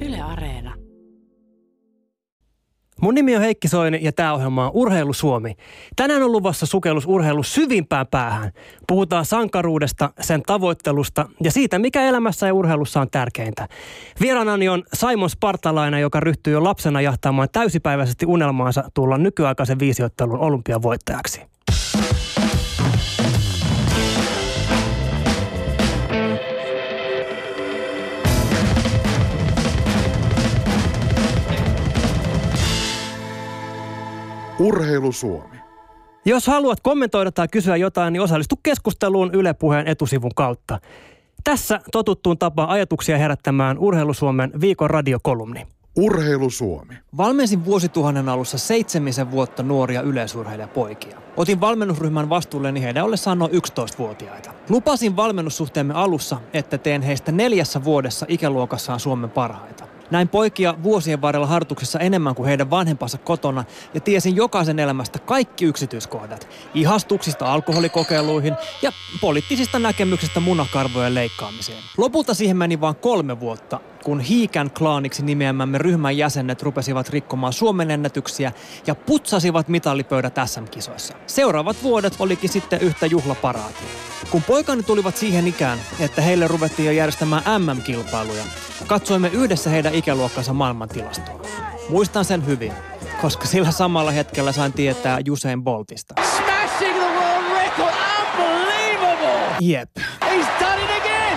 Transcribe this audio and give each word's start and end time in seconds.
Yle 0.00 0.20
Areena. 0.20 0.74
Mun 3.00 3.14
nimi 3.14 3.36
on 3.36 3.42
Heikki 3.42 3.68
Soini 3.68 3.98
ja 4.02 4.12
tämä 4.12 4.32
ohjelma 4.32 4.66
on 4.66 4.70
Urheilu 4.74 5.12
Suomi. 5.12 5.54
Tänään 5.96 6.22
on 6.22 6.32
luvassa 6.32 6.66
sukellus 6.66 7.06
urheilu 7.06 7.42
syvimpään 7.42 8.06
päähän. 8.06 8.52
Puhutaan 8.86 9.24
sankaruudesta, 9.24 10.10
sen 10.20 10.42
tavoittelusta 10.42 11.28
ja 11.42 11.50
siitä, 11.50 11.78
mikä 11.78 12.02
elämässä 12.02 12.46
ja 12.46 12.54
urheilussa 12.54 13.00
on 13.00 13.10
tärkeintä. 13.10 13.68
Vieraanani 14.20 14.68
on 14.68 14.82
Simon 14.92 15.30
Spartalainen, 15.30 16.00
joka 16.00 16.20
ryhtyy 16.20 16.52
jo 16.52 16.64
lapsena 16.64 17.00
jahtaamaan 17.00 17.48
täysipäiväisesti 17.52 18.26
unelmaansa 18.26 18.84
tulla 18.94 19.18
nykyaikaisen 19.18 19.78
viisiottelun 19.78 20.38
olympiavoittajaksi. 20.38 21.40
Urheilu 34.60 35.12
Suomi. 35.12 35.56
Jos 36.24 36.46
haluat 36.46 36.78
kommentoida 36.82 37.32
tai 37.32 37.48
kysyä 37.48 37.76
jotain, 37.76 38.12
niin 38.12 38.20
osallistu 38.20 38.56
keskusteluun 38.62 39.30
Yle 39.34 39.54
Puheen 39.54 39.88
etusivun 39.88 40.34
kautta. 40.36 40.78
Tässä 41.44 41.80
totuttuun 41.92 42.38
tapaan 42.38 42.68
ajatuksia 42.68 43.18
herättämään 43.18 43.78
Urheilu 43.78 44.14
Suomen 44.14 44.52
viikon 44.60 44.90
radiokolumni. 44.90 45.66
Urheilu 45.96 46.50
Suomi. 46.50 46.94
Valmensin 47.16 47.64
vuosituhannen 47.64 48.28
alussa 48.28 48.58
seitsemisen 48.58 49.30
vuotta 49.30 49.62
nuoria 49.62 50.02
yleisurheilijapoikia. 50.02 51.18
Otin 51.36 51.60
valmennusryhmän 51.60 52.28
vastuulleni 52.28 52.82
heidän 52.82 53.04
ollessaan 53.04 53.38
noin 53.38 53.52
11-vuotiaita. 53.52 54.50
Lupasin 54.68 55.16
valmennussuhteemme 55.16 55.94
alussa, 55.94 56.40
että 56.52 56.78
teen 56.78 57.02
heistä 57.02 57.32
neljässä 57.32 57.84
vuodessa 57.84 58.26
ikäluokassaan 58.28 59.00
Suomen 59.00 59.30
parhaita. 59.30 59.89
Näin 60.10 60.28
poikia 60.28 60.74
vuosien 60.82 61.20
varrella 61.20 61.46
hartuksessa 61.46 61.98
enemmän 61.98 62.34
kuin 62.34 62.46
heidän 62.46 62.70
vanhempansa 62.70 63.18
kotona 63.18 63.64
ja 63.94 64.00
tiesin 64.00 64.36
jokaisen 64.36 64.78
elämästä 64.78 65.18
kaikki 65.18 65.64
yksityiskohdat. 65.64 66.48
Ihastuksista 66.74 67.52
alkoholikokeiluihin 67.52 68.54
ja 68.82 68.92
poliittisista 69.20 69.78
näkemyksistä 69.78 70.40
munakarvojen 70.40 71.14
leikkaamiseen. 71.14 71.78
Lopulta 71.96 72.34
siihen 72.34 72.56
meni 72.56 72.80
vain 72.80 72.96
kolme 72.96 73.40
vuotta, 73.40 73.80
kun 74.04 74.20
Hiikän 74.20 74.70
klaaniksi 74.70 75.24
nimeämämme 75.24 75.78
ryhmän 75.78 76.16
jäsenet 76.16 76.62
rupesivat 76.62 77.08
rikkomaan 77.08 77.52
Suomen 77.52 77.90
ennätyksiä 77.90 78.52
ja 78.86 78.94
putsasivat 78.94 79.68
mitallipöydät 79.68 80.34
SM-kisoissa. 80.46 81.14
Seuraavat 81.26 81.76
vuodet 81.82 82.16
olikin 82.18 82.50
sitten 82.50 82.80
yhtä 82.80 83.06
juhlaparaatia. 83.06 83.88
Kun 84.30 84.42
poikani 84.42 84.82
tulivat 84.82 85.16
siihen 85.16 85.46
ikään, 85.46 85.78
että 86.00 86.22
heille 86.22 86.48
ruvettiin 86.48 86.86
jo 86.86 86.92
järjestämään 86.92 87.42
MM-kilpailuja, 87.62 88.44
katsoimme 88.86 89.28
yhdessä 89.28 89.70
heidän 89.70 89.94
ikäluokkansa 89.94 90.52
maailmantilastoa. 90.52 91.40
Muistan 91.88 92.24
sen 92.24 92.46
hyvin, 92.46 92.72
koska 93.22 93.46
sillä 93.46 93.70
samalla 93.70 94.10
hetkellä 94.10 94.52
sain 94.52 94.72
tietää 94.72 95.18
Usain 95.30 95.62
Boltista. 95.62 96.14
Smashing 96.36 96.98
the 96.98 97.08
world 97.20 97.52
record! 97.52 97.94
Unbelievable! 98.38 99.56
Jep. 99.60 99.90
He's 100.24 100.60
done! 100.60 100.69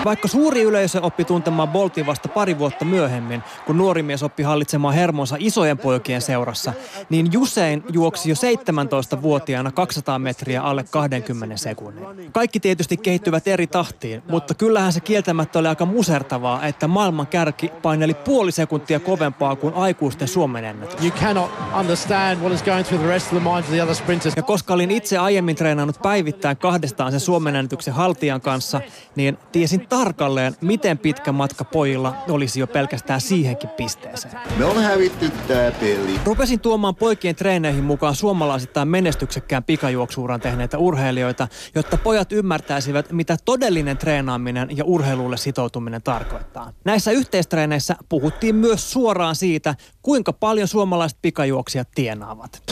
Vaikka 0.06 0.28
suuri 0.28 0.62
yleisö 0.62 1.02
oppi 1.02 1.26
tuntemaan 1.26 1.70
Boltin 1.70 2.06
vasta 2.06 2.30
pari 2.30 2.60
vuotta 2.60 2.86
myöhemmin, 2.86 3.44
kun 3.66 3.78
nuori 3.78 4.04
mies 4.04 4.24
oppi 4.24 4.44
hallitsemaan 4.44 4.94
hermonsa 4.94 5.36
isojen 5.40 5.78
poikien 5.78 6.22
seurassa, 6.22 6.74
niin 7.10 7.34
Jusein 7.34 7.84
juoksi 7.92 8.30
jo 8.30 8.36
17-vuotiaana 8.36 9.72
200 9.72 10.20
metriä 10.20 10.62
alle 10.62 10.86
20 10.92 11.58
sekunnin. 11.58 12.32
Kaikki 12.32 12.60
tietysti 12.60 12.98
kehittyvät 12.98 13.48
eri 13.48 13.68
tahtiin, 13.68 14.24
mutta 14.30 14.54
kyllähän 14.54 14.94
se 14.94 15.00
kieltämättä 15.00 15.60
oli 15.60 15.68
aika 15.68 15.86
musertavaa, 15.86 16.66
että 16.66 16.88
maailman 16.88 17.28
kärki 17.28 17.72
paineli 17.82 18.14
puoli 18.14 18.52
sekuntia 18.52 19.00
kovempaa 19.00 19.56
kuin 19.56 19.74
aikuisten 19.74 20.28
Suomen 20.28 20.66
ennätys. 20.66 21.02
You 21.02 21.12
cannot 21.12 21.52
understand 21.80 22.40
what 22.40 22.54
is 22.54 22.64
going 22.64 22.86
through 22.88 23.04
the 23.04 23.12
rest 23.12 23.34
of 23.34 23.42
the 23.42 23.50
minds 23.50 23.68
of 23.68 23.74
the 23.74 23.82
other 23.84 23.96
sprinters. 23.96 24.36
Ja 24.36 24.44
koska 24.44 24.74
olin 24.74 24.92
itse 24.92 25.18
aiemmin 25.18 25.56
treenannut 25.56 26.02
päivittäin 26.02 26.58
kahdestaan 26.58 27.12
sen 27.12 27.20
Suomen 27.20 27.56
ennätyksen 27.56 27.94
haltijan 27.94 28.42
kanssa, 28.42 28.82
niin 29.16 29.38
tiesin 29.52 29.88
tarkalleen, 29.98 30.56
miten 30.62 30.98
pitkä 30.98 31.32
matka 31.32 31.64
pojilla 31.64 32.16
olisi 32.30 32.60
jo 32.60 32.68
pelkästään 32.68 33.22
siihenkin 33.22 33.70
pisteeseen. 33.70 34.34
Me 34.58 34.66
on 34.66 34.84
hävitty 34.84 35.32
tää 35.48 35.72
peli. 35.72 36.20
Rupesin 36.24 36.60
tuomaan 36.60 36.96
poikien 36.96 37.36
treeneihin 37.36 37.84
mukaan 37.84 38.16
suomalaisittain 38.16 38.88
menestyksekkään 38.88 39.64
pikajuoksuuran 39.64 40.42
tehneitä 40.42 40.78
urheilijoita, 40.78 41.48
jotta 41.76 41.98
pojat 41.98 42.32
ymmärtäisivät, 42.32 43.12
mitä 43.12 43.38
todellinen 43.46 43.98
treenaaminen 43.98 44.78
ja 44.78 44.84
urheilulle 44.84 45.38
sitoutuminen 45.38 46.04
tarkoittaa. 46.04 46.74
Näissä 46.86 47.12
yhteistreeneissä 47.12 47.96
puhuttiin 48.10 48.56
myös 48.56 48.92
suoraan 48.92 49.36
siitä, 49.36 49.76
kuinka 50.02 50.34
paljon 50.34 50.68
suomalaiset 50.68 51.18
pikajuoksijat 51.22 51.88
tienaavat. 51.96 52.64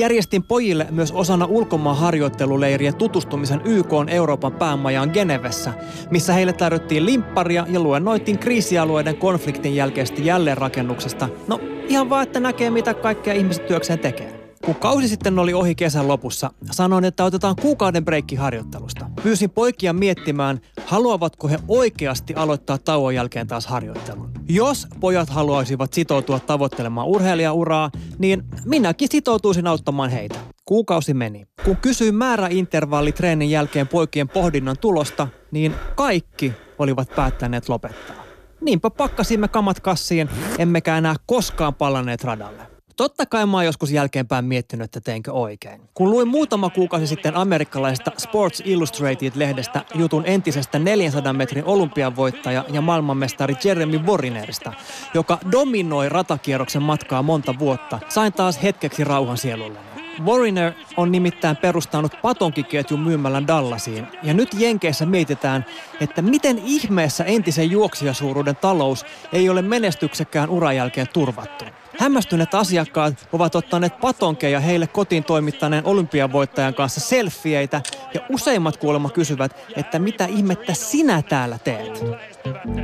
Järjestin 0.00 0.42
pojille 0.42 0.86
myös 0.90 1.12
osana 1.12 1.44
ulkomaan 1.44 1.96
harjoitteluleirien 1.96 2.94
tutustumisen 2.94 3.60
YK 3.64 3.90
Euroopan 4.08 4.52
päämajaan 4.52 5.10
Genevessä, 5.12 5.72
missä 6.10 6.32
heille 6.32 6.52
tarjottiin 6.52 7.06
limpparia 7.06 7.66
ja 7.68 7.80
luennoitiin 7.80 8.38
kriisialueiden 8.38 9.16
konfliktin 9.16 9.74
jälkeistä 9.76 10.22
jälleenrakennuksesta. 10.22 11.28
No 11.48 11.60
ihan 11.88 12.10
vaan, 12.10 12.22
että 12.22 12.40
näkee 12.40 12.70
mitä 12.70 12.94
kaikkea 12.94 13.34
ihmiset 13.34 13.66
työkseen 13.66 13.98
tekee. 13.98 14.39
Kun 14.64 14.74
kausi 14.74 15.08
sitten 15.08 15.38
oli 15.38 15.54
ohi 15.54 15.74
kesän 15.74 16.08
lopussa, 16.08 16.50
sanoin, 16.70 17.04
että 17.04 17.24
otetaan 17.24 17.56
kuukauden 17.62 18.04
breikki 18.04 18.36
harjoittelusta. 18.36 19.06
Pyysin 19.22 19.50
poikia 19.50 19.92
miettimään, 19.92 20.60
haluavatko 20.86 21.48
he 21.48 21.58
oikeasti 21.68 22.34
aloittaa 22.34 22.78
tauon 22.78 23.14
jälkeen 23.14 23.46
taas 23.46 23.66
harjoittelun. 23.66 24.30
Jos 24.48 24.86
pojat 25.00 25.30
haluaisivat 25.30 25.92
sitoutua 25.92 26.40
tavoittelemaan 26.40 27.06
urheilijauraa, 27.06 27.90
niin 28.18 28.42
minäkin 28.64 29.08
sitoutuisin 29.10 29.66
auttamaan 29.66 30.10
heitä. 30.10 30.38
Kuukausi 30.64 31.14
meni. 31.14 31.46
Kun 31.64 31.76
kysyin 31.76 32.14
määräintervalli 32.14 33.12
treenin 33.12 33.50
jälkeen 33.50 33.88
poikien 33.88 34.28
pohdinnan 34.28 34.76
tulosta, 34.80 35.28
niin 35.50 35.74
kaikki 35.96 36.52
olivat 36.78 37.08
päättäneet 37.16 37.68
lopettaa. 37.68 38.16
Niinpä 38.60 38.90
pakkasimme 38.90 39.48
kamat 39.48 39.80
kassiin, 39.80 40.28
emmekä 40.58 40.98
enää 40.98 41.14
koskaan 41.26 41.74
palanneet 41.74 42.24
radalle. 42.24 42.79
Totta 43.00 43.26
kai 43.26 43.46
mä 43.46 43.56
oon 43.56 43.64
joskus 43.64 43.90
jälkeenpäin 43.90 44.44
miettinyt, 44.44 44.84
että 44.84 45.00
teinkö 45.00 45.32
oikein. 45.32 45.80
Kun 45.94 46.10
luin 46.10 46.28
muutama 46.28 46.70
kuukausi 46.70 47.06
sitten 47.06 47.36
amerikkalaisesta 47.36 48.12
Sports 48.18 48.62
Illustrated-lehdestä 48.64 49.84
jutun 49.94 50.22
entisestä 50.26 50.78
400 50.78 51.32
metrin 51.32 51.64
olympiavoittaja 51.64 52.64
ja 52.72 52.80
maailmanmestari 52.80 53.54
Jeremy 53.64 53.98
Warinerista, 53.98 54.72
joka 55.14 55.38
dominoi 55.52 56.08
ratakierroksen 56.08 56.82
matkaa 56.82 57.22
monta 57.22 57.58
vuotta, 57.58 57.98
sain 58.08 58.32
taas 58.32 58.62
hetkeksi 58.62 59.04
rauhan 59.04 59.38
sielulle. 59.38 59.78
Wariner 60.24 60.72
on 60.96 61.12
nimittäin 61.12 61.56
perustanut 61.56 62.12
patonkiketjun 62.22 63.00
myymällä 63.00 63.42
Dallasiin. 63.46 64.06
Ja 64.22 64.34
nyt 64.34 64.48
Jenkeissä 64.58 65.06
mietitään, 65.06 65.64
että 66.00 66.22
miten 66.22 66.58
ihmeessä 66.64 67.24
entisen 67.24 67.70
juoksijasuuruuden 67.70 68.56
talous 68.56 69.06
ei 69.32 69.48
ole 69.48 69.62
menestyksekkään 69.62 70.50
uran 70.50 70.76
jälkeen 70.76 71.06
turvattu. 71.12 71.79
Hämmästyneet 72.00 72.54
asiakkaat 72.54 73.28
ovat 73.32 73.54
ottaneet 73.54 74.00
patonkeja 74.00 74.60
heille 74.60 74.86
kotiin 74.86 75.24
toimittaneen 75.24 75.86
olympiavoittajan 75.86 76.74
kanssa 76.74 77.00
selfieitä 77.00 77.82
ja 78.14 78.20
useimmat 78.32 78.76
kuulemma 78.76 79.10
kysyvät, 79.10 79.56
että 79.76 79.98
mitä 79.98 80.24
ihmettä 80.24 80.74
sinä 80.74 81.22
täällä 81.22 81.58
teet. 81.64 82.04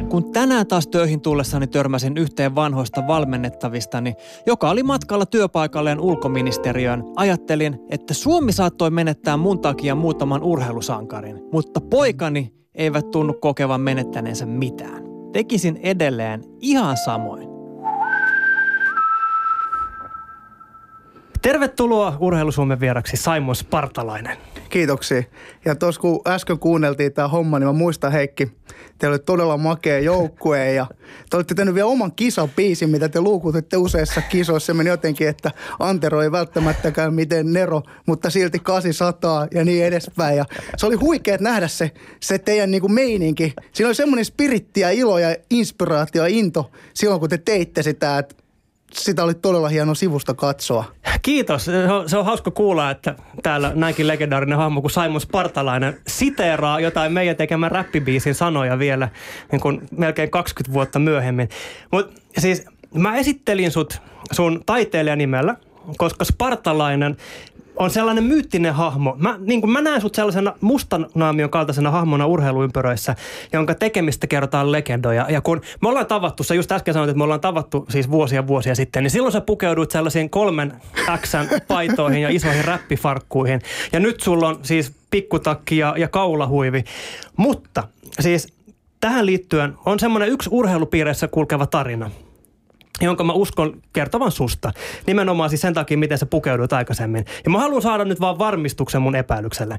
Kun 0.09 0.33
tänään 0.33 0.67
taas 0.67 0.87
töihin 0.87 1.21
tullessani 1.21 1.67
törmäsin 1.67 2.17
yhteen 2.17 2.55
vanhoista 2.55 3.07
valmennettavistani, 3.07 4.15
joka 4.47 4.71
oli 4.71 4.83
matkalla 4.83 5.27
työpaikalleen 5.27 6.01
ulkoministeriöön, 6.01 7.05
ajattelin, 7.17 7.79
että 7.91 8.15
Suomi 8.15 8.53
saattoi 8.53 8.91
menettää 8.91 9.37
mun 9.37 9.61
takia 9.61 9.95
muutaman 9.95 10.43
urheilusankarin, 10.43 11.41
mutta 11.53 11.81
poikani 11.81 12.53
eivät 12.75 13.11
tunnu 13.11 13.33
kokevan 13.33 13.81
menettäneensä 13.81 14.47
mitään. 14.47 15.03
Tekisin 15.33 15.81
edelleen 15.83 16.43
ihan 16.61 16.97
samoin. 16.97 17.56
Tervetuloa 21.47 22.17
Urheilusuomen 22.21 22.81
vieraksi 22.81 23.17
Simon 23.17 23.57
Spartalainen. 23.57 24.37
Kiitoksia. 24.69 25.23
Ja 25.65 25.75
tuossa 25.75 26.01
kun 26.01 26.21
äsken 26.27 26.59
kuunneltiin 26.59 27.13
tämä 27.13 27.29
homma, 27.29 27.59
niin 27.59 27.67
mä 27.67 27.73
muistan 27.73 28.13
Heikki, 28.13 28.53
te 28.99 29.09
oli 29.09 29.19
todella 29.19 29.57
makea 29.57 29.99
joukkue 29.99 30.73
ja 30.73 30.87
te 31.31 31.37
olitte 31.37 31.55
tehnyt 31.55 31.75
vielä 31.75 31.87
oman 31.87 32.13
kisapiisin, 32.13 32.91
mitä 32.91 33.09
te 33.09 33.21
luukutitte 33.21 33.77
useissa 33.77 34.23
kisoissa. 34.23 34.67
Se 34.67 34.75
meni 34.75 34.91
jotenkin, 34.91 35.29
että 35.29 35.51
Antero 35.79 36.23
ei 36.23 36.33
välttämättäkään 36.33 37.15
miten 37.15 37.53
Nero, 37.53 37.83
mutta 38.07 38.31
silti 38.31 38.59
800 38.59 39.47
ja 39.55 39.65
niin 39.65 39.85
edespäin. 39.85 40.37
Ja 40.37 40.45
se 40.77 40.87
oli 40.87 40.97
huikea 40.97 41.37
nähdä 41.41 41.69
se, 41.69 41.91
se 42.21 42.39
teidän 42.39 42.71
niinku 42.71 42.89
meininki. 42.89 43.55
Siinä 43.73 43.89
oli 43.89 43.95
semmoinen 43.95 44.25
spiritti 44.25 44.81
ja 44.81 44.91
ilo 44.91 45.19
ja 45.19 45.37
inspiraatio 45.51 46.23
ja 46.23 46.29
into 46.29 46.71
silloin, 46.95 47.21
kun 47.21 47.29
te 47.29 47.39
teitte 47.39 47.83
sitä, 47.83 48.19
että 48.19 48.35
sitä 48.93 49.25
oli 49.25 49.35
todella 49.35 49.69
hieno 49.69 49.95
sivusta 49.95 50.35
katsoa. 50.35 50.85
Kiitos. 51.27 51.65
Se 51.65 51.93
on, 51.93 52.09
se 52.09 52.19
on 52.19 52.25
hauska 52.25 52.51
kuulla, 52.51 52.91
että 52.91 53.15
täällä 53.43 53.73
näinkin 53.75 54.07
legendaarinen 54.07 54.59
hahmo 54.59 54.81
kuin 54.81 54.91
Simon 54.91 55.21
Spartalainen 55.21 56.01
siteeraa 56.07 56.81
jotain 56.81 57.13
meidän 57.13 57.37
tekemän 57.37 57.71
räppibiisin 57.71 58.35
sanoja 58.35 58.79
vielä 58.79 59.09
niin 59.53 59.61
kuin 59.61 59.83
melkein 59.91 60.31
20 60.31 60.73
vuotta 60.73 60.99
myöhemmin. 60.99 61.49
Mutta 61.93 62.21
siis 62.39 62.65
mä 62.95 63.17
esittelin 63.17 63.71
sut 63.71 64.01
sun 64.33 64.63
taiteilijanimellä, 64.67 65.57
koska 65.97 66.25
Spartalainen 66.25 67.17
on 67.77 67.91
sellainen 67.91 68.25
myyttinen 68.25 68.75
hahmo. 68.75 69.17
Mä, 69.19 69.37
niin 69.41 69.61
kuin 69.61 69.71
mä 69.71 69.81
näen 69.81 70.01
sut 70.01 70.15
sellaisena 70.15 70.53
mustan 70.61 71.07
naamion 71.15 71.51
kaltaisena 71.51 71.91
hahmona 71.91 72.27
urheiluympyröissä, 72.27 73.17
jonka 73.53 73.75
tekemistä 73.75 74.27
kerrotaan 74.27 74.73
legendoja. 74.73 75.27
Ja 75.31 75.41
kun 75.41 75.61
me 75.83 75.89
ollaan 75.89 76.07
tavattu, 76.07 76.43
sä 76.43 76.55
just 76.55 76.73
äsken 76.73 76.95
sanoit, 76.95 77.11
että 77.11 77.19
me 77.19 77.25
ollaan 77.25 77.41
tavattu 77.41 77.87
siis 77.89 78.11
vuosia 78.11 78.47
vuosia 78.47 78.75
sitten, 78.75 79.03
niin 79.03 79.11
silloin 79.11 79.33
sä 79.33 79.41
pukeuduit 79.41 79.91
sellaisiin 79.91 80.31
kolmen 80.31 80.73
x 81.17 81.33
paitoihin 81.69 82.23
ja 82.23 82.29
isoihin 82.29 82.65
räppifarkkuihin. 82.65 83.61
Ja 83.93 84.01
nyt 84.01 84.21
sulla 84.21 84.49
on 84.49 84.59
siis 84.63 84.93
pikkutakki 85.11 85.79
ja, 85.79 85.95
ja 85.99 86.09
kaulahuivi. 86.09 86.85
Mutta 87.37 87.89
siis 88.21 88.55
tähän 89.01 89.27
liittyen 89.27 89.75
on 89.87 90.01
semmoinen 90.01 90.29
yksi 90.29 90.51
urheilupiireissä 90.53 91.29
kulkeva 91.29 91.67
tarina– 91.67 92.11
jonka 93.01 93.25
mä 93.25 93.33
uskon 93.33 93.83
kertovan 93.93 94.33
susta. 94.33 94.73
Nimenomaan 95.07 95.51
siis 95.51 95.61
sen 95.61 95.75
takia, 95.75 95.99
miten 95.99 96.19
sä 96.19 96.27
pukeudut 96.27 96.73
aikaisemmin. 96.73 97.25
Ja 97.45 97.51
mä 97.51 97.59
haluan 97.59 97.83
saada 97.83 98.05
nyt 98.05 98.21
vaan 98.21 98.39
varmistuksen 98.39 99.03
mun 99.03 99.17
epäilykselle. 99.17 99.77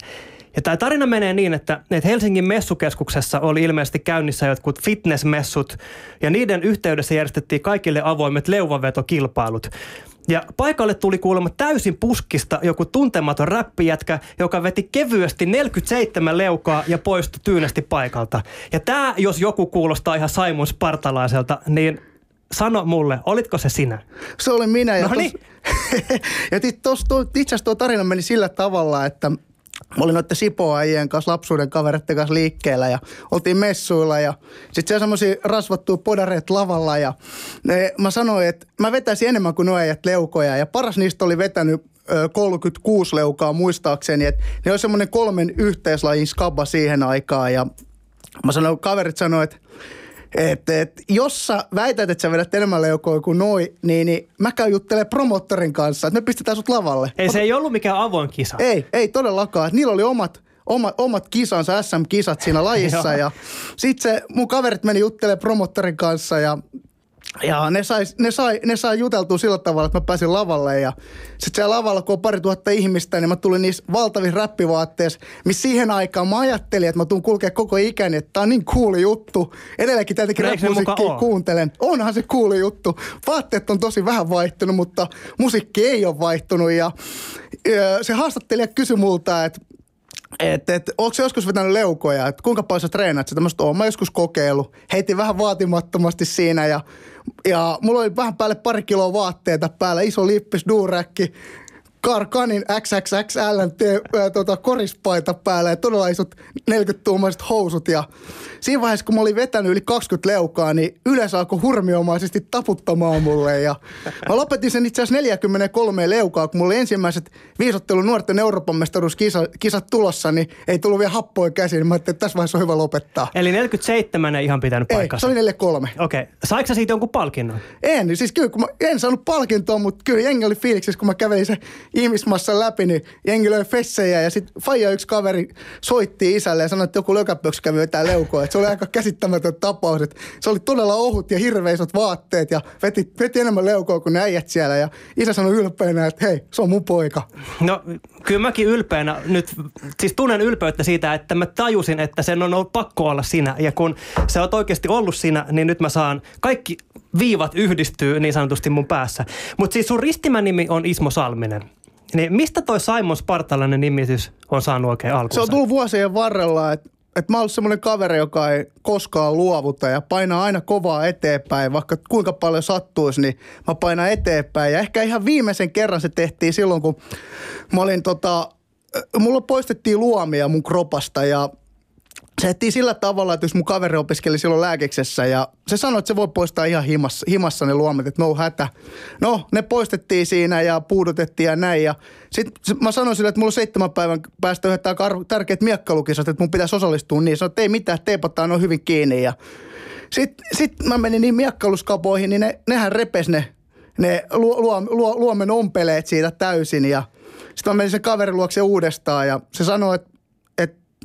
Ja 0.55 0.61
tämä 0.61 0.77
tarina 0.77 1.05
menee 1.05 1.33
niin, 1.33 1.53
että, 1.53 1.81
että 1.91 2.09
Helsingin 2.09 2.47
messukeskuksessa 2.47 3.39
oli 3.39 3.63
ilmeisesti 3.63 3.99
käynnissä 3.99 4.47
jotkut 4.47 4.81
fitnessmessut, 4.81 5.77
ja 6.21 6.29
niiden 6.29 6.63
yhteydessä 6.63 7.13
järjestettiin 7.13 7.61
kaikille 7.61 8.01
avoimet 8.03 8.47
leuvavetokilpailut. 8.47 9.69
Ja 10.27 10.43
paikalle 10.57 10.93
tuli 10.93 11.17
kuulemma 11.17 11.49
täysin 11.49 11.97
puskista 11.99 12.59
joku 12.63 12.85
tuntematon 12.85 13.47
räppijätkä, 13.47 14.19
joka 14.39 14.63
veti 14.63 14.89
kevyesti 14.91 15.45
47 15.45 16.37
leukaa 16.37 16.83
ja 16.87 16.97
poistui 16.97 17.39
tyynesti 17.43 17.81
paikalta. 17.81 18.41
Ja 18.71 18.79
tämä, 18.79 19.13
jos 19.17 19.41
joku 19.41 19.65
kuulostaa 19.65 20.15
ihan 20.15 20.29
Simon 20.29 20.67
Spartalaiselta, 20.67 21.59
niin 21.67 22.01
sano 22.51 22.85
mulle, 22.85 23.19
olitko 23.25 23.57
se 23.57 23.69
sinä? 23.69 24.01
Se 24.39 24.51
oli 24.51 24.67
minä. 24.67 24.97
Ja, 24.97 25.07
No 25.07 25.15
niin. 25.15 25.31
ja 26.51 26.59
tos, 26.81 27.03
itse 27.35 27.55
asiassa 27.55 27.65
tuo 27.65 27.75
tarina 27.75 28.03
meni 28.03 28.21
sillä 28.21 28.49
tavalla, 28.49 29.05
että 29.05 29.31
Mä 29.97 30.03
olin 30.03 30.13
noiden 30.13 30.35
Sipoajien 30.35 31.09
kanssa, 31.09 31.31
lapsuuden 31.31 31.69
kavereiden 31.69 32.15
kanssa 32.15 32.33
liikkeellä 32.33 32.89
ja 32.89 32.99
oltiin 33.31 33.57
messuilla 33.57 34.19
ja 34.19 34.33
sitten 34.71 34.87
siellä 34.87 34.99
semmoisia 34.99 35.35
rasvattuja 35.43 35.97
podareet 35.97 36.49
lavalla 36.49 36.97
ja 36.97 37.13
ne, 37.63 37.93
mä 37.97 38.11
sanoin, 38.11 38.47
että 38.47 38.67
mä 38.79 38.91
vetäisin 38.91 39.29
enemmän 39.29 39.55
kuin 39.55 39.65
nuo 39.65 39.77
leukoja 40.05 40.57
ja 40.57 40.65
paras 40.65 40.97
niistä 40.97 41.25
oli 41.25 41.37
vetänyt 41.37 41.81
ö, 42.11 42.29
36 42.29 43.15
leukaa 43.15 43.53
muistaakseni, 43.53 44.25
että 44.25 44.43
ne 44.65 44.71
oli 44.71 44.79
semmoinen 44.79 45.09
kolmen 45.09 45.49
yhteislajin 45.49 46.27
skaba 46.27 46.65
siihen 46.65 47.03
aikaan 47.03 47.53
ja 47.53 47.67
mä 48.45 48.51
sanoin, 48.51 48.79
kaverit 48.79 49.17
sanoivat, 49.17 49.53
että 49.53 49.67
et, 50.35 50.69
et, 50.69 51.01
jos 51.09 51.47
sä 51.47 51.65
väität, 51.75 52.09
että 52.09 52.21
sä 52.21 52.31
vedät 52.31 52.53
enemmän 52.53 52.81
leukoja 52.81 53.21
kuin 53.21 53.37
noi, 53.37 53.73
niin, 53.81 54.05
niin 54.05 54.29
mä 54.39 54.51
käyn 54.51 54.71
juttelemaan 54.71 55.09
promottorin 55.09 55.73
kanssa, 55.73 56.07
että 56.07 56.19
me 56.19 56.25
pistetään 56.25 56.55
sut 56.55 56.69
lavalle. 56.69 57.11
Ei 57.17 57.29
se 57.29 57.39
ei 57.39 57.53
ollut 57.53 57.71
mikään 57.71 57.97
avoin 57.97 58.29
kisa. 58.29 58.57
Ei, 58.59 58.85
ei 58.93 59.07
todellakaan. 59.07 59.69
Niillä 59.73 59.93
oli 59.93 60.03
omat, 60.03 60.41
omat, 60.65 60.95
omat 60.97 61.29
kisansa, 61.29 61.81
SM-kisat 61.81 62.41
siinä 62.41 62.63
lajissa. 62.63 63.13
Ja 63.17 63.31
sitten 63.77 64.11
se 64.11 64.21
mun 64.29 64.47
kaverit 64.47 64.83
meni 64.83 64.99
juttelemaan 64.99 65.39
promottorin 65.39 65.97
kanssa 65.97 66.39
ja 66.39 66.57
ja 67.43 67.69
ne 67.69 67.83
sai, 67.83 68.03
ne, 68.19 68.31
sai, 68.31 68.59
ne 68.65 68.75
sai 68.75 68.99
juteltua 68.99 69.37
sillä 69.37 69.57
tavalla, 69.57 69.85
että 69.85 69.97
mä 69.99 70.05
pääsin 70.05 70.33
lavalle 70.33 70.79
ja 70.79 70.93
sitten 71.29 71.55
siellä 71.55 71.75
lavalla, 71.75 72.01
kun 72.01 72.13
on 72.13 72.21
pari 72.21 72.41
tuhatta 72.41 72.71
ihmistä, 72.71 73.19
niin 73.19 73.29
mä 73.29 73.35
tulin 73.35 73.61
niissä 73.61 73.83
valtavissa 73.93 74.37
räppivaatteissa, 74.37 75.19
missä 75.45 75.61
siihen 75.61 75.91
aikaan 75.91 76.27
mä 76.27 76.39
ajattelin, 76.39 76.89
että 76.89 76.99
mä 76.99 77.05
tuun 77.05 77.21
kulkea 77.21 77.51
koko 77.51 77.77
ikäni, 77.77 78.17
että 78.17 78.29
tää 78.33 78.43
on 78.43 78.49
niin 78.49 78.65
cooli 78.65 79.01
juttu. 79.01 79.53
Edelleenkin 79.77 80.15
tietenkin 80.15 80.45
No 80.45 80.51
rap-musiikkia 80.51 81.17
kuuntelen. 81.19 81.71
Onhan 81.79 82.13
se 82.13 82.23
cooli 82.23 82.59
juttu. 82.59 82.99
Vaatteet 83.27 83.69
on 83.69 83.79
tosi 83.79 84.05
vähän 84.05 84.29
vaihtunut, 84.29 84.75
mutta 84.75 85.07
musiikki 85.39 85.87
ei 85.87 86.05
ole 86.05 86.19
vaihtunut 86.19 86.71
ja 86.71 86.91
se 88.01 88.13
haastattelija 88.13 88.67
kysyi 88.67 88.97
multa, 88.97 89.45
että 89.45 89.59
et, 90.39 90.69
et, 90.69 90.91
onko 90.97 91.15
joskus 91.19 91.47
vetänyt 91.47 91.71
leukoja, 91.71 92.27
että 92.27 92.43
kuinka 92.43 92.63
paljon 92.63 92.81
sä 92.81 92.89
treenaat? 92.89 93.27
Sanoin, 93.27 93.51
oon 93.59 93.77
mä 93.77 93.85
joskus 93.85 94.11
kokeillut. 94.11 94.73
Heitin 94.93 95.17
vähän 95.17 95.37
vaatimattomasti 95.37 96.25
siinä 96.25 96.67
ja, 96.67 96.81
ja 97.47 97.79
mulla 97.81 97.99
oli 97.99 98.15
vähän 98.15 98.37
päälle 98.37 98.55
pari 98.55 98.83
kiloa 98.83 99.13
vaatteita 99.13 99.69
päällä, 99.79 100.01
iso 100.01 100.27
lippis, 100.27 100.65
duuräkki, 100.67 101.33
Karkanin 102.07 102.63
XXXL 102.81 103.59
ää, 104.19 104.29
tota, 104.29 104.57
korispaita 104.57 105.33
päällä 105.33 105.69
ja 105.69 105.75
todella 105.75 106.07
isot 106.07 106.35
40-tuumaiset 106.71 107.49
housut. 107.49 107.87
Ja 107.87 108.03
siinä 108.59 108.81
vaiheessa, 108.81 109.05
kun 109.05 109.15
mä 109.15 109.21
olin 109.21 109.35
vetänyt 109.35 109.71
yli 109.71 109.81
20 109.81 110.29
leukaa, 110.29 110.73
niin 110.73 110.99
yleensä 111.05 111.39
alkoi 111.39 111.59
hurmiomaisesti 111.59 112.47
taputtamaan 112.51 113.23
mulle. 113.23 113.61
Ja 113.61 113.75
mä 114.29 114.35
lopetin 114.35 114.71
sen 114.71 114.85
itse 114.85 115.01
asiassa 115.01 115.15
43 115.15 116.09
leukaa, 116.09 116.47
kun 116.47 116.57
mulla 116.57 116.69
oli 116.69 116.77
ensimmäiset 116.77 117.31
viisottelun 117.59 118.05
nuorten 118.05 118.39
Euroopan 118.39 118.75
mestaruuskisat 118.75 119.49
kisat 119.59 119.87
tulossa, 119.91 120.31
niin 120.31 120.49
ei 120.67 120.79
tullut 120.79 120.99
vielä 120.99 121.11
happoja 121.11 121.51
käsiin. 121.51 121.79
Niin 121.79 121.87
Mä 121.87 121.93
ajattelin, 121.93 122.15
että 122.15 122.25
tässä 122.25 122.35
vaiheessa 122.35 122.57
on 122.57 122.61
hyvä 122.61 122.77
lopettaa. 122.77 123.27
Eli 123.35 123.51
47 123.51 124.35
ei 124.35 124.45
ihan 124.45 124.59
pitänyt 124.59 124.91
Ei, 124.91 124.97
paikkansa. 124.97 125.21
se 125.21 125.27
oli 125.27 125.35
43. 125.35 125.89
Okei. 125.99 126.21
Okay. 126.21 126.33
Saiko 126.43 126.67
sä 126.67 126.75
siitä 126.75 126.91
jonkun 126.91 127.09
palkinnon? 127.09 127.57
En, 127.83 128.17
siis 128.17 128.31
kyllä, 128.31 128.49
kun 128.49 128.61
mä 128.61 128.67
en 128.81 128.99
saanut 128.99 129.25
palkintoa, 129.25 129.79
mutta 129.79 130.03
kyllä 130.05 130.21
jengi 130.21 130.45
oli 130.45 130.55
fiiliksissä, 130.55 130.99
kun 130.99 131.07
mä 131.07 131.15
kävelin 131.15 131.45
se 131.45 131.57
ihmismassan 131.97 132.59
läpi, 132.59 132.85
niin 132.85 133.03
jengi 133.27 133.51
löi 133.51 133.63
fessejä 133.63 134.21
ja 134.21 134.29
sitten 134.29 134.61
Faija 134.61 134.91
yksi 134.91 135.07
kaveri 135.07 135.47
soitti 135.81 136.35
isälle 136.35 136.63
ja 136.63 136.69
sanoi, 136.69 136.83
että 136.83 136.99
joku 136.99 137.13
lökäpöksy 137.13 137.61
kävi 137.61 137.77
vetää 137.77 138.05
leukoa. 138.05 138.43
Että 138.43 138.51
se 138.51 138.57
oli 138.57 138.67
aika 138.67 138.85
käsittämätön 138.85 139.55
tapaus, 139.55 140.01
että 140.01 140.15
se 140.39 140.49
oli 140.49 140.59
todella 140.59 140.95
ohut 140.95 141.31
ja 141.31 141.39
hirveän 141.39 141.75
isot 141.75 141.93
vaatteet 141.93 142.51
ja 142.51 142.61
veti, 142.83 143.11
veti 143.19 143.39
enemmän 143.39 143.65
leukoa 143.65 143.99
kuin 143.99 144.13
ne 144.13 144.19
äijät 144.19 144.47
siellä 144.47 144.77
ja 144.77 144.89
isä 145.17 145.33
sanoi 145.33 145.55
ylpeänä, 145.55 146.07
että 146.07 146.27
hei, 146.27 146.43
se 146.51 146.61
on 146.61 146.69
mun 146.69 146.83
poika. 146.83 147.27
No 147.61 147.83
kyllä 148.23 148.39
mäkin 148.39 148.67
ylpeänä 148.67 149.21
nyt, 149.25 149.55
siis 149.99 150.13
tunnen 150.13 150.41
ylpeyttä 150.41 150.83
siitä, 150.83 151.13
että 151.13 151.35
mä 151.35 151.45
tajusin, 151.45 151.99
että 151.99 152.21
sen 152.21 152.43
on 152.43 152.53
ollut 152.53 152.71
pakko 152.71 153.03
olla 153.03 153.23
sinä. 153.23 153.55
Ja 153.59 153.71
kun 153.71 153.95
se 154.27 154.39
on 154.39 154.49
oikeasti 154.51 154.87
ollut 154.87 155.15
sinä, 155.15 155.45
niin 155.51 155.67
nyt 155.67 155.79
mä 155.79 155.89
saan, 155.89 156.21
kaikki 156.39 156.77
viivat 157.19 157.55
yhdistyy 157.55 158.19
niin 158.19 158.33
sanotusti 158.33 158.69
mun 158.69 158.87
päässä. 158.87 159.25
Mutta 159.57 159.73
siis 159.73 159.87
sun 159.87 159.99
ristimän 159.99 160.43
nimi 160.43 160.65
on 160.69 160.85
Ismo 160.85 161.11
Salminen. 161.11 161.61
Niin 162.13 162.33
mistä 162.33 162.61
toi 162.61 162.79
Simon 162.79 163.17
Spartalainen 163.17 163.81
nimitys 163.81 164.31
on 164.51 164.61
saanut 164.61 164.91
oikein 164.91 165.13
alkunsa? 165.13 165.35
Se 165.35 165.41
on 165.41 165.49
tullut 165.49 165.69
vuosien 165.69 166.13
varrella, 166.13 166.71
että 166.71 166.89
että 167.17 167.33
mä 167.33 167.39
oon 167.39 167.49
semmoinen 167.49 167.79
kaveri, 167.79 168.17
joka 168.17 168.51
ei 168.51 168.65
koskaan 168.81 169.37
luovuta 169.37 169.87
ja 169.87 170.01
painaa 170.01 170.43
aina 170.43 170.61
kovaa 170.61 171.07
eteenpäin. 171.07 171.73
Vaikka 171.73 171.97
kuinka 172.09 172.33
paljon 172.33 172.63
sattuisi, 172.63 173.21
niin 173.21 173.39
mä 173.67 173.75
painan 173.75 174.11
eteenpäin. 174.11 174.73
Ja 174.73 174.79
ehkä 174.79 175.01
ihan 175.01 175.25
viimeisen 175.25 175.71
kerran 175.71 176.01
se 176.01 176.09
tehtiin 176.09 176.53
silloin, 176.53 176.81
kun 176.81 176.95
mä 177.73 177.81
olin 177.81 178.03
tota, 178.03 178.49
mulla 179.19 179.41
poistettiin 179.41 179.99
luomia 179.99 180.47
mun 180.47 180.63
kropasta 180.63 181.25
ja 181.25 181.49
se 182.41 182.47
tehtiin 182.47 182.71
sillä 182.71 182.93
tavalla, 182.93 183.33
että 183.33 183.43
jos 183.43 183.53
mun 183.53 183.65
kaveri 183.65 183.97
opiskeli 183.97 184.37
silloin 184.37 184.61
lääkeksessä 184.61 185.25
ja 185.25 185.47
se 185.67 185.77
sanoi, 185.77 185.99
että 185.99 186.07
se 186.07 186.15
voi 186.15 186.27
poistaa 186.27 186.65
ihan 186.65 186.83
himassa, 186.83 187.25
himassa 187.29 187.65
ne 187.65 187.73
luomet, 187.73 188.07
että 188.07 188.21
no 188.21 188.35
hätä. 188.35 188.67
No, 189.21 189.47
ne 189.51 189.61
poistettiin 189.61 190.25
siinä 190.25 190.61
ja 190.61 190.81
puudutettiin 190.81 191.47
ja 191.47 191.55
näin. 191.55 191.83
Ja 191.83 191.95
sitten 192.31 192.77
mä 192.81 192.91
sanoin 192.91 193.15
sille, 193.15 193.29
että 193.29 193.39
mulla 193.39 193.49
on 193.49 193.53
seitsemän 193.53 193.91
päivän 193.91 194.19
päästä 194.41 194.67
yhdet 194.67 194.83
tärkeät 195.27 195.61
miekkalukisat, 195.61 196.27
että 196.27 196.43
mun 196.43 196.51
pitäisi 196.51 196.75
osallistua 196.75 197.21
niin. 197.21 197.37
Sanoin, 197.37 197.51
että 197.51 197.61
ei 197.61 197.69
mitään, 197.69 197.99
teipataan 198.05 198.51
on 198.51 198.61
hyvin 198.61 198.81
kiinni. 198.81 199.23
Ja 199.23 199.33
sitten 200.09 200.45
sit 200.57 200.83
mä 200.83 200.97
menin 200.97 201.21
niin 201.21 201.35
miekkaluskapoihin, 201.35 202.29
niin 202.29 202.41
ne, 202.41 202.59
nehän 202.67 202.91
repes 202.91 203.29
ne, 203.29 203.53
ne 203.97 204.23
luo, 204.31 204.61
luo, 204.61 204.81
luo, 204.89 205.15
luomen 205.19 205.51
ompeleet 205.51 206.07
siitä 206.07 206.31
täysin. 206.31 206.85
Ja 206.85 207.03
sitten 207.55 207.73
mä 207.73 207.73
menin 207.73 207.91
sen 207.91 208.01
kaverin 208.01 208.37
luokse 208.37 208.61
uudestaan 208.61 209.27
ja 209.27 209.39
se 209.51 209.63
sanoi, 209.63 209.95
että 209.95 210.16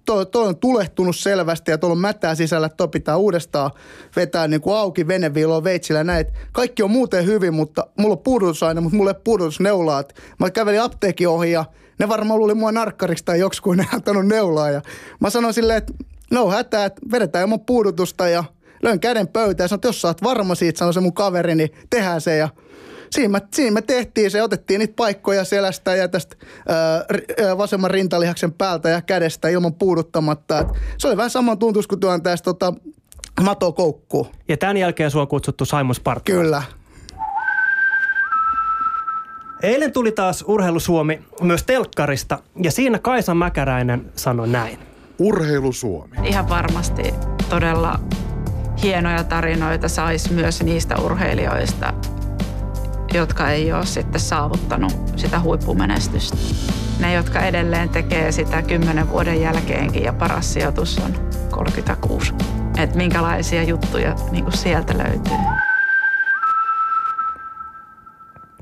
toi, 0.04 0.26
toi 0.26 0.48
on 0.48 0.56
tulehtunut 0.56 1.16
selvästi 1.16 1.70
ja 1.70 1.78
tuolla 1.78 1.92
on 1.92 1.98
mätää 1.98 2.34
sisällä, 2.34 2.66
että 2.66 2.88
pitää 2.88 3.16
uudestaan 3.16 3.70
vetää 4.16 4.48
niin 4.48 4.60
kuin 4.60 4.76
auki 4.76 5.08
veneviiloa 5.08 5.64
veitsillä 5.64 6.04
näin. 6.04 6.26
Kaikki 6.52 6.82
on 6.82 6.90
muuten 6.90 7.26
hyvin, 7.26 7.54
mutta 7.54 7.86
mulla 7.98 8.12
on 8.12 8.22
puudutusaine, 8.22 8.80
mutta 8.80 8.96
mulla 8.96 9.10
ei 9.10 9.14
ole 9.16 9.22
puudutusneulaa. 9.24 10.00
Et 10.00 10.14
Mä 10.38 10.50
kävelin 10.50 10.82
apteekin 10.82 11.28
ohi 11.28 11.50
ja 11.50 11.64
ne 11.98 12.08
varmaan 12.08 12.38
luuli 12.38 12.54
mua 12.54 12.72
narkkariksi 12.72 13.24
tai 13.24 13.38
joksi, 13.38 13.62
kun 13.62 13.76
ne 13.76 13.86
antanut 13.94 14.26
neulaa. 14.26 14.70
Ja 14.70 14.82
mä 15.20 15.30
sanoin 15.30 15.54
silleen, 15.54 15.78
että 15.78 15.92
no 16.30 16.50
hätää, 16.50 16.84
että 16.84 17.00
vedetään 17.12 17.42
ilman 17.42 17.60
puudutusta 17.60 18.28
ja 18.28 18.44
löin 18.82 19.00
käden 19.00 19.28
pöytään 19.28 19.64
ja 19.64 19.68
sanoin, 19.68 19.78
että 19.78 19.88
jos 19.88 20.00
sä 20.00 20.08
oot 20.08 20.22
varma 20.22 20.54
siitä, 20.54 20.78
sanoi 20.78 20.94
se 20.94 21.00
mun 21.00 21.14
kaveri, 21.14 21.54
niin 21.54 21.70
tehdään 21.90 22.20
se 22.20 22.36
ja 22.36 22.48
Siinä 23.12 23.28
me, 23.28 23.40
siinä 23.54 23.74
me 23.74 23.82
tehtiin 23.82 24.30
se, 24.30 24.42
otettiin 24.42 24.78
niitä 24.78 24.94
paikkoja 24.96 25.44
selästä 25.44 25.94
ja 25.94 26.08
tästä 26.08 26.36
ää, 26.68 27.04
ää, 27.46 27.58
vasemman 27.58 27.90
rintalihaksen 27.90 28.52
päältä 28.52 28.88
ja 28.88 29.02
kädestä 29.02 29.48
ilman 29.48 29.74
puuduttamatta. 29.74 30.58
Et 30.58 30.68
se 30.98 31.08
oli 31.08 31.16
vähän 31.16 31.30
saman 31.30 31.58
tuntus 31.58 31.86
kuin 31.86 32.00
tuon 32.00 32.22
tästä 32.22 32.44
tota, 32.44 32.74
matokoukkuun. 33.42 34.26
Ja 34.48 34.56
tämän 34.56 34.76
jälkeen 34.76 35.10
sua 35.10 35.22
on 35.22 35.28
kutsuttu 35.28 35.64
Simon 35.64 35.94
Spartalainen. 35.94 36.44
Kyllä. 36.44 36.62
Eilen 39.62 39.92
tuli 39.92 40.12
taas 40.12 40.44
Urheilu 40.46 40.80
Suomi 40.80 41.22
myös 41.42 41.62
telkkarista 41.62 42.38
ja 42.62 42.70
siinä 42.70 42.98
Kaisa 42.98 43.34
Mäkäräinen 43.34 44.12
sanoi 44.16 44.48
näin. 44.48 44.78
Urheilu 45.18 45.72
Suomi. 45.72 46.16
Ihan 46.24 46.48
varmasti 46.48 47.14
todella 47.50 48.00
hienoja 48.82 49.24
tarinoita 49.24 49.88
saisi 49.88 50.32
myös 50.32 50.62
niistä 50.62 50.96
urheilijoista, 50.96 51.94
jotka 53.14 53.50
ei 53.50 53.72
ole 53.72 53.86
sitten 53.86 54.20
saavuttanut 54.20 54.92
sitä 55.16 55.40
huippumenestystä. 55.40 56.36
Ne, 57.00 57.12
jotka 57.12 57.40
edelleen 57.40 57.88
tekee 57.88 58.32
sitä 58.32 58.62
kymmenen 58.62 59.08
vuoden 59.08 59.40
jälkeenkin 59.40 60.02
ja 60.02 60.12
paras 60.12 60.52
sijoitus 60.52 60.98
on 60.98 61.30
36. 61.50 62.32
Että 62.78 62.96
minkälaisia 62.96 63.62
juttuja 63.62 64.16
niin 64.30 64.44
kuin 64.44 64.56
sieltä 64.56 64.98
löytyy. 64.98 65.36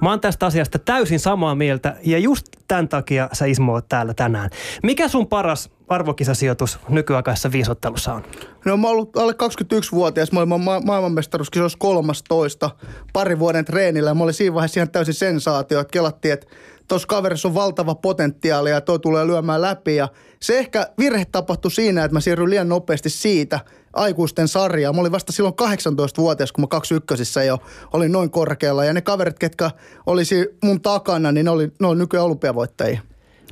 Mä 0.00 0.08
oon 0.08 0.20
tästä 0.20 0.46
asiasta 0.46 0.78
täysin 0.78 1.20
samaa 1.20 1.54
mieltä 1.54 1.96
ja 2.04 2.18
just 2.18 2.46
tämän 2.68 2.88
takia 2.88 3.28
sä 3.32 3.46
Ismo 3.46 3.72
oot 3.72 3.88
täällä 3.88 4.14
tänään. 4.14 4.50
Mikä 4.82 5.08
sun 5.08 5.26
paras 5.26 5.70
arvokisasijoitus 5.90 6.78
nykyaikaisessa 6.88 7.52
viisottelussa 7.52 8.14
on? 8.14 8.22
No 8.64 8.76
mä 8.76 8.86
oon 8.86 8.96
ollut 8.96 9.16
alle 9.16 9.32
21-vuotias, 9.32 10.32
mä 10.32 10.40
olin 10.40 10.48
ma- 10.48 10.80
maailmanmestaruuskisoissa 10.80 11.78
13 11.78 12.70
pari 13.12 13.38
vuoden 13.38 13.64
treenillä 13.64 14.10
ja 14.10 14.14
mä 14.14 14.24
olin 14.24 14.34
siinä 14.34 14.54
vaiheessa 14.54 14.80
ihan 14.80 14.90
täysin 14.90 15.14
sensaatio, 15.14 15.80
että 15.80 15.92
kelattiin, 15.92 16.34
että 16.34 16.46
tuossa 16.88 17.08
kaverissa 17.08 17.48
on 17.48 17.54
valtava 17.54 17.94
potentiaali 17.94 18.70
ja 18.70 18.80
toi 18.80 18.98
tulee 18.98 19.26
lyömään 19.26 19.62
läpi 19.62 19.96
ja 19.96 20.08
se 20.40 20.58
ehkä 20.58 20.86
virhe 20.98 21.24
tapahtui 21.32 21.70
siinä, 21.70 22.04
että 22.04 22.14
mä 22.14 22.20
siirryin 22.20 22.50
liian 22.50 22.68
nopeasti 22.68 23.10
siitä 23.10 23.60
aikuisten 23.92 24.48
sarjaan. 24.48 24.94
Mä 24.94 25.00
olin 25.00 25.12
vasta 25.12 25.32
silloin 25.32 25.54
18-vuotias, 25.62 26.52
kun 26.52 26.62
mä 26.64 26.68
kaksi 26.68 26.94
ykkösissä 26.94 27.44
jo 27.44 27.58
olin 27.92 28.12
noin 28.12 28.30
korkealla 28.30 28.84
ja 28.84 28.92
ne 28.92 29.00
kaverit, 29.00 29.38
ketkä 29.38 29.70
olisi 30.06 30.48
mun 30.64 30.80
takana, 30.80 31.32
niin 31.32 31.44
ne 31.44 31.50
oli, 31.50 31.72
ne 31.80 31.86
oli 31.86 31.98
nykyään 31.98 32.26
olympiavoittajia. 32.26 33.00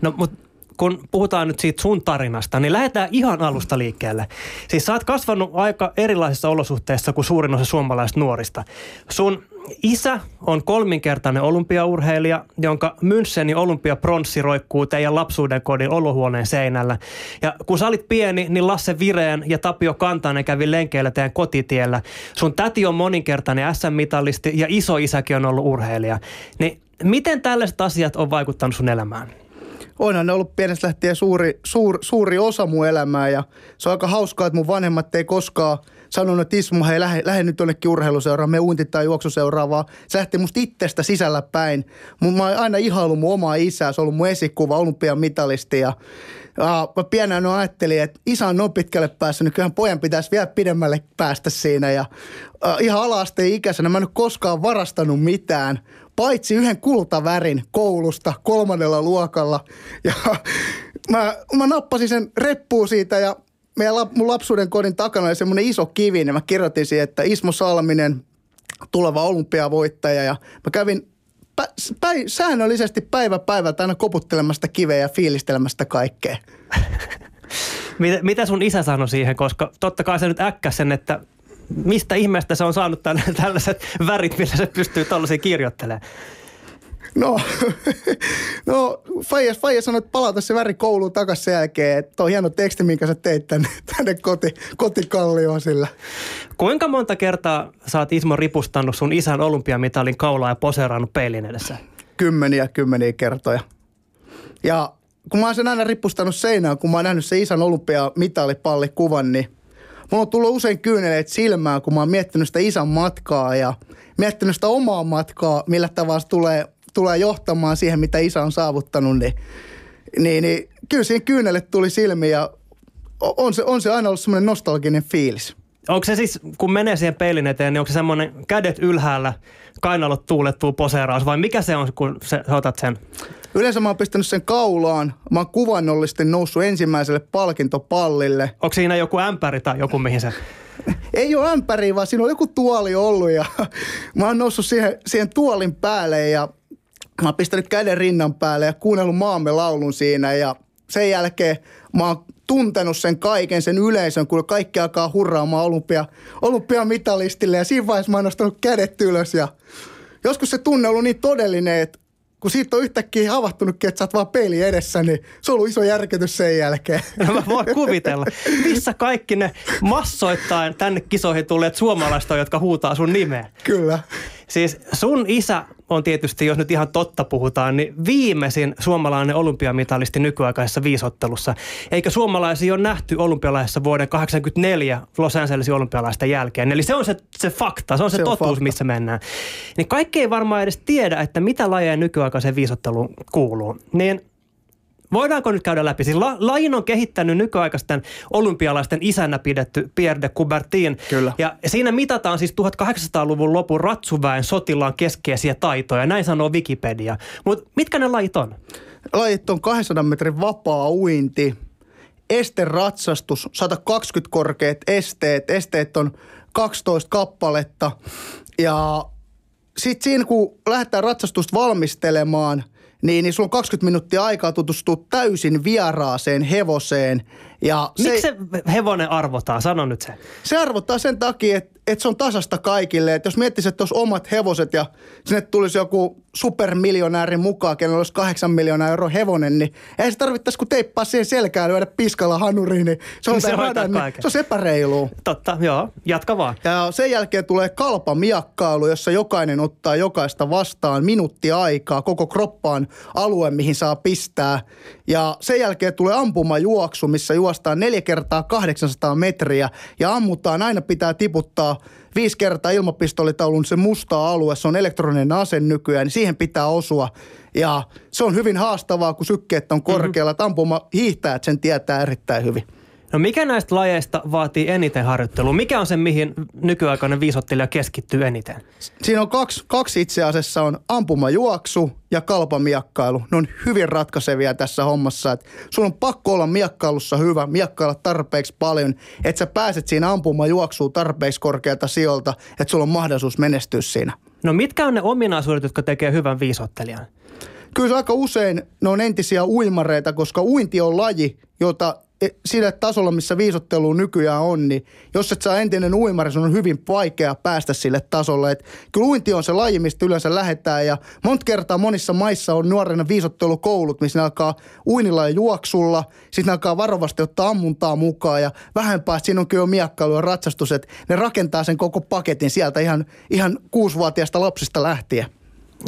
No, 0.03 0.15
mutta 0.17 0.48
kun 0.79 1.09
puhutaan 1.11 1.49
nyt 1.49 1.59
siitä 1.59 1.83
sun 1.83 2.03
tarinasta, 2.03 2.61
niin 2.61 2.73
lähdetään 2.73 3.09
ihan 3.13 3.43
alusta 3.43 3.79
liikkeelle. 3.79 4.27
Siis 4.69 4.87
sä 4.87 4.93
oot 4.93 5.05
kasvanut 5.05 5.51
aika 5.53 5.93
erilaisissa 5.97 6.49
olosuhteissa 6.49 7.13
kuin 7.13 7.25
suurin 7.25 7.55
osa 7.55 7.65
suomalaisista 7.65 8.21
nuorista. 8.21 8.65
Sun 9.11 9.43
isä 9.83 10.21
on 10.47 10.65
kolminkertainen 10.65 11.43
olympiaurheilija, 11.43 12.45
jonka 12.59 12.97
Münchenin 13.03 13.57
olympiapronssi 13.57 14.43
roikkuu 14.43 14.87
teidän 14.87 15.15
lapsuuden 15.15 15.63
kodin 15.63 15.91
olohuoneen 15.91 16.47
seinällä. 16.47 16.99
Ja 17.43 17.55
kun 17.67 17.79
sä 17.79 17.87
olit 17.87 18.09
pieni, 18.09 18.47
niin 18.49 18.67
Lasse 18.67 18.99
Vireen 18.99 19.45
ja 19.47 19.59
Tapio 19.59 19.95
Kantanen 19.95 20.45
kävi 20.45 20.71
lenkeillä 20.71 21.11
teidän 21.11 21.33
kotitiellä. 21.33 22.03
Sun 22.37 22.55
täti 22.55 22.87
on 22.87 22.95
moninkertainen 22.95 23.75
SM-mitallisti 23.75 24.53
ja 24.55 24.67
isoisäkin 24.69 25.37
on 25.37 25.47
ollut 25.47 25.67
urheilija. 25.67 26.19
Niin 26.59 26.81
miten 27.05 27.41
tällaiset 27.41 27.81
asiat 27.81 28.17
on 28.17 28.31
vaikuttanut 28.31 28.77
sun 28.77 28.89
elämään? 28.89 29.48
Onhan 29.99 30.27
ne 30.27 30.33
ollut 30.33 30.57
pienestä 30.57 30.87
lähtien 30.87 31.17
suuri, 31.17 31.61
suur, 31.67 31.99
suuri 32.01 32.39
osa 32.39 32.67
mun 32.67 32.87
elämää 32.87 33.29
ja 33.29 33.45
se 33.79 33.89
on 33.89 33.91
aika 33.93 34.07
hauskaa, 34.07 34.47
että 34.47 34.57
mun 34.57 34.67
vanhemmat 34.67 35.15
ei 35.15 35.25
koskaan 35.25 35.79
sanonut, 36.11 36.41
että 36.41 36.57
Ismo, 36.57 36.85
hei 36.85 37.01
lähde, 37.01 37.23
lähde 37.25 37.43
nyt 37.43 37.59
jonnekin 37.59 37.91
urheiluseuraan, 37.91 38.51
me 38.51 38.61
uinti 38.61 38.85
tai 38.85 39.05
juoksuseuraan, 39.05 39.71
vaan 39.71 39.85
se 40.09 40.19
lähti 40.19 40.39
musta 40.39 40.61
itsestä 40.61 41.03
sisällä 41.03 41.43
päin. 41.43 41.85
Mun, 42.21 42.37
mä 42.37 42.49
oon 42.49 42.57
aina 42.57 42.79
ihailu 42.79 43.17
mun 43.17 43.35
omaa 43.35 43.55
isää, 43.55 43.93
se 43.93 44.01
on 44.01 44.03
ollut 44.03 44.17
mun 44.17 44.29
esikuva, 44.29 44.79
olympian 44.79 45.19
mitalisti 45.19 45.81
ja 45.81 45.93
ja 46.59 46.89
mä 46.97 47.05
pienenä 47.05 47.57
ajattelin, 47.57 48.03
että 48.03 48.21
isä 48.27 48.47
on 48.47 48.57
noin 48.57 48.73
pitkälle 48.73 49.09
päässyt, 49.09 49.45
niin 49.45 49.53
kyllähän 49.53 49.73
pojan 49.73 50.01
pitäisi 50.01 50.31
vielä 50.31 50.47
pidemmälle 50.47 51.03
päästä 51.17 51.51
siinä. 51.51 51.91
Ja 51.91 52.05
äh, 52.67 52.77
ihan 52.81 53.03
alaasteen 53.03 53.53
ikäisenä 53.53 53.89
mä 53.89 53.99
en 53.99 54.05
ole 54.05 54.11
koskaan 54.15 54.63
varastanut 54.63 55.23
mitään, 55.23 55.79
paitsi 56.19 56.55
yhden 56.55 56.81
kultavärin 56.81 57.63
koulusta 57.71 58.33
kolmannella 58.43 59.03
luokalla. 59.03 59.65
Ja 60.05 60.13
mä, 61.13 61.37
mä 61.57 61.67
nappasin 61.67 62.09
sen 62.09 62.33
reppuun 62.37 62.89
siitä 62.89 63.19
ja 63.19 63.37
meidän 63.77 63.95
mun 64.15 64.29
lapsuuden 64.29 64.71
kodin 64.71 64.97
takana 64.97 65.27
oli 65.27 65.35
semmoinen 65.35 65.65
iso 65.65 65.87
kivi, 65.87 66.25
niin 66.25 66.35
mä 66.35 66.41
kirjoitin 66.41 66.87
siihen, 66.87 67.05
että 67.05 67.23
Ismo 67.23 67.53
Salminen, 67.53 68.25
tuleva 68.91 69.23
olympiavoittaja. 69.23 70.23
Ja 70.23 70.37
mä 70.43 70.71
kävin 70.73 71.09
pä, 71.57 71.69
pä, 72.01 72.09
säännöllisesti 72.27 73.01
päivä 73.01 73.39
päivältä 73.39 73.83
aina 73.83 73.95
koputtelemasta 73.95 74.69
kiveä 74.69 74.97
ja 74.97 75.09
fiilistelemästä 75.09 75.85
kaikkea. 75.85 76.37
mitä, 77.99 78.19
mitä 78.23 78.47
sun 78.47 78.63
isä 78.63 78.83
sanoi 78.83 79.09
siihen, 79.09 79.37
koska 79.37 79.73
totta 79.81 80.05
kai 80.05 80.19
se 80.19 80.29
nyt 80.29 80.41
äkkäs 80.41 80.77
sen, 80.77 80.93
että 80.93 81.21
mistä 81.85 82.15
ihmeestä 82.15 82.55
se 82.55 82.65
on 82.65 82.75
saanut 82.75 83.03
tällaiset 83.43 83.85
värit, 84.07 84.39
millä 84.39 84.57
se 84.57 84.67
pystyy 84.67 85.05
tällaisia 85.05 85.39
kirjoittelemaan? 85.39 86.09
No, 87.15 87.41
no 88.67 89.03
Faija, 89.25 89.55
Faija 89.55 89.83
sanoi, 89.83 89.99
että 89.99 90.11
palauta 90.13 90.41
se 90.41 90.55
väri 90.55 90.75
kouluun 90.75 91.13
takaisin 91.13 91.45
sen 91.45 91.55
jälkeen. 91.55 91.99
Että 91.99 92.23
on 92.23 92.29
hieno 92.29 92.51
teksti, 92.51 92.85
minkä 92.85 93.07
sä 93.07 93.15
teit 93.15 93.47
tänne, 93.47 93.69
tänne 93.97 94.15
koti, 94.15 94.55
kotikallioon 94.77 95.61
sillä. 95.61 95.89
Kuinka 96.57 96.89
monta 96.89 97.17
kertaa 97.17 97.73
sä 97.87 97.99
oot 97.99 98.13
Ismo 98.13 98.37
ripustanut 98.37 98.97
sun 98.97 99.13
isän 99.13 99.41
olympiamitalin 99.41 100.17
kaulaa 100.17 100.49
ja 100.49 100.55
poseerannut 100.55 101.13
peilin 101.13 101.47
edessä? 101.47 101.77
Kymmeniä, 102.17 102.69
kymmeniä 102.69 103.13
kertoja. 103.13 103.61
Ja 104.63 104.93
kun 105.31 105.41
mä 105.41 105.47
oon 105.47 105.55
sen 105.55 105.69
aina 105.69 105.85
ripustanut 105.85 106.35
seinään, 106.35 106.79
kun 106.79 106.91
mä 106.91 106.97
oon 106.97 107.05
nähnyt 107.05 107.25
se 107.25 107.39
isän 107.39 107.63
olympiamitalipallikuvan, 107.63 109.33
niin 109.33 109.58
mulla 110.11 110.23
on 110.23 110.29
tullut 110.29 110.57
usein 110.57 110.79
kyyneleet 110.79 111.29
silmään, 111.29 111.83
kun 111.83 111.95
mä 111.95 112.01
oon 112.01 112.11
miettinyt 112.11 112.49
sitä 112.49 112.59
isän 112.59 112.89
matkaa 112.89 113.57
ja 113.57 113.75
miettinyt 114.19 114.55
sitä 114.55 114.69
omaa 114.69 115.05
matkaa, 115.05 115.65
millä 115.67 115.89
tavalla 115.89 116.21
se 116.21 116.29
tulee, 116.29 116.67
tulee 116.95 117.17
johtamaan 117.17 117.77
siihen, 117.77 118.01
mitä 118.01 118.19
isä 118.19 118.43
on 118.43 118.53
saavuttanut, 118.53 119.19
niin, 119.19 119.33
niin, 120.19 120.43
niin 120.43 120.69
kyllä 120.89 121.05
siihen 121.05 121.23
kyynelet 121.23 121.71
tuli 121.71 121.91
silmiin 121.91 122.33
ja 122.33 122.51
on 123.21 123.55
se, 123.55 123.65
on 123.65 123.83
se 123.83 123.91
aina 123.91 124.09
ollut 124.09 124.21
semmoinen 124.21 124.47
nostalginen 124.47 125.03
fiilis. 125.03 125.57
Onko 125.89 126.05
se 126.05 126.17
siis, 126.17 126.41
kun 126.59 126.73
menee 126.73 126.97
siihen 126.97 127.15
peilin 127.15 127.47
eteen, 127.47 127.73
niin 127.73 127.81
onko 127.81 127.89
se 127.89 127.93
semmoinen 127.93 128.33
kädet 128.49 128.79
ylhäällä, 128.79 129.33
kainalot 129.81 130.27
tuulettuu 130.27 130.73
poseeraus 130.73 131.25
vai 131.25 131.37
mikä 131.37 131.63
se 131.63 131.77
on, 131.77 131.93
kun 131.95 132.19
sä 132.25 132.45
otat 132.49 132.79
sen? 132.79 132.99
Yleensä 133.55 133.81
mä 133.81 133.89
oon 133.89 133.97
pistänyt 133.97 134.27
sen 134.27 134.43
kaulaan. 134.43 135.15
Mä 135.31 135.39
oon 135.39 135.49
kuvannollisesti 135.51 136.25
noussut 136.25 136.63
ensimmäiselle 136.63 137.21
palkintopallille. 137.21 138.51
Onko 138.63 138.75
siinä 138.75 138.97
joku 138.97 139.19
ämpäri 139.19 139.61
tai 139.61 139.79
joku 139.79 139.99
mihin 139.99 140.21
se? 140.21 140.33
Ei 141.15 141.35
ole 141.35 141.51
ämpäri, 141.51 141.95
vaan 141.95 142.07
siinä 142.07 142.25
on 142.25 142.31
joku 142.31 142.47
tuoli 142.47 142.95
ollut 142.95 143.31
ja 143.31 143.45
mä 144.17 144.27
oon 144.27 144.39
noussut 144.39 144.67
siihen, 144.67 144.99
siihen 145.07 145.29
tuolin 145.29 145.75
päälle 145.75 146.29
ja 146.29 146.49
mä 147.23 147.29
oon 147.29 147.35
pistänyt 147.35 147.69
käden 147.69 147.99
rinnan 147.99 148.35
päälle 148.35 148.67
ja 148.67 148.73
kuunnellut 148.73 149.17
maamme 149.17 149.51
laulun 149.51 149.93
siinä 149.93 150.35
ja 150.35 150.57
sen 150.91 151.11
jälkeen 151.11 151.57
mä 151.97 152.07
oon 152.07 152.25
tuntenut 152.47 152.97
sen 152.97 153.19
kaiken, 153.19 153.63
sen 153.63 153.79
yleisön, 153.79 154.27
kun 154.27 154.47
kaikki 154.47 154.81
alkaa 154.81 155.11
hurraamaan 155.15 155.67
olympia, 155.67 156.05
olympiamitalistille 156.43 157.57
ja 157.57 157.65
siinä 157.65 157.87
vaiheessa 157.87 158.13
mä 158.13 158.19
oon 158.19 158.25
nostanut 158.25 158.59
kädet 158.61 159.01
ylös 159.01 159.35
ja 159.35 159.49
joskus 160.25 160.51
se 160.51 160.59
tunne 160.59 160.89
on 160.89 160.91
ollut 160.91 161.05
niin 161.05 161.21
todellinen, 161.21 161.81
että 161.81 161.99
kun 162.41 162.51
siitä 162.51 162.77
on 162.77 162.83
yhtäkkiä 162.83 163.33
havahtunutkin, 163.33 163.89
että 163.89 163.99
sä 163.99 164.05
oot 164.05 164.15
vaan 164.15 164.27
peili 164.27 164.63
edessä, 164.63 165.03
niin 165.03 165.19
se 165.41 165.53
on 165.53 165.57
ollut 165.57 165.69
iso 165.69 165.83
järkytys 165.83 166.37
sen 166.37 166.59
jälkeen. 166.59 167.01
No 167.27 167.35
mä 167.35 167.43
voin 167.47 167.67
kuvitella. 167.75 168.25
Missä 168.65 168.95
kaikki 168.95 169.37
ne 169.37 169.53
massoittain 169.81 170.75
tänne 170.75 171.01
kisoihin 171.01 171.47
tulleet 171.47 171.75
suomalaiset 171.75 172.31
on, 172.31 172.39
jotka 172.39 172.59
huutaa 172.59 172.95
sun 172.95 173.13
nimeä? 173.13 173.51
Kyllä. 173.65 173.99
Siis 174.49 174.77
sun 174.93 175.25
isä 175.29 175.65
on 175.89 176.05
tietysti, 176.05 176.47
jos 176.47 176.59
nyt 176.59 176.71
ihan 176.71 176.89
totta 176.89 177.25
puhutaan, 177.25 177.77
niin 177.77 177.95
viimeisin 178.07 178.75
suomalainen 178.79 179.37
olympiamitalisti 179.37 180.21
nykyaikaisessa 180.21 180.83
viisottelussa. 180.83 181.55
Eikä 181.91 182.11
suomalaisia 182.11 182.75
ole 182.75 182.83
nähty 182.83 183.17
olympialaisessa 183.19 183.85
vuoden 183.85 184.09
1984 184.09 185.01
Los 185.19 185.37
Angelesin 185.37 185.75
olympialaisten 185.75 186.31
jälkeen. 186.31 186.73
Eli 186.73 186.83
se 186.83 186.95
on 186.95 187.05
se, 187.05 187.17
se 187.39 187.51
fakta, 187.51 187.97
se 187.97 188.05
on 188.05 188.11
se, 188.11 188.17
se 188.17 188.23
totuus, 188.23 188.41
on 188.41 188.49
fakta. 188.49 188.63
missä 188.63 188.85
mennään. 188.85 189.21
Niin 189.77 189.89
kaikki 189.89 190.21
ei 190.21 190.31
varmaan 190.31 190.63
edes 190.63 190.77
tiedä, 190.77 191.21
että 191.21 191.41
mitä 191.41 191.71
lajeja 191.71 191.97
nykyaikaiseen 191.97 192.57
viisotteluun 192.57 193.15
kuuluu. 193.33 193.77
Niin 193.93 194.21
Voidaanko 195.13 195.53
nyt 195.53 195.63
käydä 195.63 195.85
läpi? 195.85 196.05
Siis 196.05 196.17
la, 196.17 196.37
lajin 196.39 196.75
on 196.75 196.85
kehittänyt 196.85 197.37
nykyaikaisten 197.37 198.03
olympialaisten 198.33 198.99
isänä 199.03 199.39
pidetty 199.39 199.91
Pierre 199.95 200.23
de 200.23 200.29
Coubertin. 200.29 200.99
Kyllä. 201.11 201.33
Ja 201.39 201.57
siinä 201.67 201.93
mitataan 201.93 202.39
siis 202.39 202.55
1800-luvun 202.61 203.53
lopun 203.53 203.81
ratsuväen 203.81 204.45
sotilaan 204.45 204.95
keskeisiä 204.95 205.55
taitoja. 205.55 206.07
Näin 206.07 206.25
sanoo 206.25 206.53
Wikipedia. 206.53 207.17
Mutta 207.45 207.71
mitkä 207.77 207.99
ne 207.99 208.09
lajit 208.09 208.37
on? 208.37 208.55
Lajit 209.13 209.51
on 209.51 209.61
200 209.61 210.03
metrin 210.03 210.41
vapaa 210.41 210.91
uinti, 210.91 211.55
esteratsastus, 212.31 213.49
120 213.53 214.31
korkeat 214.31 214.79
esteet. 214.87 215.51
Esteet 215.51 215.97
on 215.97 216.13
12 216.53 217.09
kappaletta. 217.09 217.91
Ja 218.59 219.05
sitten 219.79 220.05
siinä, 220.05 220.25
kun 220.25 220.55
lähdetään 220.69 221.05
ratsastusta 221.05 221.59
valmistelemaan– 221.59 222.65
niin, 223.03 223.23
niin 223.23 223.33
sulla 223.33 223.47
on 223.47 223.51
20 223.51 223.85
minuuttia 223.85 224.25
aikaa 224.25 224.53
tutustua 224.53 225.05
täysin 225.11 225.65
vieraaseen 225.65 226.43
hevoseen 226.43 227.23
Ja 227.63 227.93
Miksi 227.99 228.21
se 228.21 228.37
hevonen 228.73 229.11
arvotaan? 229.11 229.63
Sano 229.63 229.87
nyt 229.87 230.03
se. 230.03 230.15
Se 230.45 230.57
arvottaa 230.57 230.99
sen 230.99 231.19
takia, 231.19 231.57
että, 231.57 231.81
että 231.87 232.03
se 232.03 232.09
on 232.09 232.17
tasasta 232.17 232.59
kaikille. 232.59 233.15
Että 233.15 233.27
jos 233.27 233.37
miettisit, 233.37 233.69
että 233.69 233.83
olisi 233.83 233.95
omat 233.97 234.31
hevoset 234.31 234.73
ja 234.73 234.87
sinne 235.25 235.41
tulisi 235.41 235.79
joku 235.79 236.23
supermiljonääri 236.35 237.37
mukaan, 237.37 237.77
kenellä 237.77 237.97
olisi 237.97 238.13
kahdeksan 238.13 238.51
miljoonaa 238.51 238.89
euroa 238.89 239.09
hevonen, 239.09 239.59
niin 239.59 239.73
ei 239.99 240.13
se 240.13 240.19
tarvittaisi 240.19 240.59
kun 240.59 240.69
teippaa 240.69 241.05
siihen 241.05 241.25
selkään 241.25 241.71
lyödä 241.71 241.87
piskalla 241.87 242.39
hanuriin, 242.39 242.87
niin 242.87 242.99
se 243.21 243.31
on, 243.31 243.41
Se 243.41 243.49
se, 243.49 243.57
radan, 243.57 243.93
niin 243.93 244.13
se 244.19 244.39
on 244.39 244.41
epäreilu. 244.41 245.11
Totta, 245.25 245.57
joo. 245.61 245.89
Jatka 246.05 246.37
vaan. 246.37 246.55
Ja 246.65 246.89
sen 246.91 247.11
jälkeen 247.11 247.45
tulee 247.45 247.69
kalpamiakkailu, 247.69 248.87
jossa 248.87 249.11
jokainen 249.11 249.61
ottaa 249.61 249.97
jokaista 249.97 250.51
vastaan 250.51 251.05
minuutti 251.05 251.53
aikaa. 251.53 252.03
Koko 252.03 252.27
kroppaan 252.27 252.89
alue, 253.15 253.51
mihin 253.51 253.75
saa 253.75 253.97
pistää. 253.97 254.61
Ja 255.07 255.37
sen 255.41 255.61
jälkeen 255.61 255.95
tulee 255.95 256.15
ampumajuoksu, 256.15 257.09
missä 257.09 257.35
juostaan 257.49 257.81
neljä 257.81 258.01
kertaa 258.01 258.43
800 258.43 259.15
metriä. 259.15 259.69
Ja 260.01 260.15
ammutaan, 260.15 260.63
aina 260.63 260.81
pitää 260.81 261.15
tiputtaa 261.15 261.79
viisi 262.15 262.39
kertaa 262.39 262.71
ilmapistolitaulun 262.71 263.65
se 263.65 263.77
musta 263.77 264.29
alue. 264.31 264.57
Se 264.57 264.69
on 264.69 264.77
elektroninen 264.77 265.33
ase 265.33 265.61
nykyään, 265.61 266.07
niin 266.07 266.13
siihen 266.13 266.37
pitää 266.37 266.67
osua. 266.67 267.09
Ja 267.55 267.83
se 268.13 268.25
on 268.25 268.35
hyvin 268.35 268.57
haastavaa, 268.57 269.15
kun 269.15 269.27
sykkeet 269.27 269.73
on 269.73 269.83
korkealla. 269.83 270.33
Mm-hmm. 270.33 270.45
Ampuma 270.45 270.89
hiihtäjät 270.95 271.45
sen 271.45 271.61
tietää 271.61 272.03
erittäin 272.03 272.45
hyvin. 272.45 272.67
No 273.13 273.19
mikä 273.19 273.45
näistä 273.45 273.75
lajeista 273.75 274.23
vaatii 274.31 274.71
eniten 274.71 275.05
harjoittelua? 275.05 275.53
Mikä 275.53 275.81
on 275.81 275.87
se, 275.87 275.97
mihin 275.97 276.35
nykyaikainen 276.55 277.21
viisottelija 277.21 277.67
keskittyy 277.67 278.27
eniten? 278.27 278.57
Siinä 279.03 279.21
on 279.21 279.29
kaksi, 279.29 279.65
kaksi 279.67 280.01
itse 280.01 280.23
asiassa 280.23 280.63
on 280.63 280.79
ampumajuoksu 280.89 281.91
ja 282.11 282.21
kalpamiakkailu. 282.21 283.23
Ne 283.31 283.37
on 283.37 283.49
hyvin 283.67 283.89
ratkaisevia 283.89 284.55
tässä 284.55 284.85
hommassa. 284.85 285.33
Et 285.33 285.45
sun 285.71 285.85
on 285.85 285.93
pakko 285.93 286.33
olla 286.33 286.47
miakkailussa 286.47 287.17
hyvä, 287.17 287.47
miakkailla 287.47 287.95
tarpeeksi 287.95 288.55
paljon, 288.59 288.95
että 289.25 289.39
sä 289.39 289.47
pääset 289.47 289.89
siinä 289.89 290.13
ampumajuoksuun 290.13 290.93
tarpeeksi 290.93 291.41
korkealta 291.41 291.87
sijoilta, 291.87 292.35
että 292.51 292.71
sulla 292.71 292.83
on 292.83 292.89
mahdollisuus 292.89 293.39
menestyä 293.39 293.81
siinä. 293.81 294.13
No 294.43 294.53
mitkä 294.53 294.87
on 294.87 294.95
ne 294.95 295.03
ominaisuudet, 295.03 295.63
jotka 295.63 295.83
tekee 295.83 296.13
hyvän 296.13 296.41
viisottelijan? 296.41 297.07
Kyllä 297.75 297.89
se 297.89 297.95
aika 297.95 298.13
usein 298.13 298.63
ne 298.83 298.89
on 298.89 299.01
entisiä 299.01 299.45
uimareita, 299.45 300.13
koska 300.13 300.43
uinti 300.43 300.81
on 300.81 300.97
laji, 300.97 301.39
jota 301.61 301.97
sillä 302.47 302.73
tasolla, 302.73 303.11
missä 303.11 303.37
viisottelu 303.37 303.93
nykyään 303.93 304.43
on, 304.43 304.69
niin 304.69 304.85
jos 305.15 305.33
et 305.33 305.43
saa 305.43 305.61
entinen 305.61 305.95
uimari, 305.95 306.33
sun 306.33 306.45
on 306.45 306.53
hyvin 306.53 306.83
vaikea 306.89 307.35
päästä 307.35 307.73
sille 307.73 308.01
tasolle. 308.01 308.51
Et 308.51 308.65
kyllä 308.93 309.07
uinti 309.07 309.33
on 309.33 309.45
se 309.45 309.53
laji, 309.53 309.79
mistä 309.79 310.07
yleensä 310.07 310.35
lähdetään 310.35 310.87
ja 310.87 310.97
monta 311.25 311.45
kertaa 311.45 311.79
monissa 311.79 312.13
maissa 312.13 312.55
on 312.55 312.69
nuorena 312.69 313.09
viisottelukoulut, 313.09 314.01
missä 314.01 314.19
ne 314.19 314.23
alkaa 314.23 314.55
uinilla 314.87 315.29
ja 315.29 315.35
juoksulla, 315.35 316.05
sitten 316.31 316.53
alkaa 316.53 316.77
varovasti 316.77 317.23
ottaa 317.23 317.49
ammuntaa 317.49 317.97
mukaan 317.97 318.43
ja 318.43 318.51
vähän 318.75 319.03
päästä 319.03 319.27
siinä 319.27 319.41
on 319.41 319.49
kyllä 319.49 319.67
miakkailu 319.67 320.15
ja 320.15 320.21
ratsastus, 320.21 320.73
että 320.73 320.89
ne 321.09 321.17
rakentaa 321.17 321.65
sen 321.65 321.77
koko 321.77 322.01
paketin 322.01 322.51
sieltä 322.51 322.81
ihan, 322.81 323.05
ihan 323.31 323.59
kuusivuotiaasta 323.71 324.41
lapsista 324.41 324.83
lähtien. 324.83 325.27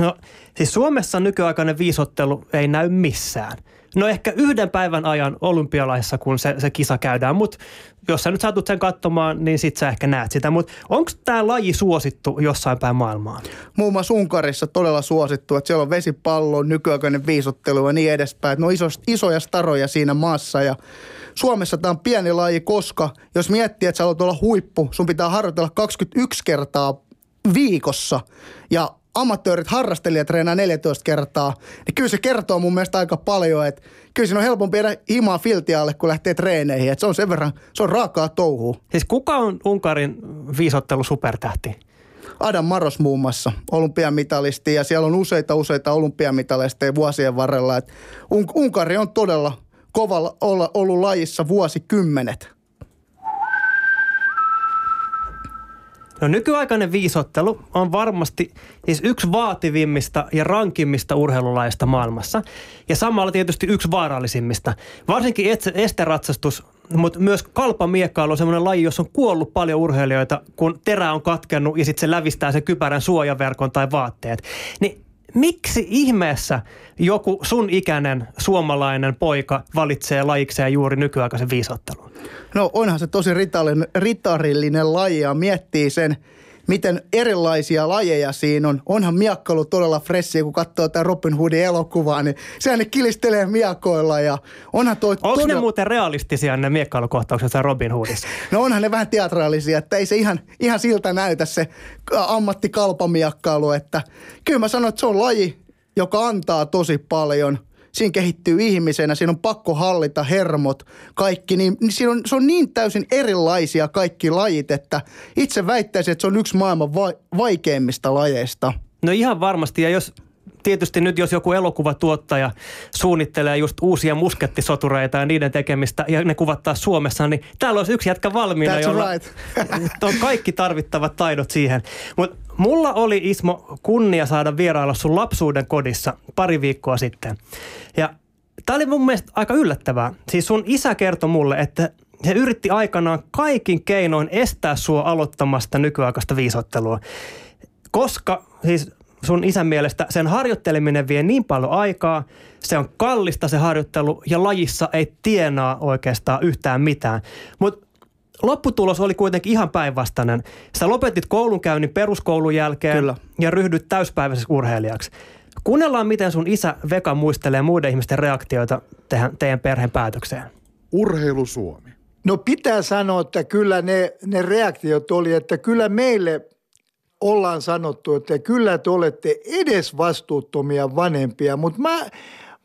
No 0.00 0.16
siis 0.56 0.72
Suomessa 0.72 1.20
nykyaikainen 1.20 1.78
viisottelu 1.78 2.44
ei 2.52 2.68
näy 2.68 2.88
missään. 2.88 3.58
No 3.97 4.09
ehkä 4.09 4.32
yhden 4.37 4.70
päivän 4.70 5.04
ajan 5.04 5.37
olympialaisissa, 5.40 6.18
kun 6.18 6.38
se, 6.38 6.54
se 6.59 6.70
kisa 6.70 6.99
käydään, 6.99 7.37
mutta 7.37 7.59
jos 8.09 8.23
sä 8.23 8.30
nyt 8.30 8.40
saatut 8.40 8.66
sen 8.66 8.78
katsomaan, 8.78 9.44
niin 9.44 9.59
sit 9.59 9.76
sä 9.76 9.88
ehkä 9.88 10.06
näet 10.06 10.32
sitä. 10.32 10.50
Mutta 10.50 10.73
onko 10.88 11.11
tämä 11.25 11.47
laji 11.47 11.73
suosittu 11.73 12.38
jossain 12.40 12.78
päin 12.78 12.97
maailmaa? 12.97 13.40
muun 13.76 13.92
muassa 13.92 14.14
Unkarissa 14.14 14.66
todella 14.66 15.02
suosittu, 15.02 15.56
että 15.56 15.66
siellä 15.66 15.82
on 15.82 15.90
vesipallo, 15.90 16.62
nykyaikainen 16.62 17.26
viisottelu 17.26 17.87
ja 17.87 17.92
niin 17.92 18.12
edespäin. 18.12 18.61
Ne 18.61 18.66
on 18.66 18.73
iso, 18.73 18.87
isoja 19.06 19.40
staroja 19.40 19.88
siinä 19.88 20.14
maassa 20.14 20.62
ja 20.62 20.76
Suomessa 21.35 21.78
tämä 21.78 21.90
on 21.90 21.99
pieni 21.99 22.32
laji, 22.32 22.61
koska 22.61 23.11
jos 23.35 23.50
miettii, 23.50 23.88
että 23.88 23.97
sä 23.97 24.04
haluat 24.04 24.20
olla 24.20 24.38
huippu, 24.40 24.88
sun 24.90 25.06
pitää 25.06 25.28
harjoitella 25.28 25.70
21 25.75 26.42
kertaa 26.44 27.00
viikossa 27.54 28.20
ja 28.70 28.90
amatöörit, 29.14 29.67
harrastelijat 29.67 30.26
treenaa 30.26 30.55
14 30.55 31.02
kertaa, 31.05 31.55
niin 31.87 31.95
kyllä 31.95 32.09
se 32.09 32.19
kertoo 32.19 32.59
mun 32.59 32.75
mielestä 32.75 32.99
aika 32.99 33.17
paljon, 33.17 33.67
että 33.67 33.83
kyllä 34.14 34.26
siinä 34.26 34.38
on 34.38 34.45
helpompi 34.45 34.76
jäädä 34.76 34.97
himaa 35.11 35.38
filtialle, 35.38 35.95
kun 35.95 36.09
lähtee 36.09 36.35
treeneihin, 36.35 36.93
että 36.93 37.00
se 37.00 37.07
on 37.07 37.14
sen 37.14 37.29
verran, 37.29 37.52
se 37.75 37.83
on 37.83 37.88
raakaa 37.88 38.29
touhua. 38.29 38.75
Siis 38.90 39.05
kuka 39.05 39.37
on 39.37 39.59
Unkarin 39.64 40.17
viisottelu 40.59 41.05
supertähti? 41.05 41.81
Adam 42.40 42.64
Maros 42.64 42.99
muun 42.99 43.21
muassa, 43.21 43.52
olympiamitalisti, 43.71 44.75
ja 44.75 44.85
siellä 44.85 45.07
on 45.07 45.14
useita 45.14 45.55
useita 45.55 45.92
olympiamitalisteja 45.92 46.94
vuosien 46.94 47.37
varrella. 47.37 47.77
Et 47.77 47.92
Un- 48.31 48.46
Unkari 48.55 48.96
on 48.96 49.09
todella 49.09 49.59
kovalla 49.92 50.37
olla 50.40 50.70
ollut 50.75 50.99
lajissa 50.99 51.49
vuosikymmenet. 51.49 52.60
No 56.20 56.28
nykyaikainen 56.28 56.92
viisottelu 56.92 57.61
on 57.74 57.92
varmasti 57.92 58.50
siis 58.85 59.00
yksi 59.04 59.33
vaativimmista 59.33 60.26
ja 60.33 60.44
rankimmista 60.44 61.16
urheilulajeista 61.16 61.87
maailmassa. 61.87 62.42
Ja 62.88 62.96
samalla 62.96 63.33
tietysti 63.33 63.66
yksi 63.66 63.90
vaarallisimmista. 63.90 64.74
Varsinkin 65.09 65.46
esteratsastus, 65.74 66.62
mutta 66.94 67.18
myös 67.18 67.42
kalpamiekkailu 67.42 68.33
on 68.33 68.38
semmoinen 68.38 68.64
laji, 68.64 68.83
jossa 68.83 69.02
on 69.02 69.11
kuollut 69.12 69.52
paljon 69.52 69.80
urheilijoita, 69.80 70.42
kun 70.56 70.80
terä 70.85 71.12
on 71.12 71.22
katkennut 71.22 71.78
ja 71.78 71.85
sitten 71.85 72.00
se 72.00 72.11
lävistää 72.11 72.52
sen 72.52 72.62
kypärän 72.62 73.00
suojaverkon 73.00 73.70
tai 73.70 73.90
vaatteet. 73.90 74.42
Niin 74.80 75.04
miksi 75.35 75.87
ihmeessä 75.88 76.61
joku 76.99 77.38
sun 77.43 77.71
ikäinen 77.71 78.29
suomalainen 78.38 79.14
poika 79.14 79.62
valitsee 79.75 80.23
lajikseen 80.23 80.73
juuri 80.73 80.97
nykyaikaisen 80.97 81.51
viisottelun? 81.51 82.11
No 82.55 82.71
onhan 82.73 82.99
se 82.99 83.07
tosi 83.07 83.31
ritarillinen, 83.95 84.93
laji 84.93 85.21
ja 85.21 85.35
miettii 85.35 85.90
sen, 85.90 86.16
miten 86.70 87.02
erilaisia 87.12 87.88
lajeja 87.88 88.33
siinä 88.33 88.68
on. 88.68 88.83
Onhan 88.87 89.14
miakkailu 89.14 89.64
todella 89.64 90.00
freshiä, 90.00 90.42
kun 90.42 90.52
katsoo 90.52 90.88
tätä 90.88 91.02
Robin 91.02 91.37
Hoodin 91.37 91.64
elokuvaa, 91.64 92.22
niin 92.22 92.37
sehän 92.59 92.78
ne 92.78 92.85
kilistelee 92.85 93.46
miakkoilla 93.46 94.20
ja 94.20 94.38
onhan 94.72 94.96
toi 94.96 95.16
Onko 95.22 95.37
ne 95.37 95.42
todella... 95.42 95.61
muuten 95.61 95.87
realistisia 95.87 96.56
ne 96.56 96.70
miekkailukohtaukset 96.70 97.54
Robin 97.54 97.92
Hoodissa? 97.92 98.28
No 98.50 98.62
onhan 98.62 98.83
ne 98.83 98.90
vähän 98.90 99.09
teatraalisia, 99.09 99.78
että 99.78 99.96
ei 99.96 100.06
se 100.06 100.16
ihan, 100.16 100.40
ihan 100.61 100.78
siltä 100.78 101.12
näytä 101.12 101.44
se 101.44 101.68
ammattikalpamiakkailu, 102.16 103.70
että 103.70 104.02
kyllä 104.44 104.59
mä 104.59 104.68
sanon, 104.68 104.88
että 104.88 105.00
se 105.00 105.06
on 105.06 105.18
laji, 105.18 105.59
joka 105.96 106.26
antaa 106.26 106.66
tosi 106.66 106.98
paljon. 106.98 107.59
Siinä 107.92 108.12
kehittyy 108.12 108.62
ihmisenä, 108.62 109.14
siinä 109.14 109.31
on 109.31 109.38
pakko 109.38 109.74
hallita 109.74 110.22
hermot, 110.22 110.83
kaikki, 111.14 111.57
niin, 111.57 111.76
niin 111.81 111.92
siinä 111.92 112.12
on, 112.12 112.20
se 112.26 112.37
on 112.37 112.46
niin 112.46 112.72
täysin 112.72 113.07
erilaisia 113.11 113.88
kaikki 113.88 114.31
lajit, 114.31 114.70
että 114.70 115.00
itse 115.37 115.66
väittäisin, 115.66 116.12
että 116.12 116.20
se 116.22 116.26
on 116.26 116.37
yksi 116.37 116.57
maailman 116.57 116.94
va- 116.94 117.12
vaikeimmista 117.37 118.14
lajeista. 118.14 118.72
No 119.03 119.12
ihan 119.12 119.40
varmasti, 119.40 119.83
ja 119.83 119.88
jos 119.88 120.12
tietysti 120.62 121.00
nyt 121.00 121.18
jos 121.18 121.33
joku 121.33 121.53
elokuvatuottaja 121.53 122.50
suunnittelee 122.96 123.57
just 123.57 123.76
uusia 123.83 124.14
muskettisotureita 124.14 125.18
ja 125.18 125.26
niiden 125.26 125.50
tekemistä 125.50 126.05
ja 126.09 126.24
ne 126.24 126.35
kuvattaa 126.35 126.74
Suomessa, 126.74 127.29
niin 127.29 127.42
täällä 127.59 127.81
olisi 127.81 127.92
yksi 127.92 128.09
jätkä 128.09 128.33
valmiina, 128.33 128.76
That's 128.76 128.83
jolla 128.83 129.12
right. 129.12 129.29
on 130.03 130.14
kaikki 130.20 130.53
tarvittavat 130.53 131.16
taidot 131.16 131.50
siihen. 131.50 131.83
Mutta 132.16 132.37
mulla 132.57 132.92
oli 132.92 133.20
Ismo 133.22 133.79
kunnia 133.83 134.26
saada 134.26 134.57
vierailla 134.57 134.94
sun 134.94 135.16
lapsuuden 135.16 135.66
kodissa 135.66 136.16
pari 136.37 136.61
viikkoa 136.61 136.96
sitten. 136.96 137.38
Ja 137.96 138.14
tämä 138.66 138.76
oli 138.76 138.87
mun 138.87 139.07
mielestä 139.07 139.33
aika 139.35 139.55
yllättävää. 139.55 140.14
Siis 140.29 140.46
sun 140.46 140.62
isä 140.66 140.94
kertoi 140.94 141.31
mulle, 141.31 141.57
että 141.57 141.90
se 142.24 142.33
yritti 142.33 142.70
aikanaan 142.70 143.22
kaikin 143.31 143.85
keinoin 143.85 144.29
estää 144.33 144.76
sua 144.76 145.03
aloittamasta 145.03 145.79
nykyaikaista 145.79 146.37
viisottelua. 146.37 147.00
Koska 147.90 148.44
siis 148.66 148.90
sun 149.24 149.44
isän 149.44 149.66
mielestä 149.66 150.07
sen 150.11 150.26
harjoitteleminen 150.26 151.09
vie 151.09 151.22
niin 151.22 151.44
paljon 151.44 151.70
aikaa, 151.70 152.24
se 152.61 152.79
on 152.79 152.88
kallista 152.96 153.48
se 153.48 153.57
harjoittelu 153.57 154.22
ja 154.26 154.42
lajissa 154.42 154.88
ei 154.92 155.12
tienaa 155.22 155.79
oikeastaan 155.81 156.42
yhtään 156.42 156.81
mitään. 156.81 157.20
Mutta 157.59 157.87
lopputulos 158.42 159.00
oli 159.00 159.14
kuitenkin 159.14 159.53
ihan 159.53 159.70
päinvastainen. 159.70 160.42
Sä 160.79 160.88
lopetit 160.88 161.26
koulunkäynnin 161.26 161.90
peruskoulun 161.90 162.55
jälkeen 162.55 162.96
Kyllä. 162.96 163.14
ja 163.38 163.50
ryhdyt 163.50 163.88
täyspäiväiseksi 163.88 164.53
urheilijaksi. 164.53 165.11
Kuunnellaan, 165.64 166.07
miten 166.07 166.33
sun 166.33 166.46
isä 166.46 166.77
Veka 166.90 167.14
muistelee 167.14 167.62
muiden 167.62 167.90
ihmisten 167.90 168.18
reaktioita 168.18 168.81
tehän, 169.09 169.37
teidän 169.37 169.61
perheen 169.61 169.90
päätökseen. 169.90 170.42
Urheilu 170.92 171.46
Suomi. 171.46 171.90
No 172.25 172.37
pitää 172.37 172.83
sanoa, 172.83 173.20
että 173.20 173.44
kyllä 173.44 173.83
ne, 173.83 174.12
ne 174.27 174.42
reaktiot 174.42 175.11
oli, 175.11 175.33
että 175.33 175.59
kyllä 175.59 175.88
meille 175.88 176.49
ollaan 177.20 177.62
sanottu, 177.62 178.14
että 178.14 178.38
kyllä 178.38 178.79
te 178.79 178.90
olette 178.90 179.40
edes 179.46 179.96
vastuuttomia 179.96 180.96
vanhempia, 180.96 181.57
mutta 181.57 181.81
mä, 181.81 182.07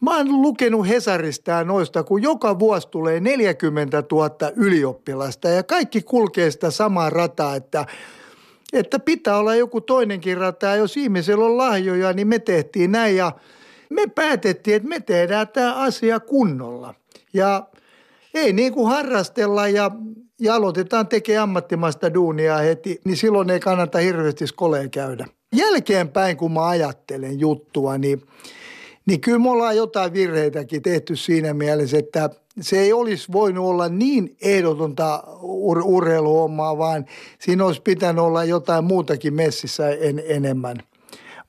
mä 0.01 0.17
oon 0.17 0.41
lukenut 0.41 0.88
Hesarista 0.88 1.51
ja 1.51 1.63
noista, 1.63 2.03
kun 2.03 2.21
joka 2.21 2.60
vuosi 2.60 2.88
tulee 2.88 3.19
40 3.19 4.03
000 4.12 4.29
ylioppilasta 4.55 5.49
ja 5.49 5.63
kaikki 5.63 6.01
kulkee 6.01 6.51
sitä 6.51 6.71
samaa 6.71 7.10
rataa, 7.10 7.55
että 7.55 7.86
että 8.73 8.99
pitää 8.99 9.38
olla 9.38 9.56
joku 9.56 9.82
toinenkin 9.82 10.38
rata. 10.38 10.75
Jos 10.75 10.97
ihmisellä 10.97 11.45
on 11.45 11.58
lahjoja, 11.58 12.13
niin 12.13 12.28
me 12.28 12.39
tehtiin 12.39 12.91
näin 12.91 13.15
ja 13.15 13.32
me 13.89 14.08
päätettiin, 14.08 14.75
että 14.75 14.89
me 14.89 14.99
tehdään 14.99 15.47
tämä 15.47 15.75
asia 15.75 16.19
kunnolla. 16.19 16.93
Ja 17.34 17.67
ei 18.34 18.54
niin 18.54 18.73
kuin 18.73 18.88
harrastella 18.88 19.67
ja, 19.67 19.91
ja 20.39 20.56
aloitetaan 20.56 21.08
tekemään 21.08 21.43
ammattimaista 21.43 22.13
duunia 22.13 22.58
heti, 22.58 23.01
niin 23.06 23.17
silloin 23.17 23.49
ei 23.49 23.60
kannata 23.60 23.97
hirveästi 23.97 24.47
skoleen 24.47 24.91
käydä. 24.91 25.25
Jälkeenpäin, 25.56 26.38
kun 26.38 26.51
mä 26.51 26.67
ajattelen 26.67 27.39
juttua, 27.39 27.97
niin, 27.97 28.21
niin 29.06 29.21
kyllä 29.21 29.39
me 29.39 29.49
ollaan 29.49 29.78
jotain 29.78 30.13
virheitäkin 30.13 30.82
tehty 30.82 31.15
siinä 31.15 31.54
mielessä, 31.54 31.97
että 31.97 32.30
se 32.61 32.79
ei 32.79 32.93
olisi 32.93 33.31
voinut 33.31 33.65
olla 33.65 33.89
niin 33.89 34.35
ehdotonta 34.41 35.23
ur- 35.41 35.83
urheiluhommaa, 35.85 36.77
vaan 36.77 37.05
siinä 37.39 37.65
olisi 37.65 37.81
pitänyt 37.81 38.23
olla 38.23 38.43
jotain 38.43 38.83
muutakin 38.83 39.33
messissä 39.33 39.89
en, 39.89 40.23
enemmän. 40.25 40.77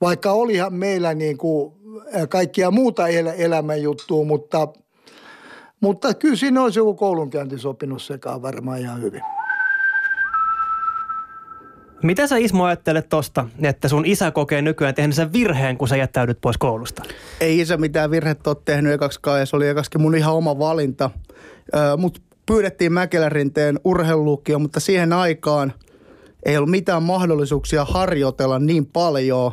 Vaikka 0.00 0.32
olihan 0.32 0.74
meillä 0.74 1.14
niin 1.14 1.38
kuin 1.38 1.74
kaikkia 2.28 2.70
muuta 2.70 3.08
el- 3.08 3.32
elämän 3.36 3.82
juttua, 3.82 4.24
mutta, 4.24 4.68
mutta 5.80 6.14
kyllä 6.14 6.36
siinä 6.36 6.62
olisi 6.62 6.78
joku 6.78 6.94
koulunkäynti 6.94 7.58
sopinut 7.58 8.02
sekaan 8.02 8.42
varmaan 8.42 8.80
ihan 8.80 9.02
hyvin. 9.02 9.22
Mitä 12.02 12.26
sä 12.26 12.36
Ismo 12.36 12.64
ajattelet 12.64 13.08
tosta, 13.08 13.48
että 13.62 13.88
sun 13.88 14.06
isä 14.06 14.30
kokee 14.30 14.62
nykyään 14.62 15.12
sen 15.12 15.32
virheen, 15.32 15.78
kun 15.78 15.88
sä 15.88 15.96
jättäydyt 15.96 16.40
pois 16.40 16.58
koulusta? 16.58 17.02
Ei 17.40 17.60
isä 17.60 17.76
mitään 17.76 18.10
virhettä 18.10 18.50
ole 18.50 18.56
tehnyt 18.64 18.92
ekaksikaan 18.92 19.40
ja 19.40 19.46
se 19.46 19.56
oli 19.56 19.68
ekaksikin 19.68 20.00
mun 20.00 20.14
ihan 20.14 20.34
oma 20.34 20.58
valinta. 20.58 21.10
Mut 21.96 22.22
pyydettiin 22.46 22.92
Mäkelärinteen 22.92 23.80
urheilulukio, 23.84 24.58
mutta 24.58 24.80
siihen 24.80 25.12
aikaan 25.12 25.72
ei 26.46 26.56
ollut 26.56 26.70
mitään 26.70 27.02
mahdollisuuksia 27.02 27.84
harjoitella 27.84 28.58
niin 28.58 28.86
paljon 28.86 29.52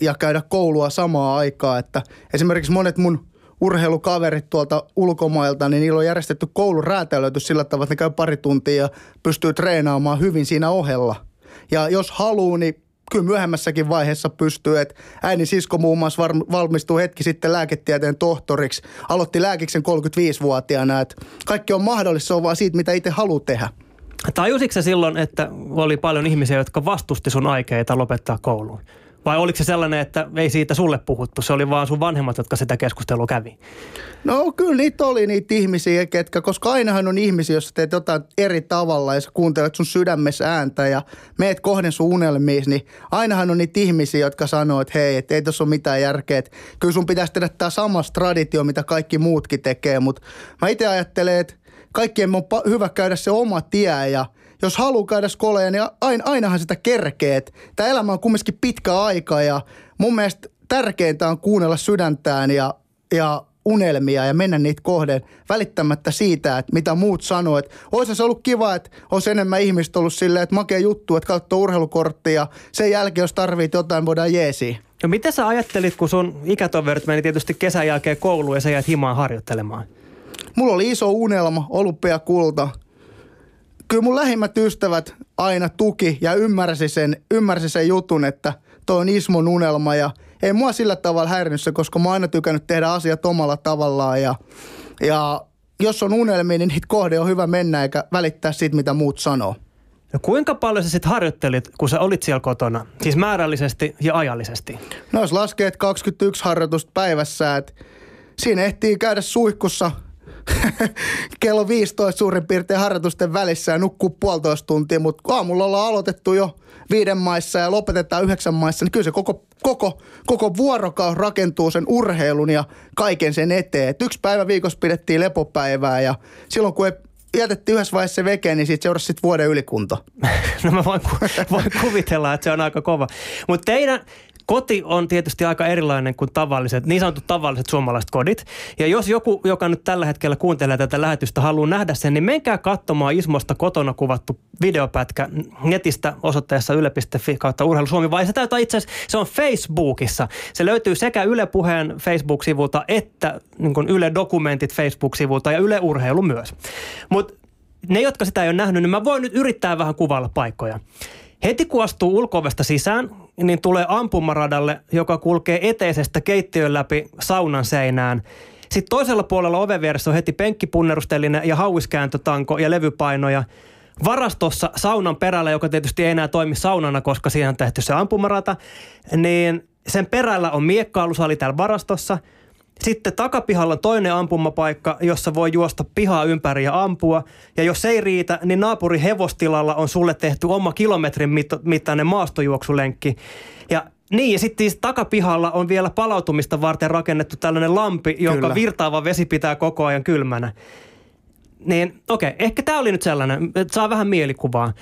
ja 0.00 0.14
käydä 0.14 0.42
koulua 0.48 0.90
samaa 0.90 1.36
aikaa. 1.36 1.78
Että 1.78 2.02
esimerkiksi 2.34 2.72
monet 2.72 2.98
mun 2.98 3.26
urheilukaverit 3.60 4.50
tuolta 4.50 4.84
ulkomailta, 4.96 5.68
niin 5.68 5.80
niillä 5.80 5.98
on 5.98 6.06
järjestetty 6.06 6.46
koulun 6.52 6.84
räätälöity 6.84 7.40
sillä 7.40 7.64
tavalla, 7.64 7.84
että 7.84 7.92
ne 7.92 7.96
käy 7.96 8.10
pari 8.10 8.36
tuntia 8.36 8.82
ja 8.82 8.88
pystyy 9.22 9.52
treenaamaan 9.52 10.20
hyvin 10.20 10.46
siinä 10.46 10.70
ohella– 10.70 11.16
ja 11.72 11.88
jos 11.88 12.10
haluaa, 12.10 12.58
niin 12.58 12.74
kyllä 13.12 13.24
myöhemmässäkin 13.24 13.88
vaiheessa 13.88 14.28
pystyy. 14.28 14.80
Että 14.80 14.94
äidin 15.22 15.46
sisko 15.46 15.78
muun 15.78 15.98
muassa 15.98 16.22
valmistui 16.52 17.02
hetki 17.02 17.22
sitten 17.22 17.52
lääketieteen 17.52 18.16
tohtoriksi. 18.16 18.82
Aloitti 19.08 19.42
lääkiksen 19.42 19.82
35-vuotiaana. 19.82 21.00
Että 21.00 21.14
kaikki 21.46 21.72
on 21.72 21.82
mahdollista, 21.82 22.26
se 22.26 22.34
on 22.34 22.42
vaan 22.42 22.56
siitä, 22.56 22.76
mitä 22.76 22.92
itse 22.92 23.10
haluaa 23.10 23.40
tehdä. 23.40 23.68
Tajusitko 24.34 24.82
silloin, 24.82 25.16
että 25.16 25.48
oli 25.70 25.96
paljon 25.96 26.26
ihmisiä, 26.26 26.56
jotka 26.56 26.84
vastusti 26.84 27.30
sun 27.30 27.46
aikeita 27.46 27.98
lopettaa 27.98 28.38
kouluun? 28.42 28.80
Vai 29.24 29.38
oliko 29.38 29.56
se 29.56 29.64
sellainen, 29.64 30.00
että 30.00 30.28
ei 30.36 30.50
siitä 30.50 30.74
sulle 30.74 30.98
puhuttu, 30.98 31.42
se 31.42 31.52
oli 31.52 31.70
vaan 31.70 31.86
sun 31.86 32.00
vanhemmat, 32.00 32.38
jotka 32.38 32.56
sitä 32.56 32.76
keskustelua 32.76 33.26
kävi? 33.26 33.58
No 34.24 34.52
kyllä 34.52 34.76
niitä 34.76 35.06
oli 35.06 35.26
niitä 35.26 35.54
ihmisiä, 35.54 36.06
ketkä, 36.06 36.40
koska 36.40 36.72
ainahan 36.72 37.08
on 37.08 37.18
ihmisiä, 37.18 37.56
jos 37.56 37.72
teet 37.72 37.92
jotain 37.92 38.22
eri 38.38 38.60
tavalla 38.60 39.14
ja 39.14 39.20
sä 39.20 39.30
kuuntelet 39.34 39.74
sun 39.74 39.86
sydämessä 39.86 40.54
ääntä 40.54 40.88
ja 40.88 41.02
meet 41.38 41.60
kohden 41.60 41.92
sun 41.92 42.14
unelmiin, 42.14 42.64
niin 42.66 42.86
ainahan 43.10 43.50
on 43.50 43.58
niitä 43.58 43.80
ihmisiä, 43.80 44.20
jotka 44.20 44.46
sanoo, 44.46 44.80
että 44.80 44.98
hei, 44.98 45.16
et 45.16 45.30
ei 45.30 45.42
tuossa 45.42 45.64
ole 45.64 45.70
mitään 45.70 46.00
järkeä, 46.00 46.38
että 46.38 46.50
kyllä 46.80 46.92
sun 46.92 47.06
pitäisi 47.06 47.32
tehdä 47.32 47.48
tämä 47.48 47.70
sama 47.70 48.02
traditio, 48.12 48.64
mitä 48.64 48.82
kaikki 48.82 49.18
muutkin 49.18 49.62
tekee, 49.62 50.00
mutta 50.00 50.22
mä 50.62 50.68
itse 50.68 50.86
ajattelen, 50.86 51.38
että 51.38 51.54
kaikkien 51.92 52.34
on 52.34 52.42
hyvä 52.66 52.88
käydä 52.88 53.16
se 53.16 53.30
oma 53.30 53.60
tie 53.60 54.08
ja– 54.08 54.26
jos 54.62 54.76
haluaa 54.76 55.06
käydä 55.06 55.28
skoleja, 55.28 55.70
niin 55.70 55.82
aina, 56.00 56.24
ainahan 56.26 56.58
sitä 56.58 56.76
kerkeet. 56.76 57.54
Tämä 57.76 57.88
elämä 57.88 58.12
on 58.12 58.20
kumminkin 58.20 58.58
pitkä 58.60 59.02
aika 59.02 59.42
ja 59.42 59.60
mun 59.98 60.14
mielestä 60.14 60.48
tärkeintä 60.68 61.28
on 61.28 61.38
kuunnella 61.38 61.76
sydäntään 61.76 62.50
ja, 62.50 62.74
ja 63.14 63.44
unelmia 63.64 64.24
ja 64.24 64.34
mennä 64.34 64.58
niitä 64.58 64.82
kohden 64.82 65.22
välittämättä 65.48 66.10
siitä, 66.10 66.58
että 66.58 66.72
mitä 66.72 66.94
muut 66.94 67.22
sanoo. 67.22 67.58
Että 67.58 67.74
olisi 67.92 68.14
se 68.14 68.22
ollut 68.22 68.40
kiva, 68.42 68.74
että 68.74 68.90
olisi 69.10 69.30
enemmän 69.30 69.62
ihmistä 69.62 69.98
ollut 69.98 70.14
silleen, 70.14 70.42
että 70.42 70.54
makea 70.54 70.78
juttu, 70.78 71.16
että 71.16 71.26
kautta 71.26 71.56
urheilukortti 71.56 72.34
ja 72.34 72.46
sen 72.72 72.90
jälkeen, 72.90 73.22
jos 73.22 73.32
tarvitsee 73.32 73.78
jotain, 73.78 74.06
voidaan 74.06 74.32
jeesiä. 74.32 74.76
No 75.02 75.08
mitä 75.08 75.30
sä 75.30 75.48
ajattelit, 75.48 75.96
kun 75.96 76.08
sun 76.08 76.40
ikätoverit 76.44 77.06
meni 77.06 77.22
tietysti 77.22 77.54
kesän 77.54 77.86
jälkeen 77.86 78.16
kouluun 78.16 78.56
ja 78.56 78.60
sä 78.60 78.70
jäät 78.70 78.88
himaan 78.88 79.16
harjoittelemaan? 79.16 79.84
Mulla 80.56 80.74
oli 80.74 80.90
iso 80.90 81.10
unelma, 81.10 81.66
olympiakulta 81.70 82.68
kyllä 83.92 84.02
mun 84.02 84.16
lähimmät 84.16 84.58
ystävät 84.58 85.14
aina 85.36 85.68
tuki 85.68 86.18
ja 86.20 86.34
ymmärsi 86.34 86.88
sen, 86.88 87.16
ymmärsi 87.30 87.68
sen 87.68 87.88
jutun, 87.88 88.24
että 88.24 88.52
toi 88.86 89.00
on 89.00 89.08
Ismon 89.08 89.48
unelma 89.48 89.94
ja 89.94 90.10
ei 90.42 90.52
mua 90.52 90.72
sillä 90.72 90.96
tavalla 90.96 91.28
häirinyt 91.28 91.60
se, 91.60 91.72
koska 91.72 91.98
mä 91.98 92.04
oon 92.04 92.12
aina 92.12 92.28
tykännyt 92.28 92.66
tehdä 92.66 92.88
asiat 92.88 93.26
omalla 93.26 93.56
tavallaan 93.56 94.22
ja, 94.22 94.34
ja 95.00 95.46
jos 95.80 96.02
on 96.02 96.12
unelmia, 96.12 96.58
niin 96.58 96.68
niitä 96.68 96.86
kohde 96.88 97.20
on 97.20 97.28
hyvä 97.28 97.46
mennä 97.46 97.82
eikä 97.82 98.04
välittää 98.12 98.52
siitä, 98.52 98.76
mitä 98.76 98.92
muut 98.92 99.18
sanoo. 99.18 99.56
No 100.12 100.18
kuinka 100.22 100.54
paljon 100.54 100.84
sä 100.84 100.90
sitten 100.90 101.10
harjoittelit, 101.10 101.70
kun 101.78 101.88
sä 101.88 102.00
olit 102.00 102.22
siellä 102.22 102.40
kotona? 102.40 102.86
Siis 103.02 103.16
määrällisesti 103.16 103.96
ja 104.00 104.18
ajallisesti? 104.18 104.78
No 105.12 105.20
jos 105.20 105.32
laskee, 105.32 105.66
että 105.66 105.78
21 105.78 106.44
harjoitusta 106.44 106.90
päivässä, 106.94 107.56
että 107.56 107.72
siinä 108.38 108.64
ehtii 108.64 108.98
käydä 108.98 109.20
suihkussa– 109.20 109.90
kello 111.40 111.68
15 111.68 112.18
suurin 112.18 112.46
piirtein 112.46 112.80
harjoitusten 112.80 113.32
välissä 113.32 113.72
ja 113.72 113.78
nukkuu 113.78 114.10
puolitoista 114.20 114.66
tuntia, 114.66 115.00
mutta 115.00 115.34
aamulla 115.34 115.64
ollaan 115.64 115.88
aloitettu 115.88 116.34
jo 116.34 116.56
viiden 116.90 117.18
maissa 117.18 117.58
ja 117.58 117.70
lopetetaan 117.70 118.24
yhdeksän 118.24 118.54
maissa, 118.54 118.84
niin 118.84 118.92
kyllä 118.92 119.04
se 119.04 119.12
koko, 119.12 119.44
koko, 119.62 119.98
koko 120.26 120.56
vuorokaus 120.56 121.16
rakentuu 121.16 121.70
sen 121.70 121.84
urheilun 121.88 122.50
ja 122.50 122.64
kaiken 122.96 123.34
sen 123.34 123.52
eteen. 123.52 123.88
Et 123.88 124.02
yksi 124.02 124.18
päivä 124.22 124.46
viikossa 124.46 124.78
pidettiin 124.78 125.20
lepopäivää 125.20 126.00
ja 126.00 126.14
silloin 126.48 126.74
kun 126.74 126.86
ei 126.86 126.92
jätettiin 127.38 127.74
yhdessä 127.74 127.92
vaiheessa 127.92 128.14
se 128.14 128.24
veke, 128.24 128.54
niin 128.54 128.66
siitä 128.66 128.82
seurasi 128.82 129.06
sitten 129.06 129.22
vuoden 129.22 129.48
ylikunta. 129.48 129.96
no 130.64 130.70
mä 130.70 130.84
voin, 130.84 131.00
ku, 131.00 131.16
voin 131.50 131.70
kuvitella, 131.80 132.34
että 132.34 132.44
se 132.44 132.50
on 132.50 132.60
aika 132.60 132.82
kova. 132.82 133.06
Mutta 133.48 133.64
teidän, 133.64 134.00
koti 134.46 134.82
on 134.84 135.08
tietysti 135.08 135.44
aika 135.44 135.66
erilainen 135.66 136.14
kuin 136.14 136.30
tavalliset, 136.34 136.86
niin 136.86 137.00
sanotut 137.00 137.26
tavalliset 137.26 137.66
suomalaiset 137.66 138.10
kodit. 138.10 138.44
Ja 138.78 138.86
jos 138.86 139.08
joku, 139.08 139.40
joka 139.44 139.68
nyt 139.68 139.84
tällä 139.84 140.06
hetkellä 140.06 140.36
kuuntelee 140.36 140.76
tätä 140.76 141.00
lähetystä, 141.00 141.40
haluaa 141.40 141.66
nähdä 141.66 141.94
sen, 141.94 142.14
niin 142.14 142.24
menkää 142.24 142.58
katsomaan 142.58 143.14
Ismosta 143.14 143.54
kotona 143.54 143.94
kuvattu 143.94 144.38
videopätkä 144.60 145.28
netistä 145.64 146.14
osoitteessa 146.22 146.74
yle.fi 146.74 147.36
kautta 147.36 147.64
urheilu 147.64 147.86
Suomi, 147.86 148.10
vai 148.10 148.26
se 148.26 148.32
täytyy 148.32 148.60
itse 148.60 148.76
asiassa, 148.76 148.96
se 149.08 149.18
on 149.18 149.26
Facebookissa. 149.26 150.28
Se 150.52 150.66
löytyy 150.66 150.94
sekä 150.94 151.22
Yle 151.22 151.46
Puheen 151.46 151.94
Facebook-sivulta 151.98 152.84
että 152.88 153.40
niin 153.58 153.88
Yle 153.88 154.14
Dokumentit 154.14 154.74
Facebook-sivulta 154.74 155.52
ja 155.52 155.58
Yle 155.58 155.80
Urheilu 155.80 156.22
myös. 156.22 156.54
Mutta 157.08 157.34
ne, 157.88 158.00
jotka 158.00 158.24
sitä 158.24 158.42
ei 158.42 158.48
ole 158.48 158.56
nähnyt, 158.56 158.82
niin 158.82 158.90
mä 158.90 159.04
voin 159.04 159.22
nyt 159.22 159.34
yrittää 159.34 159.78
vähän 159.78 159.94
kuvailla 159.94 160.30
paikkoja. 160.34 160.80
Heti 161.44 161.64
kun 161.64 161.84
astuu 161.84 162.18
ulkovesta 162.18 162.64
sisään, 162.64 163.10
niin 163.36 163.60
tulee 163.60 163.84
ampumaradalle, 163.88 164.80
joka 164.92 165.18
kulkee 165.18 165.68
eteisestä 165.68 166.20
keittiön 166.20 166.74
läpi 166.74 167.04
saunan 167.20 167.64
seinään. 167.64 168.22
Sitten 168.70 168.90
toisella 168.90 169.22
puolella 169.22 169.58
oven 169.58 169.80
vieressä 169.80 170.10
on 170.10 170.14
heti 170.14 170.32
penkkipunnerustelinen 170.32 171.42
ja 171.44 171.56
hauiskääntötanko 171.56 172.58
ja 172.58 172.70
levypainoja. 172.70 173.44
Varastossa 174.04 174.70
saunan 174.76 175.16
perällä, 175.16 175.50
joka 175.50 175.68
tietysti 175.68 176.04
ei 176.04 176.10
enää 176.10 176.28
toimi 176.28 176.54
saunana, 176.54 177.00
koska 177.00 177.30
siihen 177.30 177.48
on 177.48 177.56
tehty 177.56 177.82
se 177.82 177.92
ampumarata, 177.92 178.56
niin 179.16 179.68
sen 179.86 180.06
perällä 180.06 180.50
on 180.50 180.62
miekkailusali 180.62 181.36
täällä 181.36 181.56
varastossa– 181.56 182.18
sitten 182.84 183.12
takapihalla 183.12 183.74
on 183.74 183.78
toinen 183.80 184.12
ampumapaikka, 184.12 184.96
jossa 185.00 185.34
voi 185.34 185.50
juosta 185.52 185.84
pihaa 185.94 186.24
ympäri 186.24 186.64
ja 186.64 186.82
ampua. 186.82 187.24
Ja 187.56 187.62
jos 187.62 187.84
ei 187.84 188.00
riitä, 188.00 188.38
niin 188.44 188.60
naapuri 188.60 189.02
hevostilalla 189.02 189.74
on 189.74 189.88
sulle 189.88 190.14
tehty 190.14 190.46
oma 190.46 190.72
kilometrin 190.72 191.30
mittainen 191.62 192.06
maastojuoksulenkki. 192.06 193.16
Ja 193.70 193.84
niin, 194.10 194.32
ja 194.32 194.38
sitten 194.38 194.64
siis 194.64 194.78
takapihalla 194.80 195.50
on 195.50 195.68
vielä 195.68 195.90
palautumista 195.90 196.60
varten 196.60 196.90
rakennettu 196.90 197.36
tällainen 197.36 197.74
lampi, 197.74 198.16
jonka 198.18 198.40
Kyllä. 198.40 198.54
virtaava 198.54 199.04
vesi 199.04 199.26
pitää 199.26 199.56
koko 199.56 199.84
ajan 199.84 200.04
kylmänä. 200.04 200.52
Niin 201.64 202.02
okei, 202.08 202.28
okay, 202.28 202.46
ehkä 202.46 202.62
tämä 202.62 202.78
oli 202.78 202.92
nyt 202.92 203.02
sellainen, 203.02 203.44
että 203.54 203.74
saa 203.74 203.90
vähän 203.90 204.06
mielikuvaa. 204.06 204.72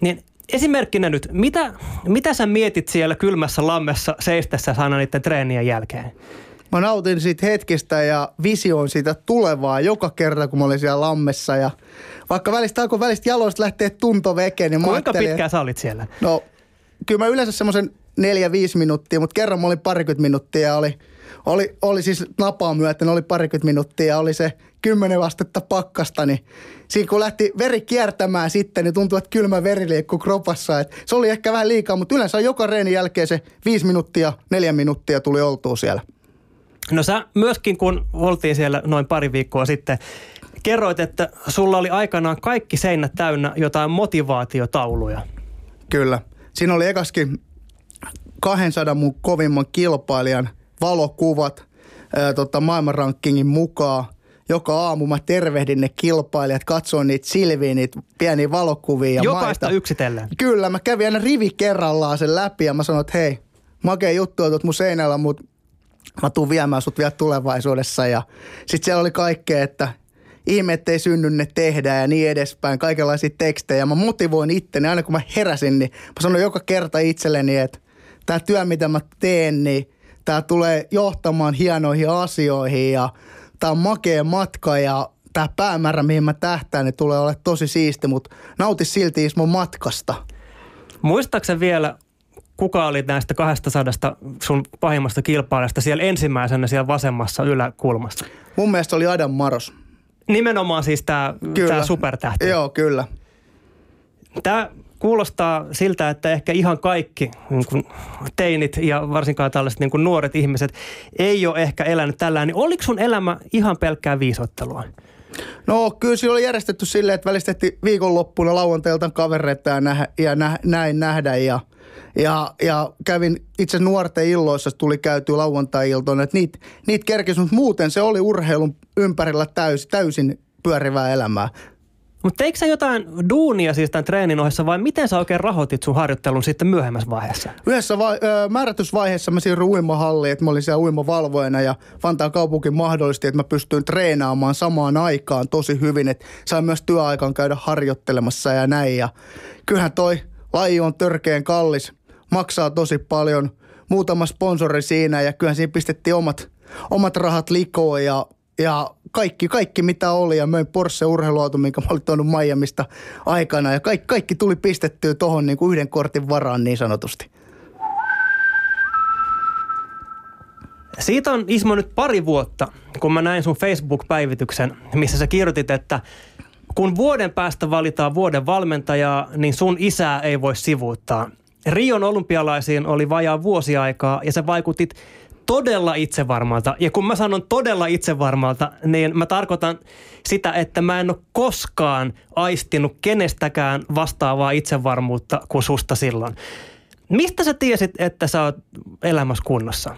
Niin 0.00 0.22
esimerkkinä 0.52 1.10
nyt, 1.10 1.28
mitä, 1.32 1.72
mitä 2.08 2.34
sä 2.34 2.46
mietit 2.46 2.88
siellä 2.88 3.14
kylmässä 3.14 3.66
lammessa 3.66 4.14
seistessä 4.20 4.74
aina 4.78 4.96
niiden 4.96 5.22
treenien 5.22 5.66
jälkeen? 5.66 6.12
Mä 6.72 6.80
nautin 6.80 7.20
siitä 7.20 7.46
hetkestä 7.46 8.02
ja 8.02 8.32
visioin 8.42 8.88
siitä 8.88 9.14
tulevaa 9.26 9.80
joka 9.80 10.10
kerta, 10.10 10.48
kun 10.48 10.58
mä 10.58 10.64
olin 10.64 10.78
siellä 10.78 11.00
lammessa. 11.00 11.56
Ja 11.56 11.70
vaikka 12.30 12.52
välistä 12.52 12.82
alkoi 12.82 13.00
välistä 13.00 13.28
jaloista 13.28 13.62
lähteä 13.62 13.90
tunto 13.90 14.36
veke, 14.36 14.68
niin 14.68 14.82
Kuinka 14.82 15.12
pitkään 15.12 15.50
sä 15.50 15.60
olit 15.60 15.78
siellä? 15.78 16.06
No, 16.20 16.42
kyllä 17.06 17.18
mä 17.18 17.26
yleensä 17.26 17.52
semmoisen 17.52 17.90
neljä, 18.16 18.52
viisi 18.52 18.78
minuuttia, 18.78 19.20
mutta 19.20 19.34
kerran 19.34 19.60
mä 19.60 19.66
olin 19.66 19.78
parikymmentä 19.78 20.22
minuuttia 20.22 20.68
ja 20.68 20.76
oli, 20.76 20.98
oli, 21.46 21.76
oli 21.82 22.02
siis 22.02 22.24
napaa 22.38 22.74
myöten, 22.74 23.08
oli 23.08 23.22
parikymmentä 23.22 23.66
minuuttia 23.66 24.06
ja 24.06 24.18
oli 24.18 24.34
se 24.34 24.52
kymmenen 24.82 25.20
vastetta 25.20 25.60
pakkasta, 25.60 26.26
niin 26.26 26.44
siinä 26.88 27.08
kun 27.08 27.20
lähti 27.20 27.52
veri 27.58 27.80
kiertämään 27.80 28.50
sitten, 28.50 28.84
niin 28.84 28.94
tuntui, 28.94 29.18
että 29.18 29.30
kylmä 29.30 29.62
veri 29.62 29.88
liikkuu 29.88 30.18
kropassa. 30.18 30.80
Et 30.80 30.90
se 31.06 31.16
oli 31.16 31.28
ehkä 31.28 31.52
vähän 31.52 31.68
liikaa, 31.68 31.96
mutta 31.96 32.14
yleensä 32.14 32.40
joka 32.40 32.66
reenin 32.66 32.92
jälkeen 32.92 33.26
se 33.26 33.40
viisi 33.64 33.86
minuuttia, 33.86 34.32
neljä 34.50 34.72
minuuttia 34.72 35.20
tuli 35.20 35.40
oltua 35.40 35.76
siellä. 35.76 36.02
No 36.90 37.02
sä 37.02 37.26
myöskin, 37.34 37.76
kun 37.78 38.06
oltiin 38.12 38.56
siellä 38.56 38.82
noin 38.86 39.06
pari 39.06 39.32
viikkoa 39.32 39.66
sitten, 39.66 39.98
kerroit, 40.62 41.00
että 41.00 41.28
sulla 41.48 41.78
oli 41.78 41.90
aikanaan 41.90 42.40
kaikki 42.40 42.76
seinät 42.76 43.12
täynnä 43.16 43.52
jotain 43.56 43.90
motivaatiotauluja. 43.90 45.22
Kyllä. 45.90 46.20
Siinä 46.54 46.74
oli 46.74 46.86
ekaskin 46.86 47.40
200 48.40 48.94
mun 48.94 49.14
kovimman 49.14 49.66
kilpailijan 49.72 50.48
valokuvat 50.80 51.64
ää, 52.16 52.32
tota, 52.32 52.60
maailmanrankingin 52.60 53.46
mukaan. 53.46 54.04
Joka 54.48 54.74
aamu 54.74 55.06
mä 55.06 55.18
tervehdin 55.26 55.80
ne 55.80 55.88
kilpailijat, 55.88 56.64
katsoin 56.64 57.06
niitä 57.06 57.28
silviä, 57.28 57.74
niitä 57.74 58.00
pieniä 58.18 58.50
valokuvia. 58.50 59.14
Ja 59.14 59.22
Jokaista 59.22 59.66
maita. 59.66 59.76
yksitellen. 59.76 60.28
Kyllä, 60.38 60.70
mä 60.70 60.80
kävin 60.80 61.06
aina 61.06 61.18
rivi 61.18 61.50
kerrallaan 61.50 62.18
sen 62.18 62.34
läpi 62.34 62.64
ja 62.64 62.74
mä 62.74 62.82
sanoin, 62.82 63.00
että 63.00 63.18
hei, 63.18 63.38
makea 63.84 64.12
juttu 64.12 64.42
on 64.42 64.50
tuot 64.50 64.64
mun 64.64 64.74
seinällä, 64.74 65.18
mutta 65.18 65.44
mä 66.22 66.30
tuun 66.30 66.48
viemään 66.48 66.82
sut 66.82 66.98
vielä 66.98 67.10
tulevaisuudessa. 67.10 68.06
Ja 68.06 68.22
sit 68.66 68.84
siellä 68.84 69.00
oli 69.00 69.10
kaikkea, 69.10 69.62
että 69.62 69.88
ihme, 70.46 70.72
ettei 70.72 70.98
synny 70.98 71.30
ne 71.30 71.46
tehdä 71.54 71.94
ja 71.94 72.06
niin 72.06 72.28
edespäin, 72.28 72.78
kaikenlaisia 72.78 73.30
tekstejä. 73.38 73.86
Mä 73.86 73.94
motivoin 73.94 74.50
itteni, 74.50 74.88
aina 74.88 75.02
kun 75.02 75.12
mä 75.12 75.20
heräsin, 75.36 75.78
niin 75.78 75.90
mä 75.92 76.20
sanoin 76.20 76.42
joka 76.42 76.60
kerta 76.60 76.98
itselleni, 76.98 77.56
että 77.56 77.78
tämä 78.26 78.40
työ, 78.40 78.64
mitä 78.64 78.88
mä 78.88 79.00
teen, 79.18 79.64
niin 79.64 79.90
tämä 80.24 80.42
tulee 80.42 80.88
johtamaan 80.90 81.54
hienoihin 81.54 82.10
asioihin 82.10 82.92
ja 82.92 83.08
tämä 83.60 83.70
on 83.70 83.78
makea 83.78 84.24
matka 84.24 84.78
ja 84.78 85.10
tämä 85.32 85.48
päämäärä, 85.56 86.02
mihin 86.02 86.24
mä 86.24 86.34
tähtään, 86.34 86.84
niin 86.84 86.96
tulee 86.96 87.18
olla 87.18 87.34
tosi 87.44 87.66
siisti, 87.66 88.08
mutta 88.08 88.36
nauti 88.58 88.84
silti 88.84 89.24
Ismo 89.24 89.46
matkasta. 89.46 90.14
Muistaakseni 91.02 91.60
vielä, 91.60 91.98
kuka 92.62 92.86
oli 92.86 93.02
näistä 93.02 93.34
200 93.34 94.16
sun 94.42 94.62
pahimmasta 94.80 95.22
kilpailijasta 95.22 95.80
siellä 95.80 96.02
ensimmäisenä 96.02 96.66
siellä 96.66 96.86
vasemmassa 96.86 97.44
yläkulmassa? 97.44 98.24
Mun 98.56 98.70
mielestä 98.70 98.96
oli 98.96 99.06
Adam 99.06 99.30
Maros. 99.30 99.72
Nimenomaan 100.28 100.84
siis 100.84 101.02
tämä 101.02 101.34
supertähti. 101.86 102.48
Joo, 102.48 102.68
kyllä. 102.68 103.04
Tämä 104.42 104.70
kuulostaa 104.98 105.66
siltä, 105.72 106.10
että 106.10 106.32
ehkä 106.32 106.52
ihan 106.52 106.78
kaikki 106.78 107.30
niin 107.50 107.64
kuin 107.70 107.84
teinit 108.36 108.76
ja 108.76 109.08
varsinkaan 109.10 109.50
tällaiset 109.50 109.80
niin 109.80 109.90
kuin 109.90 110.04
nuoret 110.04 110.36
ihmiset 110.36 110.74
ei 111.18 111.46
ole 111.46 111.62
ehkä 111.62 111.84
elänyt 111.84 112.16
tällä. 112.16 112.46
Niin 112.46 112.56
oliko 112.56 112.82
sun 112.82 112.98
elämä 112.98 113.36
ihan 113.52 113.76
pelkkää 113.80 114.18
viisottelua? 114.18 114.84
No 115.66 115.90
kyllä 115.90 116.16
se 116.16 116.30
oli 116.30 116.44
järjestetty 116.44 116.86
silleen, 116.86 117.14
että 117.14 117.28
välistettiin 117.28 117.78
viikonloppuna 117.84 118.54
lauantailta 118.54 119.10
kavereita 119.10 119.70
ja, 119.70 119.80
nä- 119.80 120.08
ja 120.18 120.36
nä- 120.36 120.58
näin 120.64 121.00
nähdä 121.00 121.36
ja, 121.36 121.60
ja, 122.18 122.54
ja 122.62 122.92
kävin 123.06 123.46
itse 123.58 123.78
nuorten 123.78 124.26
illoissa, 124.26 124.70
tuli 124.70 124.98
käyty 124.98 125.32
lauantai-iltoina, 125.32 126.22
että 126.22 126.38
niitä 126.38 126.58
niit 126.86 127.04
kerkisi, 127.04 127.40
mutta 127.40 127.54
muuten 127.54 127.90
se 127.90 128.02
oli 128.02 128.20
urheilun 128.20 128.76
ympärillä 128.96 129.46
täysin, 129.46 129.90
täysin 129.90 130.38
pyörivää 130.62 131.12
elämää. 131.12 131.48
Mutta 132.22 132.36
teikö 132.36 132.58
sä 132.58 132.66
jotain 132.66 133.06
duunia 133.28 133.74
siis 133.74 133.90
tämän 133.90 134.04
treenin 134.04 134.40
ohessa 134.40 134.66
vai 134.66 134.78
miten 134.78 135.08
sä 135.08 135.18
oikein 135.18 135.40
rahoitit 135.40 135.82
sun 135.82 135.94
harjoittelun 135.94 136.42
sitten 136.42 136.68
myöhemmässä 136.68 137.10
vaiheessa? 137.10 137.50
Yhdessä 137.66 137.98
va- 137.98 138.12
ö, 138.12 138.48
määrätysvaiheessa 138.50 139.30
mä 139.30 139.40
siirryin 139.40 139.70
uimahalliin, 139.70 140.32
että 140.32 140.44
mä 140.44 140.50
olin 140.50 140.62
siellä 140.62 140.82
uimavalvojana 140.82 141.60
ja 141.60 141.74
Vantaan 142.02 142.32
kaupunki 142.32 142.70
mahdollisti, 142.70 143.26
että 143.26 143.36
mä 143.36 143.44
pystyin 143.44 143.84
treenaamaan 143.84 144.54
samaan 144.54 144.96
aikaan 144.96 145.48
tosi 145.48 145.80
hyvin, 145.80 146.08
että 146.08 146.26
sain 146.44 146.64
myös 146.64 146.82
työaikaan 146.82 147.34
käydä 147.34 147.56
harjoittelemassa 147.60 148.52
ja 148.52 148.66
näin. 148.66 148.96
Ja 148.96 149.08
kyllähän 149.66 149.92
toi 149.92 150.18
laji 150.52 150.80
on 150.80 150.94
törkeän 150.94 151.44
kallis, 151.44 151.92
maksaa 152.30 152.70
tosi 152.70 152.98
paljon, 152.98 153.50
muutama 153.88 154.26
sponsori 154.26 154.82
siinä 154.82 155.22
ja 155.22 155.32
kyllähän 155.32 155.56
siinä 155.56 155.72
pistettiin 155.72 156.14
omat, 156.14 156.50
omat 156.90 157.16
rahat 157.16 157.50
likoon 157.50 158.04
ja 158.04 158.26
ja 158.58 158.90
kaikki, 159.12 159.48
kaikki 159.48 159.82
mitä 159.82 160.12
oli 160.12 160.36
ja 160.36 160.46
möin 160.46 160.66
Porsche 160.66 161.06
urheiluauto, 161.06 161.58
minkä 161.58 161.80
mä 161.80 161.86
olin 161.90 162.02
tuonut 162.02 162.26
Miamista 162.26 162.84
aikana 163.26 163.72
ja 163.72 163.80
kaikki, 163.80 164.06
kaikki 164.06 164.34
tuli 164.34 164.56
pistettyä 164.56 165.14
tuohon 165.14 165.46
niin 165.46 165.58
yhden 165.70 165.88
kortin 165.88 166.28
varaan 166.28 166.64
niin 166.64 166.76
sanotusti. 166.76 167.30
Siitä 170.98 171.32
on 171.32 171.44
Ismo 171.46 171.74
nyt 171.74 171.94
pari 171.94 172.24
vuotta, 172.24 172.68
kun 173.00 173.12
mä 173.12 173.22
näin 173.22 173.42
sun 173.42 173.56
Facebook-päivityksen, 173.56 174.76
missä 174.94 175.18
sä 175.18 175.26
kirjoitit, 175.26 175.70
että 175.70 176.00
kun 176.74 176.96
vuoden 176.96 177.30
päästä 177.30 177.70
valitaan 177.70 178.14
vuoden 178.14 178.46
valmentajaa, 178.46 179.28
niin 179.36 179.54
sun 179.54 179.76
isää 179.78 180.20
ei 180.20 180.40
voi 180.40 180.56
sivuuttaa. 180.56 181.30
Rion 181.66 182.04
olympialaisiin 182.04 182.86
oli 182.86 183.08
vajaa 183.08 183.42
vuosi 183.42 183.76
aikaa 183.76 184.20
ja 184.24 184.32
sä 184.32 184.46
vaikutit 184.46 184.94
todella 185.46 185.94
itsevarmalta. 185.94 186.76
Ja 186.80 186.90
kun 186.90 187.06
mä 187.06 187.16
sanon 187.16 187.42
todella 187.48 187.86
itsevarmalta, 187.86 188.72
niin 188.84 189.18
mä 189.18 189.26
tarkoitan 189.26 189.78
sitä, 190.28 190.52
että 190.52 190.82
mä 190.82 191.00
en 191.00 191.10
ole 191.10 191.18
koskaan 191.32 192.12
aistinut 192.36 192.96
kenestäkään 193.00 193.82
vastaavaa 193.94 194.50
itsevarmuutta 194.50 195.40
kuin 195.48 195.62
susta 195.62 195.94
silloin. 195.94 196.36
Mistä 197.08 197.44
sä 197.44 197.54
tiesit, 197.54 197.90
että 197.98 198.26
sä 198.26 198.42
oot 198.42 198.56
elämässä 199.02 199.44
kunnossa? 199.46 199.96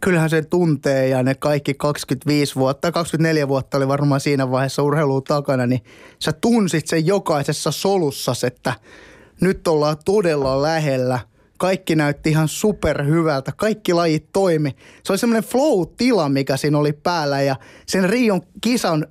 Kyllähän 0.00 0.30
se 0.30 0.42
tuntee 0.42 1.08
ja 1.08 1.22
ne 1.22 1.34
kaikki 1.34 1.74
25 1.74 2.54
vuotta, 2.54 2.92
24 2.92 3.48
vuotta 3.48 3.76
oli 3.76 3.88
varmaan 3.88 4.20
siinä 4.20 4.50
vaiheessa 4.50 4.82
urheiluun 4.82 5.24
takana, 5.24 5.66
niin 5.66 5.80
sä 6.18 6.32
tunsit 6.32 6.86
sen 6.86 7.06
jokaisessa 7.06 7.70
solussa, 7.70 8.32
että 8.46 8.72
nyt 9.40 9.68
ollaan 9.68 9.96
todella 10.04 10.62
lähellä– 10.62 11.20
kaikki 11.58 11.96
näytti 11.96 12.30
ihan 12.30 12.48
superhyvältä, 12.48 13.52
kaikki 13.56 13.92
lajit 13.92 14.28
toimi. 14.32 14.76
Se 15.04 15.12
oli 15.12 15.18
semmoinen 15.18 15.50
flow-tila, 15.50 16.28
mikä 16.28 16.56
siinä 16.56 16.78
oli 16.78 16.92
päällä 16.92 17.42
ja 17.42 17.56
sen 17.86 18.10
Rion 18.10 18.42
kisan, 18.60 19.06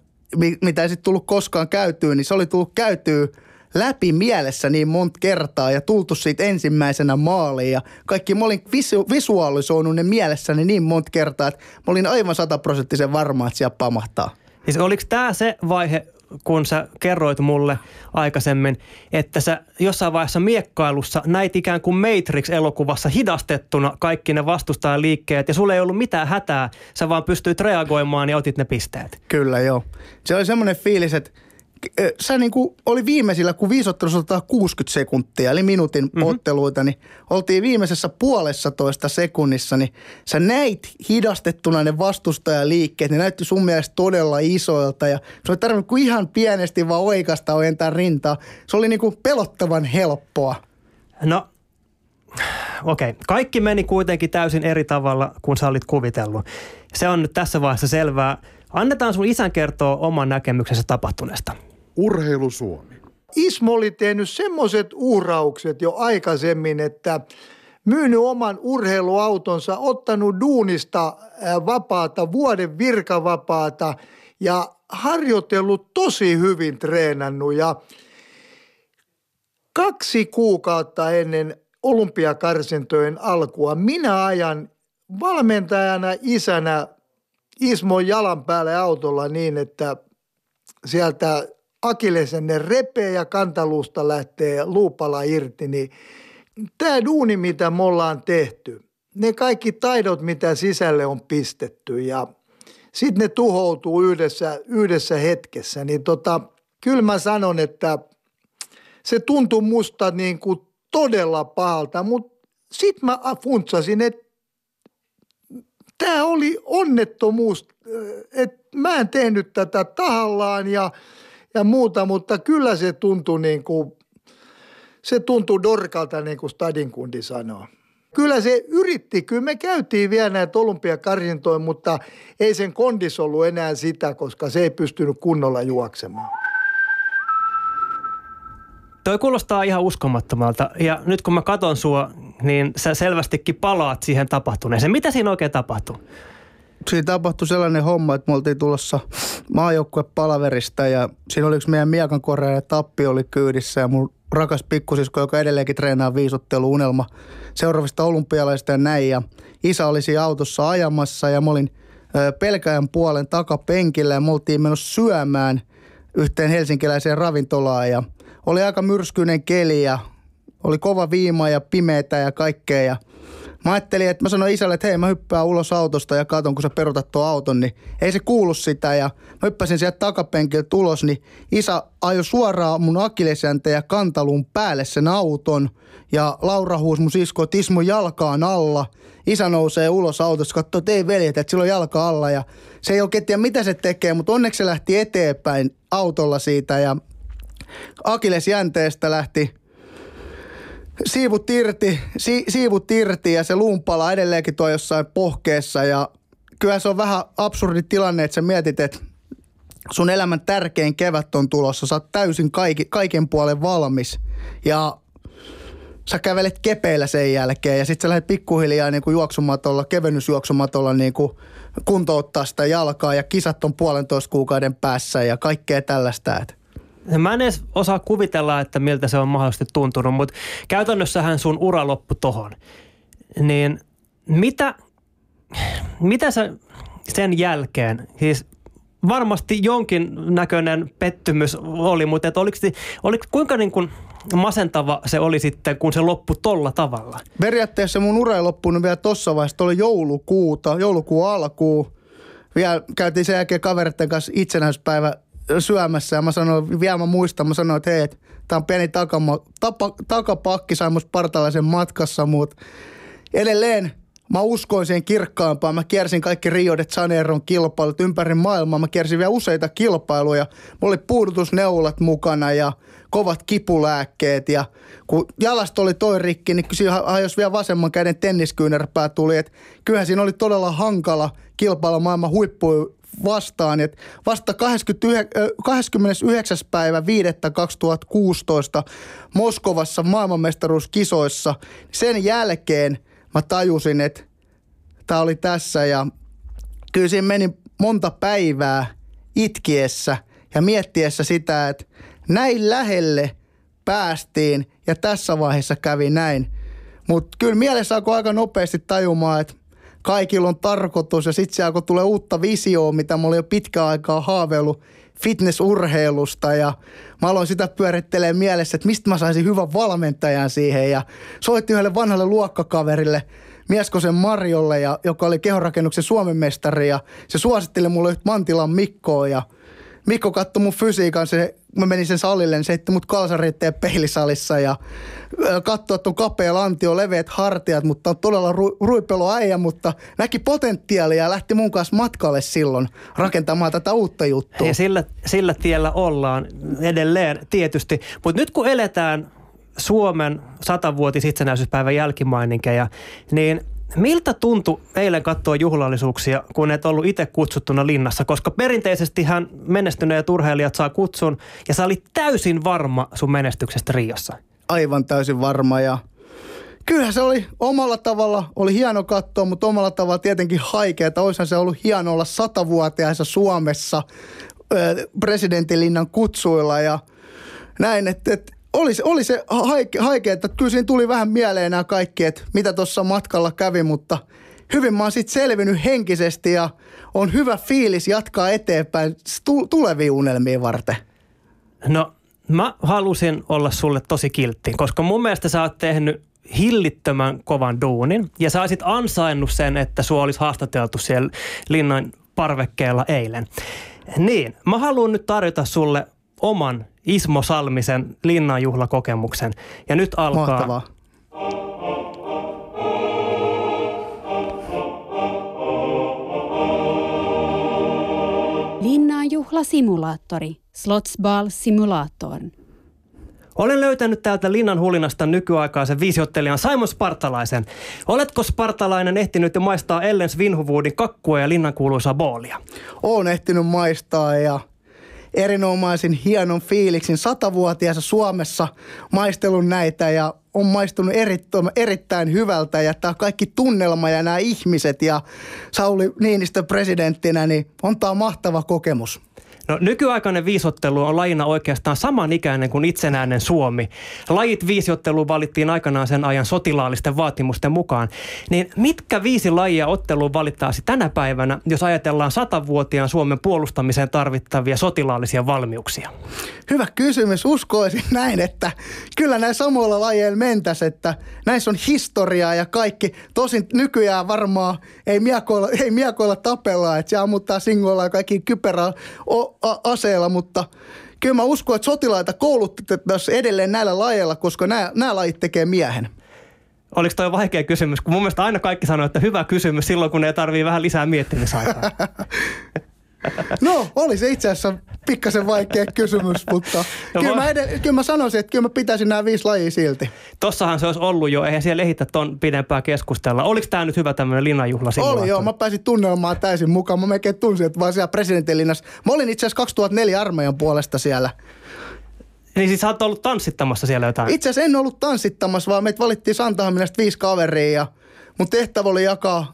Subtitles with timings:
[0.61, 3.27] mitä ei sitten tullut koskaan käytyä, niin se oli tullut käytyä
[3.73, 9.09] läpi mielessä niin monta kertaa ja tultu siitä ensimmäisenä maaliin ja kaikki, mä olin visu-
[9.11, 14.35] visualisoinut ne mielessäni niin monta kertaa, että mä olin aivan sataprosenttisen varma, että siellä pamahtaa.
[14.65, 16.07] Siis oliko tämä se vaihe,
[16.43, 17.79] kun sä kerroit mulle
[18.13, 18.77] aikaisemmin,
[19.11, 25.53] että sä jossain vaiheessa miekkailussa näit ikään kuin Matrix-elokuvassa hidastettuna kaikki ne vastustajan liikkeet ja
[25.53, 29.21] sulle ei ollut mitään hätää, sä vaan pystyit reagoimaan ja otit ne pisteet.
[29.27, 29.83] Kyllä joo.
[30.23, 31.31] Se oli semmoinen fiilis, että
[32.21, 36.23] sä niin kuin oli viimeisillä, kun viisottelussa otetaan 60 sekuntia, eli minuutin mm-hmm.
[36.23, 39.93] otteluita, niin oltiin viimeisessä puolessa toista sekunnissa, niin
[40.25, 45.87] sä näit hidastettuna ne vastustajaliikkeet, ne näytti sun mielestä todella isoilta ja se oli tarvinnut
[45.87, 48.37] kuin ihan pienesti vaan oikasta ojentaa rintaa.
[48.67, 50.55] Se oli niin kuin pelottavan helppoa.
[51.23, 51.47] No
[52.83, 53.21] okei, okay.
[53.27, 56.45] kaikki meni kuitenkin täysin eri tavalla kuin sä olit kuvitellut.
[56.93, 58.37] Se on nyt tässä vaiheessa selvää.
[58.73, 61.55] Annetaan sun isän kertoa oman näkemyksensä tapahtuneesta.
[61.97, 62.95] Urheilu Suomi.
[63.35, 67.21] Ismo oli tehnyt semmoiset uhraukset jo aikaisemmin, että
[67.85, 71.17] myynyt oman urheiluautonsa, ottanut duunista
[71.65, 73.93] vapaata, vuoden virkavapaata
[74.39, 77.53] ja harjoitellut tosi hyvin treenannut.
[77.53, 77.75] Ja
[79.73, 84.69] kaksi kuukautta ennen olympiakarsintojen alkua minä ajan
[85.19, 86.87] valmentajana, isänä
[87.59, 89.97] Ismon jalan päälle autolla niin, että
[90.85, 91.47] sieltä
[91.81, 95.89] akilesenne repee ja kantaluusta lähtee luupala irti, niin
[96.77, 98.81] tämä duuni, mitä me ollaan tehty,
[99.15, 102.27] ne kaikki taidot, mitä sisälle on pistetty ja
[102.93, 106.41] sitten ne tuhoutuu yhdessä, yhdessä hetkessä, niin tota,
[106.83, 107.99] kyllä mä sanon, että
[109.05, 110.59] se tuntui musta niin kuin
[110.91, 114.27] todella pahalta, mutta sitten mä funtsasin, että
[115.97, 117.67] tämä oli onnettomuus,
[118.31, 120.91] että mä en tehnyt tätä tahallaan ja,
[121.57, 123.91] ja muuta, mutta kyllä se tuntui niin kuin,
[125.01, 127.65] se tuntui dorkalta niin kuin stadinkundi sanoo.
[128.15, 131.99] Kyllä se yritti, kyllä me käytiin vielä näitä olympiakarsintoja, mutta
[132.39, 136.29] ei sen kondis ollut enää sitä, koska se ei pystynyt kunnolla juoksemaan.
[139.03, 140.69] Toi kuulostaa ihan uskomattomalta.
[140.79, 144.91] Ja nyt kun mä katon sua, niin sä selvästikin palaat siihen tapahtuneeseen.
[144.91, 145.97] Mitä siinä oikein tapahtui?
[146.89, 148.99] Siinä tapahtui sellainen homma, että me oltiin tulossa
[149.53, 152.21] maajoukkue palaverista ja siinä oli yksi meidän miekan
[152.53, 157.05] ja tappi oli kyydissä ja mun rakas pikkusisko, joka edelleenkin treenaa viisottelu unelma
[157.53, 159.09] seuraavista olympialaisista ja näin.
[159.09, 159.21] Ja
[159.63, 161.69] isä oli siinä autossa ajamassa ja mä olin
[162.39, 165.61] pelkäjän puolen takapenkillä ja me oltiin menossa syömään
[166.13, 168.03] yhteen helsinkiläiseen ravintolaan ja
[168.45, 169.99] oli aika myrskyinen keli ja
[170.63, 172.95] oli kova viima ja pimeätä ja kaikkea ja
[173.67, 176.61] Mä ajattelin, että mä sanoin isälle, että hei mä hyppään ulos autosta ja katon, kun
[176.61, 178.95] sä perutat tuon auton, niin ei se kuulu sitä.
[178.95, 184.85] Ja mä hyppäsin sieltä takapenkiltä ulos, niin isä ajoi suoraan mun akilesjänteen ja kantaluun päälle
[184.85, 185.69] sen auton.
[186.11, 188.85] Ja Laura huusi mun sisko, että Ismo jalkaan alla.
[189.25, 192.31] Isä nousee ulos autosta, katsoo, että ei veljet, että sillä on jalka alla.
[192.31, 192.43] Ja
[192.81, 196.97] se ei oikein tiedä, mitä se tekee, mutta onneksi se lähti eteenpäin autolla siitä ja
[198.03, 199.53] akilesjänteestä lähti
[201.05, 205.83] siivut irti, si, siivut irti ja se luumpala edelleenkin tuo jossain pohkeessa.
[205.83, 206.09] Ja
[206.59, 208.99] kyllä se on vähän absurdi tilanne, että sä mietit, että
[209.91, 214.19] sun elämän tärkein kevät on tulossa, sä oot täysin kaikki, kaiken puolen valmis.
[214.65, 214.97] Ja
[216.09, 217.79] sä kävelet kepeillä sen jälkeen.
[217.79, 221.31] Ja sitten sä lähdet pikkuhiljaa niin juoksumatolla, kevennysjuoksumatolla niin kuin
[221.85, 223.15] kuntouttaa sitä jalkaa.
[223.15, 226.39] Ja kisat on puolentoista kuukauden päässä ja kaikkea tällaista.
[226.39, 226.53] Että
[227.17, 230.33] Mä en edes osaa kuvitella, että miltä se on mahdollisesti tuntunut, mutta
[230.67, 232.51] käytännössähän sun ura loppu tohon.
[233.39, 233.79] Niin
[234.25, 234.75] mitä,
[235.99, 236.53] mitä sä
[237.03, 238.45] sen jälkeen, siis
[239.07, 242.57] varmasti jonkin näköinen pettymys oli, mutta et oliko,
[243.03, 243.89] oliko, kuinka niin kuin
[244.35, 247.19] masentava se oli sitten, kun se loppui tolla tavalla?
[247.41, 251.87] Periaatteessa mun ura ei loppunut vielä tossa vaiheessa, oli joulukuuta, joulukuun alkuu.
[252.55, 255.13] Vielä käytiin sen jälkeen kaveritten kanssa itsenäispäivä
[255.59, 258.87] syömässä ja mä sanoin, vielä mä muistan, mä sanoin, että hei, että tää on pieni
[258.87, 262.55] takama, tapa, takapakki, sai musta partalaisen matkassa, mutta
[263.33, 263.91] edelleen
[264.29, 265.75] mä uskoin siihen kirkkaampaan.
[265.75, 268.79] Mä kiersin kaikki Rio de Janeiron kilpailut ympäri maailmaa.
[268.79, 270.45] Mä kiersin vielä useita kilpailuja.
[270.81, 272.71] Mulla oli puudutusneulat mukana ja
[273.09, 274.49] kovat kipulääkkeet.
[274.49, 274.65] Ja
[275.07, 279.37] kun jalasta oli toi rikki, niin siinä jos vielä vasemman käden tenniskyynärpää tuli.
[279.37, 279.51] Et
[279.85, 283.79] kyllähän siinä oli todella hankala kilpailla maailman huippu vastaan.
[283.79, 285.27] Et vasta 29,
[285.63, 286.57] 29.
[286.71, 287.29] päivä 5.
[287.53, 288.83] 2016
[289.33, 291.55] Moskovassa maailmanmestaruuskisoissa.
[291.91, 292.97] Sen jälkeen
[293.33, 294.21] mä tajusin, että
[295.07, 296.07] tämä oli tässä ja
[296.93, 298.85] kyllä siinä meni monta päivää
[299.35, 300.17] itkiessä
[300.55, 301.85] ja miettiessä sitä, että
[302.29, 303.35] näin lähelle
[303.85, 306.51] päästiin ja tässä vaiheessa kävi näin.
[307.07, 309.53] Mutta kyllä mielessä alkoi aika nopeasti tajumaan, että
[310.07, 311.25] kaikilla on tarkoitus.
[311.25, 314.81] Ja sitten se alkoi tulee uutta visioa, mitä mä olin jo pitkään aikaa haaveillut
[315.21, 316.53] fitnessurheilusta.
[316.53, 316.73] Ja
[317.21, 320.91] mä aloin sitä pyörittelee mielessä, että mistä mä saisin hyvän valmentajan siihen.
[320.91, 321.01] Ja
[321.39, 323.23] soitti yhdelle vanhalle luokkakaverille
[323.69, 326.87] Mieskosen Marjolle, ja, joka oli kehonrakennuksen Suomen mestari.
[326.87, 329.41] Ja se suositteli mulle yhtä Mantilan Mikkoa ja
[330.07, 334.59] Mikko katsoi mun fysiikan, se, mä menin sen salille, niin se heitti mut kalsaritteen peilisalissa
[334.59, 334.75] ja
[335.63, 340.39] katsoi, että on kapea lantio, leveät hartiat, mutta on todella ru, ruipelo äijä, mutta näki
[340.39, 344.67] potentiaalia ja lähti mun kanssa matkalle silloin rakentamaan tätä uutta juttua.
[344.67, 346.47] Ja sillä, sillä tiellä ollaan
[346.81, 349.31] edelleen tietysti, mutta nyt kun eletään
[349.77, 352.87] Suomen satavuotis itsenäisyyspäivän jälkimaininkeja,
[353.31, 353.61] niin–
[353.95, 358.25] Miltä tuntui eilen katsoa juhlallisuuksia, kun et ollut itse kutsuttuna linnassa?
[358.25, 364.37] Koska perinteisesti hän menestyneet urheilijat saa kutsun ja sä olit täysin varma sun menestyksestä Riossa.
[364.69, 365.97] Aivan täysin varma ja
[366.85, 371.11] Kyllä se oli omalla tavalla, oli hieno katsoa, mutta omalla tavalla tietenkin haikea.
[371.17, 374.03] Olisihan se ollut hieno olla satavuotiaissa Suomessa
[375.19, 376.99] presidentinlinnan kutsuilla ja
[377.79, 381.71] näin, että, että oli se, oli se haike, haike, että kyllä siinä tuli vähän mieleen
[381.71, 384.17] nämä kaikki, että mitä tuossa matkalla kävi, mutta
[384.73, 386.69] hyvin mä oon sitten selvinnyt henkisesti ja
[387.13, 389.15] on hyvä fiilis jatkaa eteenpäin
[389.69, 390.95] tuleviin unelmiin varten.
[391.87, 392.13] No
[392.47, 396.21] mä halusin olla sulle tosi kiltti, koska mun mielestä sä oot tehnyt
[396.57, 401.29] hillittömän kovan duunin ja sä olisit ansainnut sen, että sua olisi haastateltu siellä
[401.69, 403.47] linnan parvekkeella eilen.
[404.17, 406.07] Niin, mä haluan nyt tarjota sulle
[406.41, 409.53] oman Ismo Salmisen linnanjuhlakokemuksen.
[409.89, 410.47] Ja nyt alkaa...
[410.47, 410.81] Mahtavaa.
[418.81, 422.51] Linnanjuhlasimulaattori, Slotsball-simulaattorn.
[423.55, 427.65] Olen löytänyt täältä Linnan hulinasta nykyaikaisen viisiottelijan Simon Spartalaisen.
[428.07, 432.57] Oletko Spartalainen ehtinyt jo maistaa Ellen Svinhuvuudin kakkua ja Linnan kuuluisaa boolia?
[433.03, 434.59] Olen ehtinyt maistaa ja
[435.37, 438.67] erinomaisin hienon fiiliksin satavuotiaassa Suomessa
[439.11, 445.01] maistelun näitä ja on maistunut erittäin, erittäin hyvältä ja tämä kaikki tunnelma ja nämä ihmiset
[445.01, 445.21] ja
[445.71, 449.21] Sauli Niinistö presidenttinä, niin on tämä mahtava kokemus.
[449.67, 453.89] No, nykyaikainen viisottelu on lajina oikeastaan samanikäinen kuin itsenäinen Suomi.
[454.29, 458.09] Lajit viisiotteluun valittiin aikanaan sen ajan sotilaallisten vaatimusten mukaan.
[458.49, 465.45] Niin mitkä viisi lajia otteluun valittaisi tänä päivänä, jos ajatellaan satavuotiaan Suomen puolustamiseen tarvittavia sotilaallisia
[465.45, 466.09] valmiuksia?
[466.69, 467.45] Hyvä kysymys.
[467.45, 468.71] Uskoisin näin, että
[469.17, 471.15] kyllä näin samoilla lajeilla mentäisi, että
[471.45, 473.13] näissä on historiaa ja kaikki.
[473.33, 478.93] Tosin nykyään varmaan ei miekoilla, ei miekoilla tapella, että se ammuttaa singoilla kaikki kyperä
[479.83, 480.63] aseella, mutta
[481.19, 486.09] kyllä mä uskon, että sotilaita koulutettaisiin edelleen näillä lajeilla, koska nämä, nämä lajit tekee miehen.
[486.95, 488.01] Oliko toi vaikea kysymys?
[488.01, 491.05] Kun mun mielestä aina kaikki sanoo, että hyvä kysymys silloin, kun ei tarvii vähän lisää
[491.05, 491.91] miettimisaikaa.
[493.61, 494.73] No, oli se itse asiassa
[495.05, 499.09] pikkasen vaikea kysymys, mutta no, kyllä, mä edell- kyllä mä sanoisin, että kyllä mä pitäisin
[499.09, 500.09] nämä viisi lajia silti.
[500.39, 503.43] Tossahan se olisi ollut jo, eihän siellä ehitä ton pidempää keskustella.
[503.43, 506.99] Oliko tämä nyt hyvä tämmöinen linnanjuhla Oli joo, mä pääsin tunnelmaan täysin mukaan.
[506.99, 508.83] Mä melkein tunsin, että vaan siellä presidentinlinnassa.
[509.05, 511.29] Mä olin itse asiassa 2004 armeijan puolesta siellä.
[512.55, 514.29] Niin siis sä oot ollut tanssittamassa siellä jotain?
[514.29, 517.87] Itse asiassa en ollut tanssittamassa, vaan meitä valittiin Santahaminasta viisi kaveria ja
[518.39, 519.51] mun tehtävä oli jakaa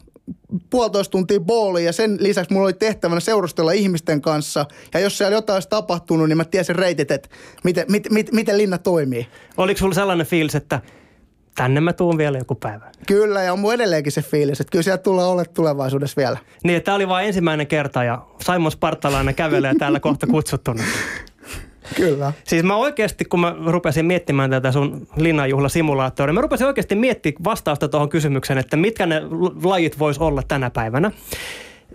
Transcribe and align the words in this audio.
puolitoista 0.70 1.12
tuntia 1.12 1.40
booliin 1.40 1.86
ja 1.86 1.92
sen 1.92 2.16
lisäksi 2.20 2.52
mulla 2.52 2.66
oli 2.66 2.72
tehtävänä 2.72 3.20
seurustella 3.20 3.72
ihmisten 3.72 4.20
kanssa. 4.20 4.66
Ja 4.94 5.00
jos 5.00 5.18
siellä 5.18 5.36
jotain 5.36 5.56
olisi 5.56 5.68
tapahtunut, 5.68 6.28
niin 6.28 6.36
mä 6.36 6.44
tiesin 6.44 6.76
reitit, 6.76 7.10
että 7.10 7.28
miten, 7.64 7.84
miten, 7.88 8.14
miten, 8.14 8.34
miten 8.34 8.58
linna 8.58 8.78
toimii. 8.78 9.26
Oliko 9.56 9.78
sulla 9.78 9.94
sellainen 9.94 10.26
fiilis, 10.26 10.54
että 10.54 10.80
tänne 11.54 11.80
mä 11.80 11.92
tuun 11.92 12.18
vielä 12.18 12.38
joku 12.38 12.54
päivä? 12.54 12.90
Kyllä, 13.06 13.42
ja 13.42 13.52
on 13.52 13.58
mun 13.58 13.74
edelleenkin 13.74 14.12
se 14.12 14.22
fiilis, 14.22 14.60
että 14.60 14.70
kyllä 14.70 14.82
siellä 14.82 14.98
tulee 14.98 15.24
olla 15.24 15.44
tulevaisuudessa 15.44 16.16
vielä. 16.16 16.38
Niin, 16.64 16.82
tämä 16.82 16.94
oli 16.94 17.08
vain 17.08 17.26
ensimmäinen 17.26 17.66
kerta 17.66 18.04
ja 18.04 18.26
Simon 18.42 18.72
Spartalainen 18.72 19.34
kävelee 19.34 19.74
täällä 19.78 20.00
kohta 20.00 20.26
kutsuttuna. 20.26 20.82
Kyllä. 21.96 22.32
Siis 22.44 22.62
mä 22.62 22.76
oikeasti, 22.76 23.24
kun 23.24 23.40
mä 23.40 23.54
rupesin 23.66 24.06
miettimään 24.06 24.50
tätä 24.50 24.72
sun 24.72 25.06
linnanjuhlasimulaattoria, 25.16 26.32
mä 26.32 26.40
rupesin 26.40 26.66
oikeasti 26.66 26.94
miettimään 26.94 27.44
vastausta 27.44 27.88
tuohon 27.88 28.08
kysymykseen, 28.08 28.58
että 28.58 28.76
mitkä 28.76 29.06
ne 29.06 29.22
lajit 29.64 29.98
vois 29.98 30.18
olla 30.18 30.42
tänä 30.48 30.70
päivänä 30.70 31.10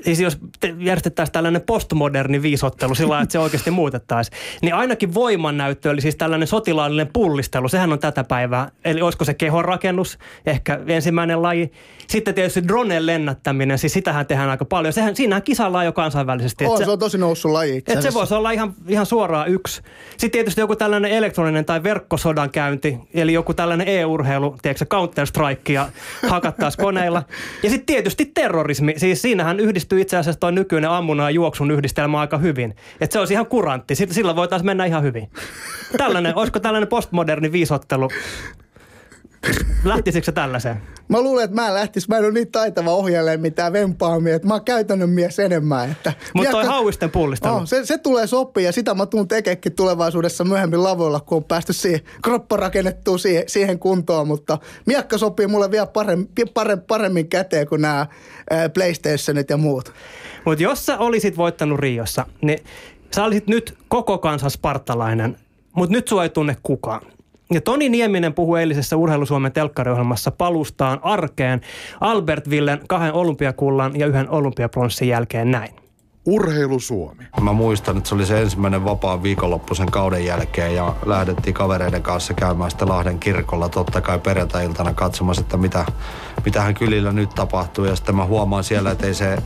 siis 0.01 0.19
jos 0.19 0.37
järjestettäisiin 0.79 1.33
tällainen 1.33 1.61
postmoderni 1.61 2.41
viisottelu 2.41 2.95
sillä 2.95 3.21
että 3.21 3.31
se 3.33 3.39
oikeasti 3.39 3.71
muutettaisiin, 3.71 4.37
niin 4.61 4.75
ainakin 4.75 5.13
voimannäyttö, 5.13 5.91
eli 5.91 6.01
siis 6.01 6.15
tällainen 6.15 6.47
sotilaallinen 6.47 7.09
pullistelu, 7.13 7.69
sehän 7.69 7.93
on 7.93 7.99
tätä 7.99 8.23
päivää. 8.23 8.71
Eli 8.85 9.01
olisiko 9.01 9.25
se 9.25 9.33
kehonrakennus, 9.33 10.17
ehkä 10.45 10.79
ensimmäinen 10.87 11.41
laji. 11.41 11.71
Sitten 12.09 12.35
tietysti 12.35 12.67
dronen 12.67 13.05
lennättäminen, 13.05 13.77
siis 13.77 13.93
sitähän 13.93 14.25
tehdään 14.25 14.49
aika 14.49 14.65
paljon. 14.65 14.93
Sehän, 14.93 15.15
siinähän 15.15 15.43
kisallaan 15.43 15.85
jo 15.85 15.91
kansainvälisesti. 15.91 16.65
On, 16.65 16.77
se, 16.77 16.85
se 16.85 16.91
on 16.91 16.99
tosi 16.99 17.17
noussut 17.17 17.51
laji 17.51 17.77
Että 17.77 18.01
se 18.01 18.13
voisi 18.13 18.33
olla 18.33 18.51
ihan, 18.51 18.73
ihan 18.87 19.05
suoraan 19.05 19.47
yksi. 19.47 19.81
Sitten 20.09 20.31
tietysti 20.31 20.61
joku 20.61 20.75
tällainen 20.75 21.11
elektroninen 21.11 21.65
tai 21.65 21.83
verkkosodan 21.83 22.49
käynti, 22.49 22.97
eli 23.13 23.33
joku 23.33 23.53
tällainen 23.53 23.87
e-urheilu, 23.87 24.55
tiedätkö 24.61 24.85
Counter-Strike 24.85 25.73
ja 25.73 25.89
hakattaisiin 26.29 26.85
koneilla. 26.85 27.23
Ja 27.63 27.69
sitten 27.69 27.85
tietysti 27.85 28.25
terrorismi, 28.25 28.93
siis 28.97 29.21
siinähän 29.21 29.59
yhdistyy 29.59 30.01
itse 30.01 30.17
asiassa 30.17 30.39
tuo 30.39 30.51
nykyinen 30.51 30.89
ammunnan 30.89 31.25
ja 31.25 31.29
juoksun 31.29 31.71
yhdistelmä 31.71 32.19
aika 32.19 32.37
hyvin. 32.37 32.75
Että 33.01 33.13
se 33.13 33.19
olisi 33.19 33.33
ihan 33.33 33.45
kurantti. 33.45 33.95
Sillä 33.95 34.35
voitaisiin 34.35 34.65
mennä 34.65 34.85
ihan 34.85 35.03
hyvin. 35.03 35.29
Tällainen, 35.97 36.35
olisiko 36.35 36.59
tällainen 36.59 36.89
postmoderni 36.89 37.51
viisottelu 37.51 38.09
Lähtisikö 39.83 40.25
se 40.25 40.31
tällaiseen? 40.31 40.81
Mä 41.07 41.21
luulen, 41.21 41.43
että 41.43 41.55
mä 41.55 41.73
lähtis. 41.73 42.07
Mä 42.07 42.17
en 42.17 42.23
ole 42.23 42.31
niin 42.31 42.51
taitava 42.51 42.91
ohjelleen 42.91 43.41
mitään 43.41 43.73
vempaamia. 43.73 44.35
Että 44.35 44.47
mä 44.47 44.53
oon 44.53 44.65
käytännön 44.65 45.09
mies 45.09 45.39
enemmän. 45.39 45.91
Että 45.91 46.13
Mutta 46.33 46.51
toi 46.51 46.65
hauisten 46.65 47.11
pullistelu. 47.11 47.53
Oh, 47.53 47.61
se, 47.65 47.85
se, 47.85 47.97
tulee 47.97 48.27
sopia 48.27 48.65
ja 48.65 48.71
sitä 48.71 48.93
mä 48.93 49.05
tuun 49.05 49.27
tekeekin 49.27 49.75
tulevaisuudessa 49.75 50.43
myöhemmin 50.43 50.83
lavoilla, 50.83 51.19
kun 51.19 51.35
on 51.35 51.43
päästy 51.43 51.73
siihen, 51.73 52.01
kroppa 52.23 52.57
rakennettua 52.57 53.17
siihen, 53.17 53.43
siihen 53.47 53.79
kuntoon. 53.79 54.27
Mutta 54.27 54.57
miekka 54.85 55.17
sopii 55.17 55.47
mulle 55.47 55.71
vielä 55.71 55.87
paremmin, 55.87 56.29
paremmin, 56.53 56.85
paremmin 56.87 57.29
käteen 57.29 57.67
kuin 57.67 57.81
nämä 57.81 58.07
PlayStationit 58.73 59.49
ja 59.49 59.57
muut. 59.57 59.93
Mutta 60.45 60.63
jos 60.63 60.85
sä 60.85 60.97
olisit 60.97 61.37
voittanut 61.37 61.79
Riossa, 61.79 62.25
niin 62.41 62.59
sä 63.15 63.23
olisit 63.23 63.47
nyt 63.47 63.77
koko 63.87 64.17
kansan 64.17 64.51
spartalainen, 64.51 65.37
mutta 65.73 65.93
nyt 65.93 66.07
sua 66.07 66.23
ei 66.23 66.29
tunne 66.29 66.57
kukaan. 66.63 67.01
Ja 67.53 67.61
Toni 67.61 67.89
Nieminen 67.89 68.33
puhui 68.33 68.59
eilisessä 68.59 68.97
Urheilusuomen 68.97 69.51
telkkariohjelmassa 69.51 70.31
palustaan 70.31 70.99
arkeen 71.01 71.61
Albert 72.01 72.49
Villen 72.49 72.79
kahden 72.87 73.13
olympiakullan 73.13 73.99
ja 73.99 74.07
yhden 74.07 74.29
olympiapronssin 74.29 75.07
jälkeen 75.07 75.51
näin. 75.51 75.69
Urheilu 76.25 76.79
Suomi. 76.79 77.23
Mä 77.41 77.53
muistan, 77.53 77.97
että 77.97 78.09
se 78.09 78.15
oli 78.15 78.25
se 78.25 78.41
ensimmäinen 78.41 78.85
vapaa 78.85 79.23
viikonloppu 79.23 79.75
sen 79.75 79.91
kauden 79.91 80.25
jälkeen 80.25 80.75
ja 80.75 80.95
lähdettiin 81.05 81.53
kavereiden 81.53 82.03
kanssa 82.03 82.33
käymään 82.33 82.71
sitten 82.71 82.89
Lahden 82.89 83.19
kirkolla 83.19 83.69
totta 83.69 84.01
kai 84.01 84.19
perjantai-iltana 84.19 84.93
katsomassa, 84.93 85.41
että 85.41 85.57
mitä, 85.57 85.85
mitähän 86.45 86.73
kylillä 86.73 87.11
nyt 87.11 87.29
tapahtuu. 87.29 87.85
Ja 87.85 87.95
sitten 87.95 88.15
mä 88.15 88.25
huomaan 88.25 88.63
siellä, 88.63 88.91
että 88.91 89.07
ei 89.07 89.13
se 89.13 89.37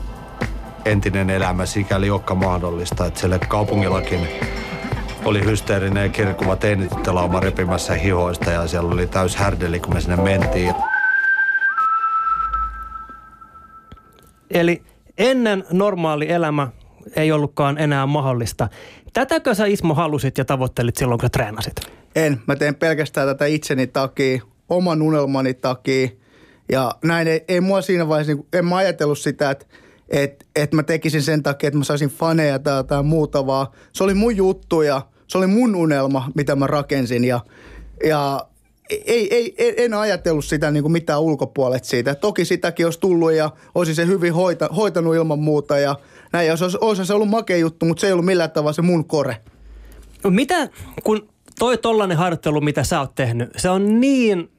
entinen 0.86 1.30
elämä 1.30 1.66
sikäli 1.66 2.10
olekaan 2.10 2.38
mahdollista, 2.38 3.06
että 3.06 3.20
siellä 3.20 3.40
kaupungillakin 3.40 4.28
oli 5.26 5.44
hysteerinen 5.46 6.04
ja 6.04 6.10
kirkuva 6.10 6.56
teinityttölauma 6.56 7.40
repimässä 7.40 7.94
hihoista 7.94 8.52
ja 8.52 8.68
siellä 8.68 8.92
oli 8.94 9.08
täys 9.08 9.36
härdeli, 9.36 9.80
kun 9.80 9.94
me 9.94 10.02
sinne 10.02 10.16
mentiin. 10.16 10.76
Eli 14.52 14.84
ennen 15.18 15.64
normaali 15.72 16.32
elämä 16.32 16.68
ei 17.16 17.32
ollutkaan 17.32 17.78
enää 17.78 18.06
mahdollista. 18.06 18.70
Tätäkö 19.14 19.56
sä 19.56 19.66
Ismo 19.66 19.94
halusit 19.94 20.38
ja 20.38 20.46
tavoittelit 20.46 20.96
silloin, 20.96 21.20
kun 21.20 21.32
treenasit? 21.32 21.76
En. 22.16 22.42
Mä 22.48 22.56
teen 22.56 22.76
pelkästään 22.76 23.28
tätä 23.28 23.46
itseni 23.46 23.88
takia, 23.88 24.42
oman 24.70 25.02
unelmani 25.02 25.54
takia. 25.54 26.10
Ja 26.72 26.96
näin 27.04 27.28
ei, 27.28 27.44
ei 27.48 27.62
mua 27.62 27.82
siinä 27.82 28.08
vaiheessa, 28.08 28.34
niin 28.34 28.48
en 28.54 28.66
mä 28.66 28.76
ajatellut 28.76 29.20
sitä, 29.20 29.52
että 29.52 29.66
että 30.10 30.46
et 30.56 30.74
mä 30.74 30.84
tekisin 30.84 31.22
sen 31.22 31.44
takia, 31.44 31.68
että 31.68 31.78
mä 31.78 31.84
saisin 31.84 32.10
faneja 32.10 32.60
tai 32.60 32.78
jotain 32.78 33.06
muuta, 33.06 33.46
vaan 33.46 33.68
se 33.94 34.04
oli 34.04 34.14
mun 34.14 34.38
juttu 34.38 34.82
ja 34.82 35.02
se 35.34 35.38
oli 35.38 35.48
mun 35.48 35.76
unelma, 35.76 36.32
mitä 36.36 36.56
mä 36.56 36.68
rakensin 36.68 37.24
ja, 37.24 37.40
ja 38.04 38.48
ei, 38.90 39.36
ei, 39.36 39.56
en 39.84 39.94
ajatellut 39.94 40.46
sitä 40.46 40.72
niin 40.72 40.84
kuin 40.84 40.92
mitään 40.92 41.22
ulkopuolet 41.22 41.84
siitä. 41.84 42.16
Toki 42.16 42.46
sitäkin 42.46 42.86
olisi 42.86 43.00
tullut 43.00 43.34
ja 43.34 43.52
olisi 43.76 43.96
se 43.96 44.06
hyvin 44.06 44.34
hoita, 44.34 44.68
hoitanut 44.68 45.16
ilman 45.16 45.40
muuta 45.40 45.78
ja 45.78 45.96
näin. 46.34 46.48
Ja 46.48 46.56
olisi, 46.62 46.78
olisi 46.82 47.06
se 47.06 47.14
ollut 47.14 47.30
makea 47.30 47.58
juttu, 47.58 47.86
mutta 47.86 48.02
se 48.02 48.08
ei 48.08 48.14
ollut 48.14 48.26
millään 48.26 48.52
tavalla 48.52 48.74
se 48.74 48.82
mun 48.82 49.06
kore. 49.06 49.38
Mitä, 50.30 50.70
kun 51.04 51.30
toi 51.60 51.78
tollainen 51.78 52.18
harjoittelu, 52.18 52.62
mitä 52.62 52.84
sä 52.84 53.00
oot 53.00 53.16
tehnyt, 53.16 53.50
se 53.58 53.70
on 53.70 54.00
niin 54.00 54.52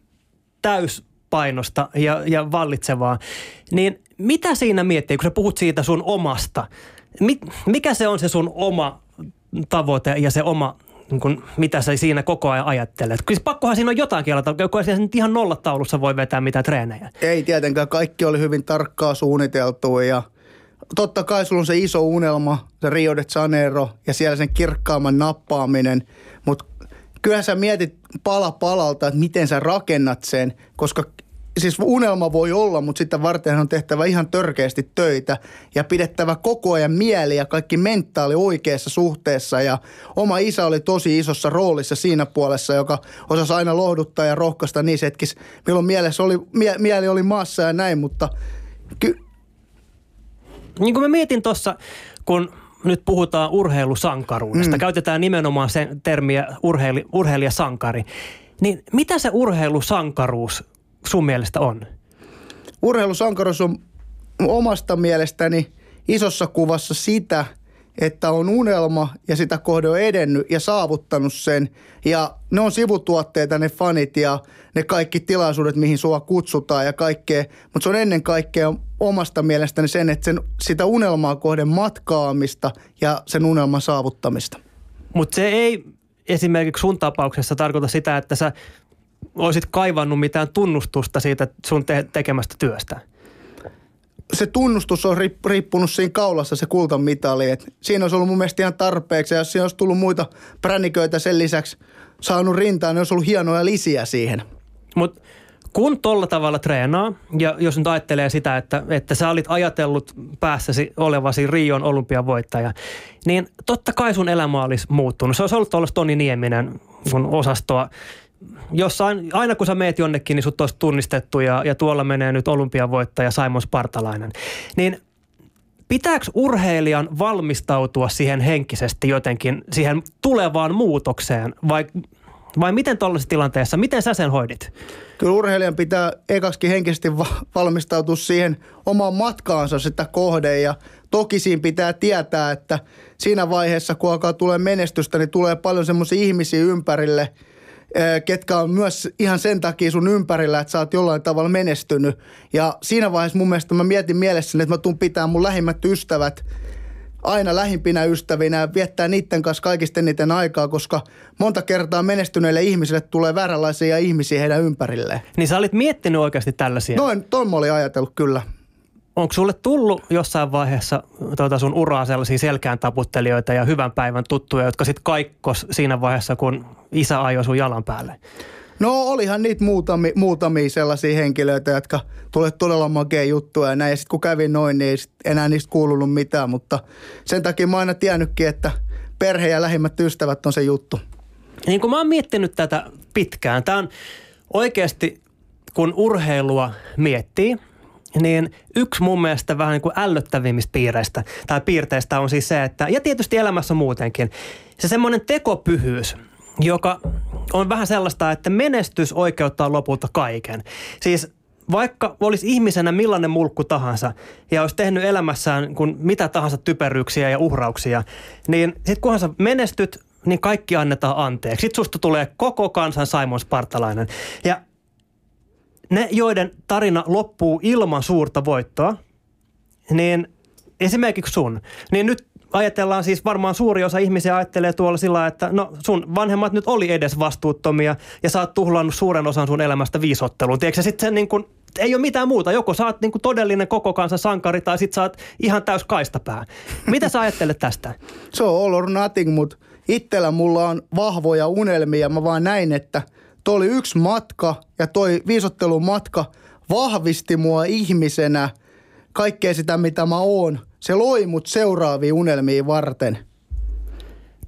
täyspainosta 0.63 1.89
ja, 1.95 2.23
ja 2.27 2.53
vallitsevaa, 2.53 3.19
niin 3.71 4.03
mitä 4.19 4.55
siinä 4.55 4.85
miettii, 4.85 5.17
kun 5.17 5.25
sä 5.25 5.31
puhut 5.31 5.59
siitä 5.59 5.83
sun 5.83 6.03
omasta? 6.03 6.67
Mikä 7.67 7.95
se 7.95 8.09
on 8.09 8.19
se 8.19 8.29
sun 8.29 8.53
oma 8.55 9.04
tavoite 9.69 10.15
ja 10.19 10.31
se 10.31 10.43
oma 10.43 10.77
niin 11.11 11.21
kuin, 11.21 11.43
mitä 11.57 11.83
sä 11.83 11.97
siinä 11.97 12.23
koko 12.23 12.51
ajan 12.51 12.67
ajattelet? 12.67 13.21
Kyllä 13.27 13.41
pakkohan 13.45 13.77
siinä 13.77 13.91
on 13.91 13.97
jotakin 13.97 14.35
alata, 14.35 14.55
kun 14.71 14.85
se 14.85 14.97
nyt 14.97 15.15
ihan 15.15 15.33
nollataulussa 15.33 16.01
voi 16.01 16.17
vetää 16.17 16.41
mitä 16.41 16.63
treenejä. 16.63 17.11
Ei 17.21 17.43
tietenkään, 17.43 17.89
kaikki 17.89 18.25
oli 18.25 18.39
hyvin 18.39 18.65
tarkkaa 18.65 19.15
suunniteltua 19.15 20.05
ja 20.05 20.23
totta 20.95 21.25
kai 21.25 21.47
sulla 21.47 21.61
on 21.61 21.67
se 21.67 21.79
iso 21.79 22.01
unelma, 22.01 22.69
se 22.81 22.91
Rio 22.91 23.17
de 23.17 23.25
Janeiro 23.35 23.91
ja 24.07 24.15
siellä 24.15 24.37
sen 24.37 24.55
kirkkaamman 24.55 25.19
nappaaminen, 25.19 26.07
mutta 26.47 26.65
kyllä 27.23 27.43
sä 27.43 27.55
mietit 27.55 27.95
pala 28.25 28.53
palalta, 28.53 29.07
että 29.07 29.21
miten 29.21 29.49
sä 29.49 29.61
rakennat 29.61 30.25
sen, 30.25 30.55
koska 30.77 31.05
siis 31.59 31.77
unelma 31.83 32.33
voi 32.33 32.53
olla, 32.53 32.81
mutta 32.81 32.99
sitten 32.99 33.23
varten 33.23 33.59
on 33.59 33.69
tehtävä 33.69 34.05
ihan 34.05 34.29
törkeästi 34.31 34.91
töitä 34.95 35.39
ja 35.75 35.85
pidettävä 35.85 36.37
koko 36.43 36.73
ajan 36.73 36.93
mieli 36.93 37.37
ja 37.37 37.45
kaikki 37.47 37.77
mentaali 37.77 38.35
oikeassa 38.35 38.91
suhteessa. 38.91 39.63
Ja 39.63 39.79
oma 40.17 40.39
isä 40.39 40.67
oli 40.67 40.81
tosi 40.81 41.19
isossa 41.19 41.51
roolissa 41.51 41.97
siinä 41.97 42.27
puolessa, 42.27 42.75
joka 42.75 42.99
osasi 43.31 43.53
aina 43.53 43.77
lohduttaa 43.77 44.25
ja 44.25 44.35
rohkaista 44.35 44.83
niissä 44.83 45.07
hetkissä, 45.07 45.41
milloin 45.67 45.87
mielessä 45.87 46.23
oli, 46.23 46.39
mie, 46.53 46.75
mieli 46.79 47.09
oli 47.09 47.23
maassa 47.23 47.63
ja 47.63 47.73
näin, 47.73 47.99
mutta 47.99 48.29
ky- 48.99 49.19
Niin 50.79 50.95
kuin 50.95 51.05
mä 51.05 51.09
mietin 51.09 51.43
tuossa, 51.43 51.75
kun 52.25 52.53
nyt 52.85 53.03
puhutaan 53.05 53.51
urheilusankaruudesta, 53.51 54.77
Mm. 54.77 54.81
käytetään 54.81 55.21
nimenomaan 55.21 55.71
sen 55.71 56.01
termiä 56.01 56.47
urheili, 56.63 57.05
urheilijasankari, 57.13 58.05
niin 58.61 58.83
mitä 58.93 59.19
se 59.19 59.31
urheilusankaruus 59.33 60.65
sun 61.07 61.27
mielestä 61.27 61.61
on? 61.61 61.87
urheilusankaruus 62.85 63.61
on 63.61 63.79
omasta 64.39 64.97
mielestäni 64.97 65.73
isossa 66.09 66.47
kuvassa 66.47 66.95
sitä, 66.95 67.45
että 67.99 68.31
on 68.31 68.49
unelma 68.49 69.09
ja 69.29 69.37
sitä 69.37 69.59
kohde 69.59 69.89
on 69.89 70.01
edennyt 70.01 70.51
ja 70.51 70.61
saavuttanut 70.61 71.33
sen. 71.33 71.69
Ja 72.05 72.37
ne 72.51 72.61
on 72.61 72.73
sivutuotteita, 72.73 73.59
ne 73.59 73.69
fanit 73.69 74.17
ja 74.17 74.39
ne 74.75 74.83
kaikki 74.83 75.21
tilaisuudet, 75.21 75.77
mihin 75.77 75.99
sua 75.99 76.21
kutsutaan 76.21 76.87
ja 76.87 76.93
kaikkea. 76.93 77.45
Mutta 77.63 77.81
se 77.81 77.89
on 77.89 77.95
ennen 77.95 78.23
kaikkea 78.23 78.75
omasta 79.01 79.43
mielestäni 79.43 79.89
sen, 79.89 80.11
että 80.11 80.25
sen, 80.25 80.41
sitä 80.61 80.85
unelmaa 80.85 81.37
kohden 81.37 81.69
matkaamista 81.69 82.71
ja 83.01 83.23
sen 83.27 83.45
unelman 83.45 83.81
saavuttamista. 83.81 84.59
Mutta 85.15 85.35
se 85.35 85.49
ei 85.49 85.85
esimerkiksi 86.29 86.81
sun 86.81 86.99
tapauksessa 86.99 87.57
tarkoita 87.57 87.89
sitä, 87.89 88.17
että 88.17 88.35
sä 88.35 88.53
olisit 89.35 89.67
kaivannut 89.71 90.21
mitään 90.21 90.49
tunnustusta 90.49 91.21
siitä 91.21 91.49
sun 91.67 91.85
te- 91.85 92.07
tekemästä 92.13 92.55
työstä. 92.59 93.01
se 94.33 94.47
tunnustus 94.47 95.07
on 95.07 95.17
riip- 95.17 95.47
riippunut 95.51 95.91
siinä 95.91 96.11
kaulassa 96.11 96.57
se 96.57 96.67
kultamitali. 96.67 97.51
Et 97.51 97.75
siinä 97.81 98.05
olisi 98.05 98.17
ollut 98.17 98.29
mun 98.29 98.39
mielestä 98.39 98.63
ihan 98.63 98.75
tarpeeksi. 98.75 99.35
Ja 99.35 99.39
jos 99.39 99.53
siinä 99.53 99.65
olisi 99.65 99.77
tullut 99.77 99.99
muita 99.99 100.27
pränniköitä 100.63 101.19
sen 101.19 101.39
lisäksi 101.39 101.77
saanut 102.21 102.57
rintaan, 102.57 102.95
niin 102.95 103.01
olisi 103.01 103.15
ollut 103.15 103.27
hienoja 103.27 103.65
lisiä 103.65 104.05
siihen. 104.05 104.43
Mutta 104.97 105.21
kun 105.73 106.01
tolla 106.01 106.27
tavalla 106.27 106.59
treenaa, 106.59 107.13
ja 107.39 107.57
jos 107.59 107.79
nyt 107.79 107.87
ajattelee 107.87 108.31
sitä, 108.31 108.57
että, 108.57 108.83
että 108.89 109.15
sä 109.15 109.31
olit 109.31 109.45
ajatellut 109.49 110.15
päässäsi 110.41 110.93
olevasi 110.97 111.47
Rion 111.47 111.83
olympiavoittaja, 111.83 112.73
niin 113.27 113.49
totta 113.67 113.93
kai 113.93 114.15
sun 114.15 114.29
elämä 114.29 114.65
olisi 114.65 114.87
muuttunut. 114.91 115.37
Se 115.37 115.43
olisi 115.43 115.55
ollut 115.55 115.71
tuollaista 115.71 115.95
Toni 115.95 116.17
Nieminen 116.17 116.81
sun 117.11 117.27
osastoa. 117.27 117.89
Jossain, 118.73 119.31
aina 119.33 119.55
kun 119.55 119.67
sä 119.67 119.75
meet 119.75 119.99
jonnekin, 119.99 120.35
niin 120.35 120.43
sut 120.43 120.61
olisi 120.61 120.77
tunnistettu 120.79 121.41
ja, 121.41 121.63
ja 121.65 121.75
tuolla 121.75 122.05
menee 122.05 122.33
nyt 122.33 122.49
olympiavoittaja 122.49 123.31
Simon 123.31 123.63
Spartalainen. 123.63 124.31
Niin 124.77 125.01
pitääkö 125.89 126.27
urheilijan 126.35 127.19
valmistautua 127.19 128.09
siihen 128.09 128.41
henkisesti 128.41 129.09
jotenkin, 129.09 129.65
siihen 129.73 130.03
tulevaan 130.23 130.75
muutokseen 130.75 131.55
vai, 131.69 131.87
vai 132.61 132.73
miten 132.73 132.99
tuollaisessa 132.99 133.29
tilanteessa, 133.29 133.77
miten 133.77 134.03
sä 134.03 134.15
sen 134.15 134.31
hoidit? 134.31 134.73
Kyllä 135.19 135.33
urheilijan 135.33 135.77
pitää 135.77 136.13
ekaksikin 136.29 136.71
henkisesti 136.71 137.19
va- 137.19 137.43
valmistautua 137.55 138.17
siihen 138.17 138.57
omaan 138.87 139.15
matkaansa 139.15 139.79
sitä 139.79 140.07
kohde 140.13 140.61
ja 140.61 140.75
toki 141.11 141.39
siinä 141.39 141.63
pitää 141.63 141.93
tietää, 141.93 142.53
että 142.53 142.79
siinä 143.19 143.51
vaiheessa 143.51 143.95
kun 143.95 144.13
alkaa 144.13 144.33
tulee 144.33 144.59
menestystä, 144.59 145.19
niin 145.19 145.31
tulee 145.31 145.57
paljon 145.57 145.87
semmoisia 145.87 146.23
ihmisiä 146.23 146.61
ympärille, 146.61 147.33
ketkä 148.25 148.59
on 148.59 148.71
myös 148.71 149.09
ihan 149.19 149.39
sen 149.39 149.61
takia 149.61 149.91
sun 149.91 150.09
ympärillä, 150.09 150.61
että 150.61 150.71
sä 150.71 150.79
oot 150.79 150.95
jollain 150.95 151.23
tavalla 151.23 151.49
menestynyt. 151.49 152.19
Ja 152.53 152.79
siinä 152.83 153.13
vaiheessa 153.13 153.39
mun 153.39 153.49
mielestä 153.49 153.75
mä 153.75 153.85
mietin 153.85 154.17
mielessäni, 154.17 154.63
että 154.63 154.75
mä 154.75 154.79
tuun 154.79 154.99
pitää 154.99 155.27
mun 155.27 155.43
lähimmät 155.43 155.85
ystävät 155.85 156.45
aina 157.23 157.55
lähimpinä 157.57 158.05
ystävinä 158.05 158.61
ja 158.61 158.75
viettää 158.75 159.09
niiden 159.09 159.43
kanssa 159.43 159.63
kaikista 159.63 160.01
eniten 160.01 160.33
aikaa, 160.33 160.69
koska 160.69 161.01
monta 161.39 161.63
kertaa 161.63 162.03
menestyneille 162.03 162.63
ihmisille 162.63 163.01
tulee 163.01 163.35
vääränlaisia 163.35 163.99
ihmisiä 163.99 164.41
heidän 164.41 164.63
ympärilleen. 164.63 165.21
Niin 165.37 165.49
sä 165.49 165.59
olit 165.59 165.73
miettinyt 165.73 166.21
oikeasti 166.21 166.53
tällaisia? 166.53 166.97
Noin, 166.97 167.25
ton 167.25 167.51
mä 167.51 167.57
olin 167.57 167.73
ajatellut 167.73 168.13
kyllä. 168.15 168.43
Onko 169.17 169.33
sulle 169.33 169.53
tullut 169.53 170.03
jossain 170.11 170.53
vaiheessa 170.53 171.03
tuota 171.37 171.59
sun 171.59 171.75
uraa 171.75 172.05
sellaisia 172.05 172.39
selkään 172.39 172.79
taputtelijoita 172.79 173.53
ja 173.53 173.65
hyvän 173.65 173.93
päivän 173.93 174.25
tuttuja, 174.29 174.65
jotka 174.65 174.85
sitten 174.85 175.03
kaikkos 175.05 175.67
siinä 175.71 176.01
vaiheessa, 176.01 176.37
kun 176.37 176.65
isä 176.93 177.25
ajoi 177.25 177.45
sun 177.45 177.59
jalan 177.59 177.85
päälle? 177.85 178.21
No 178.79 179.03
olihan 179.03 179.43
niitä 179.43 179.65
muutamia, 179.65 180.13
muutamia 180.15 180.71
sellaisia 180.71 181.17
henkilöitä, 181.17 181.71
jotka 181.71 182.01
tulee 182.33 182.51
todella 182.51 182.89
makea 182.89 183.25
juttuja 183.25 183.71
ja 183.71 183.77
näin. 183.77 183.91
Ja 183.91 183.97
sitten 183.97 184.11
kun 184.11 184.21
kävin 184.21 184.53
noin, 184.53 184.79
niin 184.79 184.91
ei 184.91 184.97
enää 185.25 185.49
niistä 185.49 185.71
kuulunut 185.71 186.13
mitään, 186.13 186.51
mutta 186.51 186.79
sen 187.25 187.43
takia 187.43 187.67
mä 187.67 187.77
oon 187.77 187.81
aina 187.81 187.95
tiennytkin, 187.95 188.49
että 188.49 188.71
perhe 189.19 189.49
ja 189.49 189.61
lähimmät 189.61 190.01
ystävät 190.01 190.47
on 190.47 190.53
se 190.53 190.63
juttu. 190.63 191.01
Niin 191.67 191.81
kun 191.81 191.91
mä 191.91 191.97
oon 191.97 192.07
miettinyt 192.07 192.55
tätä 192.55 192.85
pitkään, 193.15 193.65
tämä 193.65 193.79
on 193.79 193.89
oikeasti, 194.53 195.21
kun 195.75 195.95
urheilua 195.97 196.71
miettii, 196.97 197.57
niin 198.21 198.51
yksi 198.77 199.03
mun 199.03 199.23
mielestä 199.23 199.59
vähän 199.59 199.73
niin 199.73 199.83
kuin 199.83 199.93
ällöttävimmistä 199.97 200.73
piireistä 200.73 201.25
tai 201.47 201.61
piirteistä 201.61 202.21
on 202.21 202.31
siis 202.31 202.49
se, 202.49 202.65
että, 202.65 202.89
ja 202.89 203.01
tietysti 203.01 203.37
elämässä 203.37 203.75
muutenkin, 203.75 204.31
se 204.79 204.89
semmoinen 204.89 205.21
tekopyhyys, 205.21 206.17
joka 206.61 207.01
on 207.53 207.69
vähän 207.69 207.87
sellaista, 207.87 208.33
että 208.33 208.51
menestys 208.51 209.13
oikeuttaa 209.13 209.73
lopulta 209.73 210.09
kaiken. 210.13 210.63
Siis 211.03 211.33
vaikka 211.71 212.17
olisi 212.21 212.47
ihmisenä 212.49 212.93
millainen 212.93 213.31
mulkku 213.31 213.65
tahansa 213.65 214.13
ja 214.51 214.63
olisi 214.63 214.77
tehnyt 214.77 215.05
elämässään 215.05 215.75
kun 215.75 215.97
mitä 215.99 216.29
tahansa 216.29 216.57
typeryyksiä 216.57 217.31
ja 217.31 217.39
uhrauksia, 217.39 218.03
niin 218.49 218.73
sitten 218.77 219.01
kunhan 219.01 219.21
sä 219.21 219.31
menestyt, 219.39 219.99
niin 220.27 220.41
kaikki 220.41 220.77
annetaan 220.77 221.17
anteeksi. 221.17 221.61
Sitten 221.61 221.77
susta 221.77 221.99
tulee 221.99 222.33
koko 222.37 222.69
kansan 222.69 223.07
Simon 223.07 223.41
Spartalainen. 223.41 224.07
Ja 224.45 224.61
ne, 225.91 226.09
joiden 226.11 226.51
tarina 226.67 227.05
loppuu 227.07 227.61
ilman 227.63 228.03
suurta 228.03 228.45
voittoa, 228.45 228.97
niin 229.91 230.29
esimerkiksi 230.81 231.33
sun, 231.33 231.61
niin 231.93 232.07
nyt 232.07 232.27
ajatellaan 232.53 233.05
siis 233.05 233.25
varmaan 233.25 233.55
suuri 233.55 233.85
osa 233.85 233.99
ihmisiä 233.99 234.37
ajattelee 234.37 234.73
tuolla 234.73 234.97
sillä 234.97 235.27
että 235.27 235.49
no 235.53 235.73
sun 235.87 236.15
vanhemmat 236.15 236.53
nyt 236.53 236.67
oli 236.67 236.93
edes 236.93 237.19
vastuuttomia 237.19 237.97
ja 238.23 238.31
sä 238.31 238.41
oot 238.41 238.55
tuhlannut 238.55 238.95
suuren 238.95 239.27
osan 239.27 239.47
sun 239.47 239.61
elämästä 239.61 240.01
viisotteluun. 240.01 240.59
Tiedätkö 240.59 240.83
sitten 240.83 241.15
niin 241.15 241.29
kuin, 241.29 241.45
ei 241.79 241.95
ole 241.95 242.01
mitään 242.01 242.29
muuta. 242.29 242.53
Joko 242.53 242.75
sä 242.75 242.87
oot 242.87 243.01
niin 243.01 243.13
todellinen 243.23 243.69
koko 243.69 243.93
kansan 243.93 244.19
sankari 244.19 244.61
tai 244.61 244.79
sit 244.79 244.93
sä 244.93 245.03
oot 245.03 245.17
ihan 245.43 245.63
täys 245.63 245.85
kaistapää. 245.85 246.45
Mitä 246.87 247.09
sä 247.09 247.21
ajattelet 247.21 247.59
tästä? 247.59 247.95
Se 248.33 248.45
on 248.45 248.65
all 248.67 248.75
or 248.75 248.91
nothing, 248.91 249.35
mutta 249.35 249.57
itsellä 249.89 250.31
mulla 250.31 250.69
on 250.69 250.83
vahvoja 250.97 251.49
unelmia. 251.49 252.09
Mä 252.09 252.25
vaan 252.25 252.45
näin, 252.45 252.73
että 252.73 253.03
toi 253.45 253.55
oli 253.55 253.67
yksi 253.67 253.99
matka 253.99 254.55
ja 254.79 254.87
toi 254.87 255.23
viisottelun 255.27 255.85
matka 255.85 256.25
vahvisti 256.71 257.37
mua 257.37 257.65
ihmisenä 257.65 258.49
kaikkea 259.13 259.55
sitä, 259.55 259.77
mitä 259.77 260.07
mä 260.07 260.19
oon. 260.19 260.59
Se 260.81 260.95
loi 260.95 261.27
mut 261.27 261.47
seuraavia 261.47 262.15
unelmia 262.15 262.67
varten. 262.67 263.19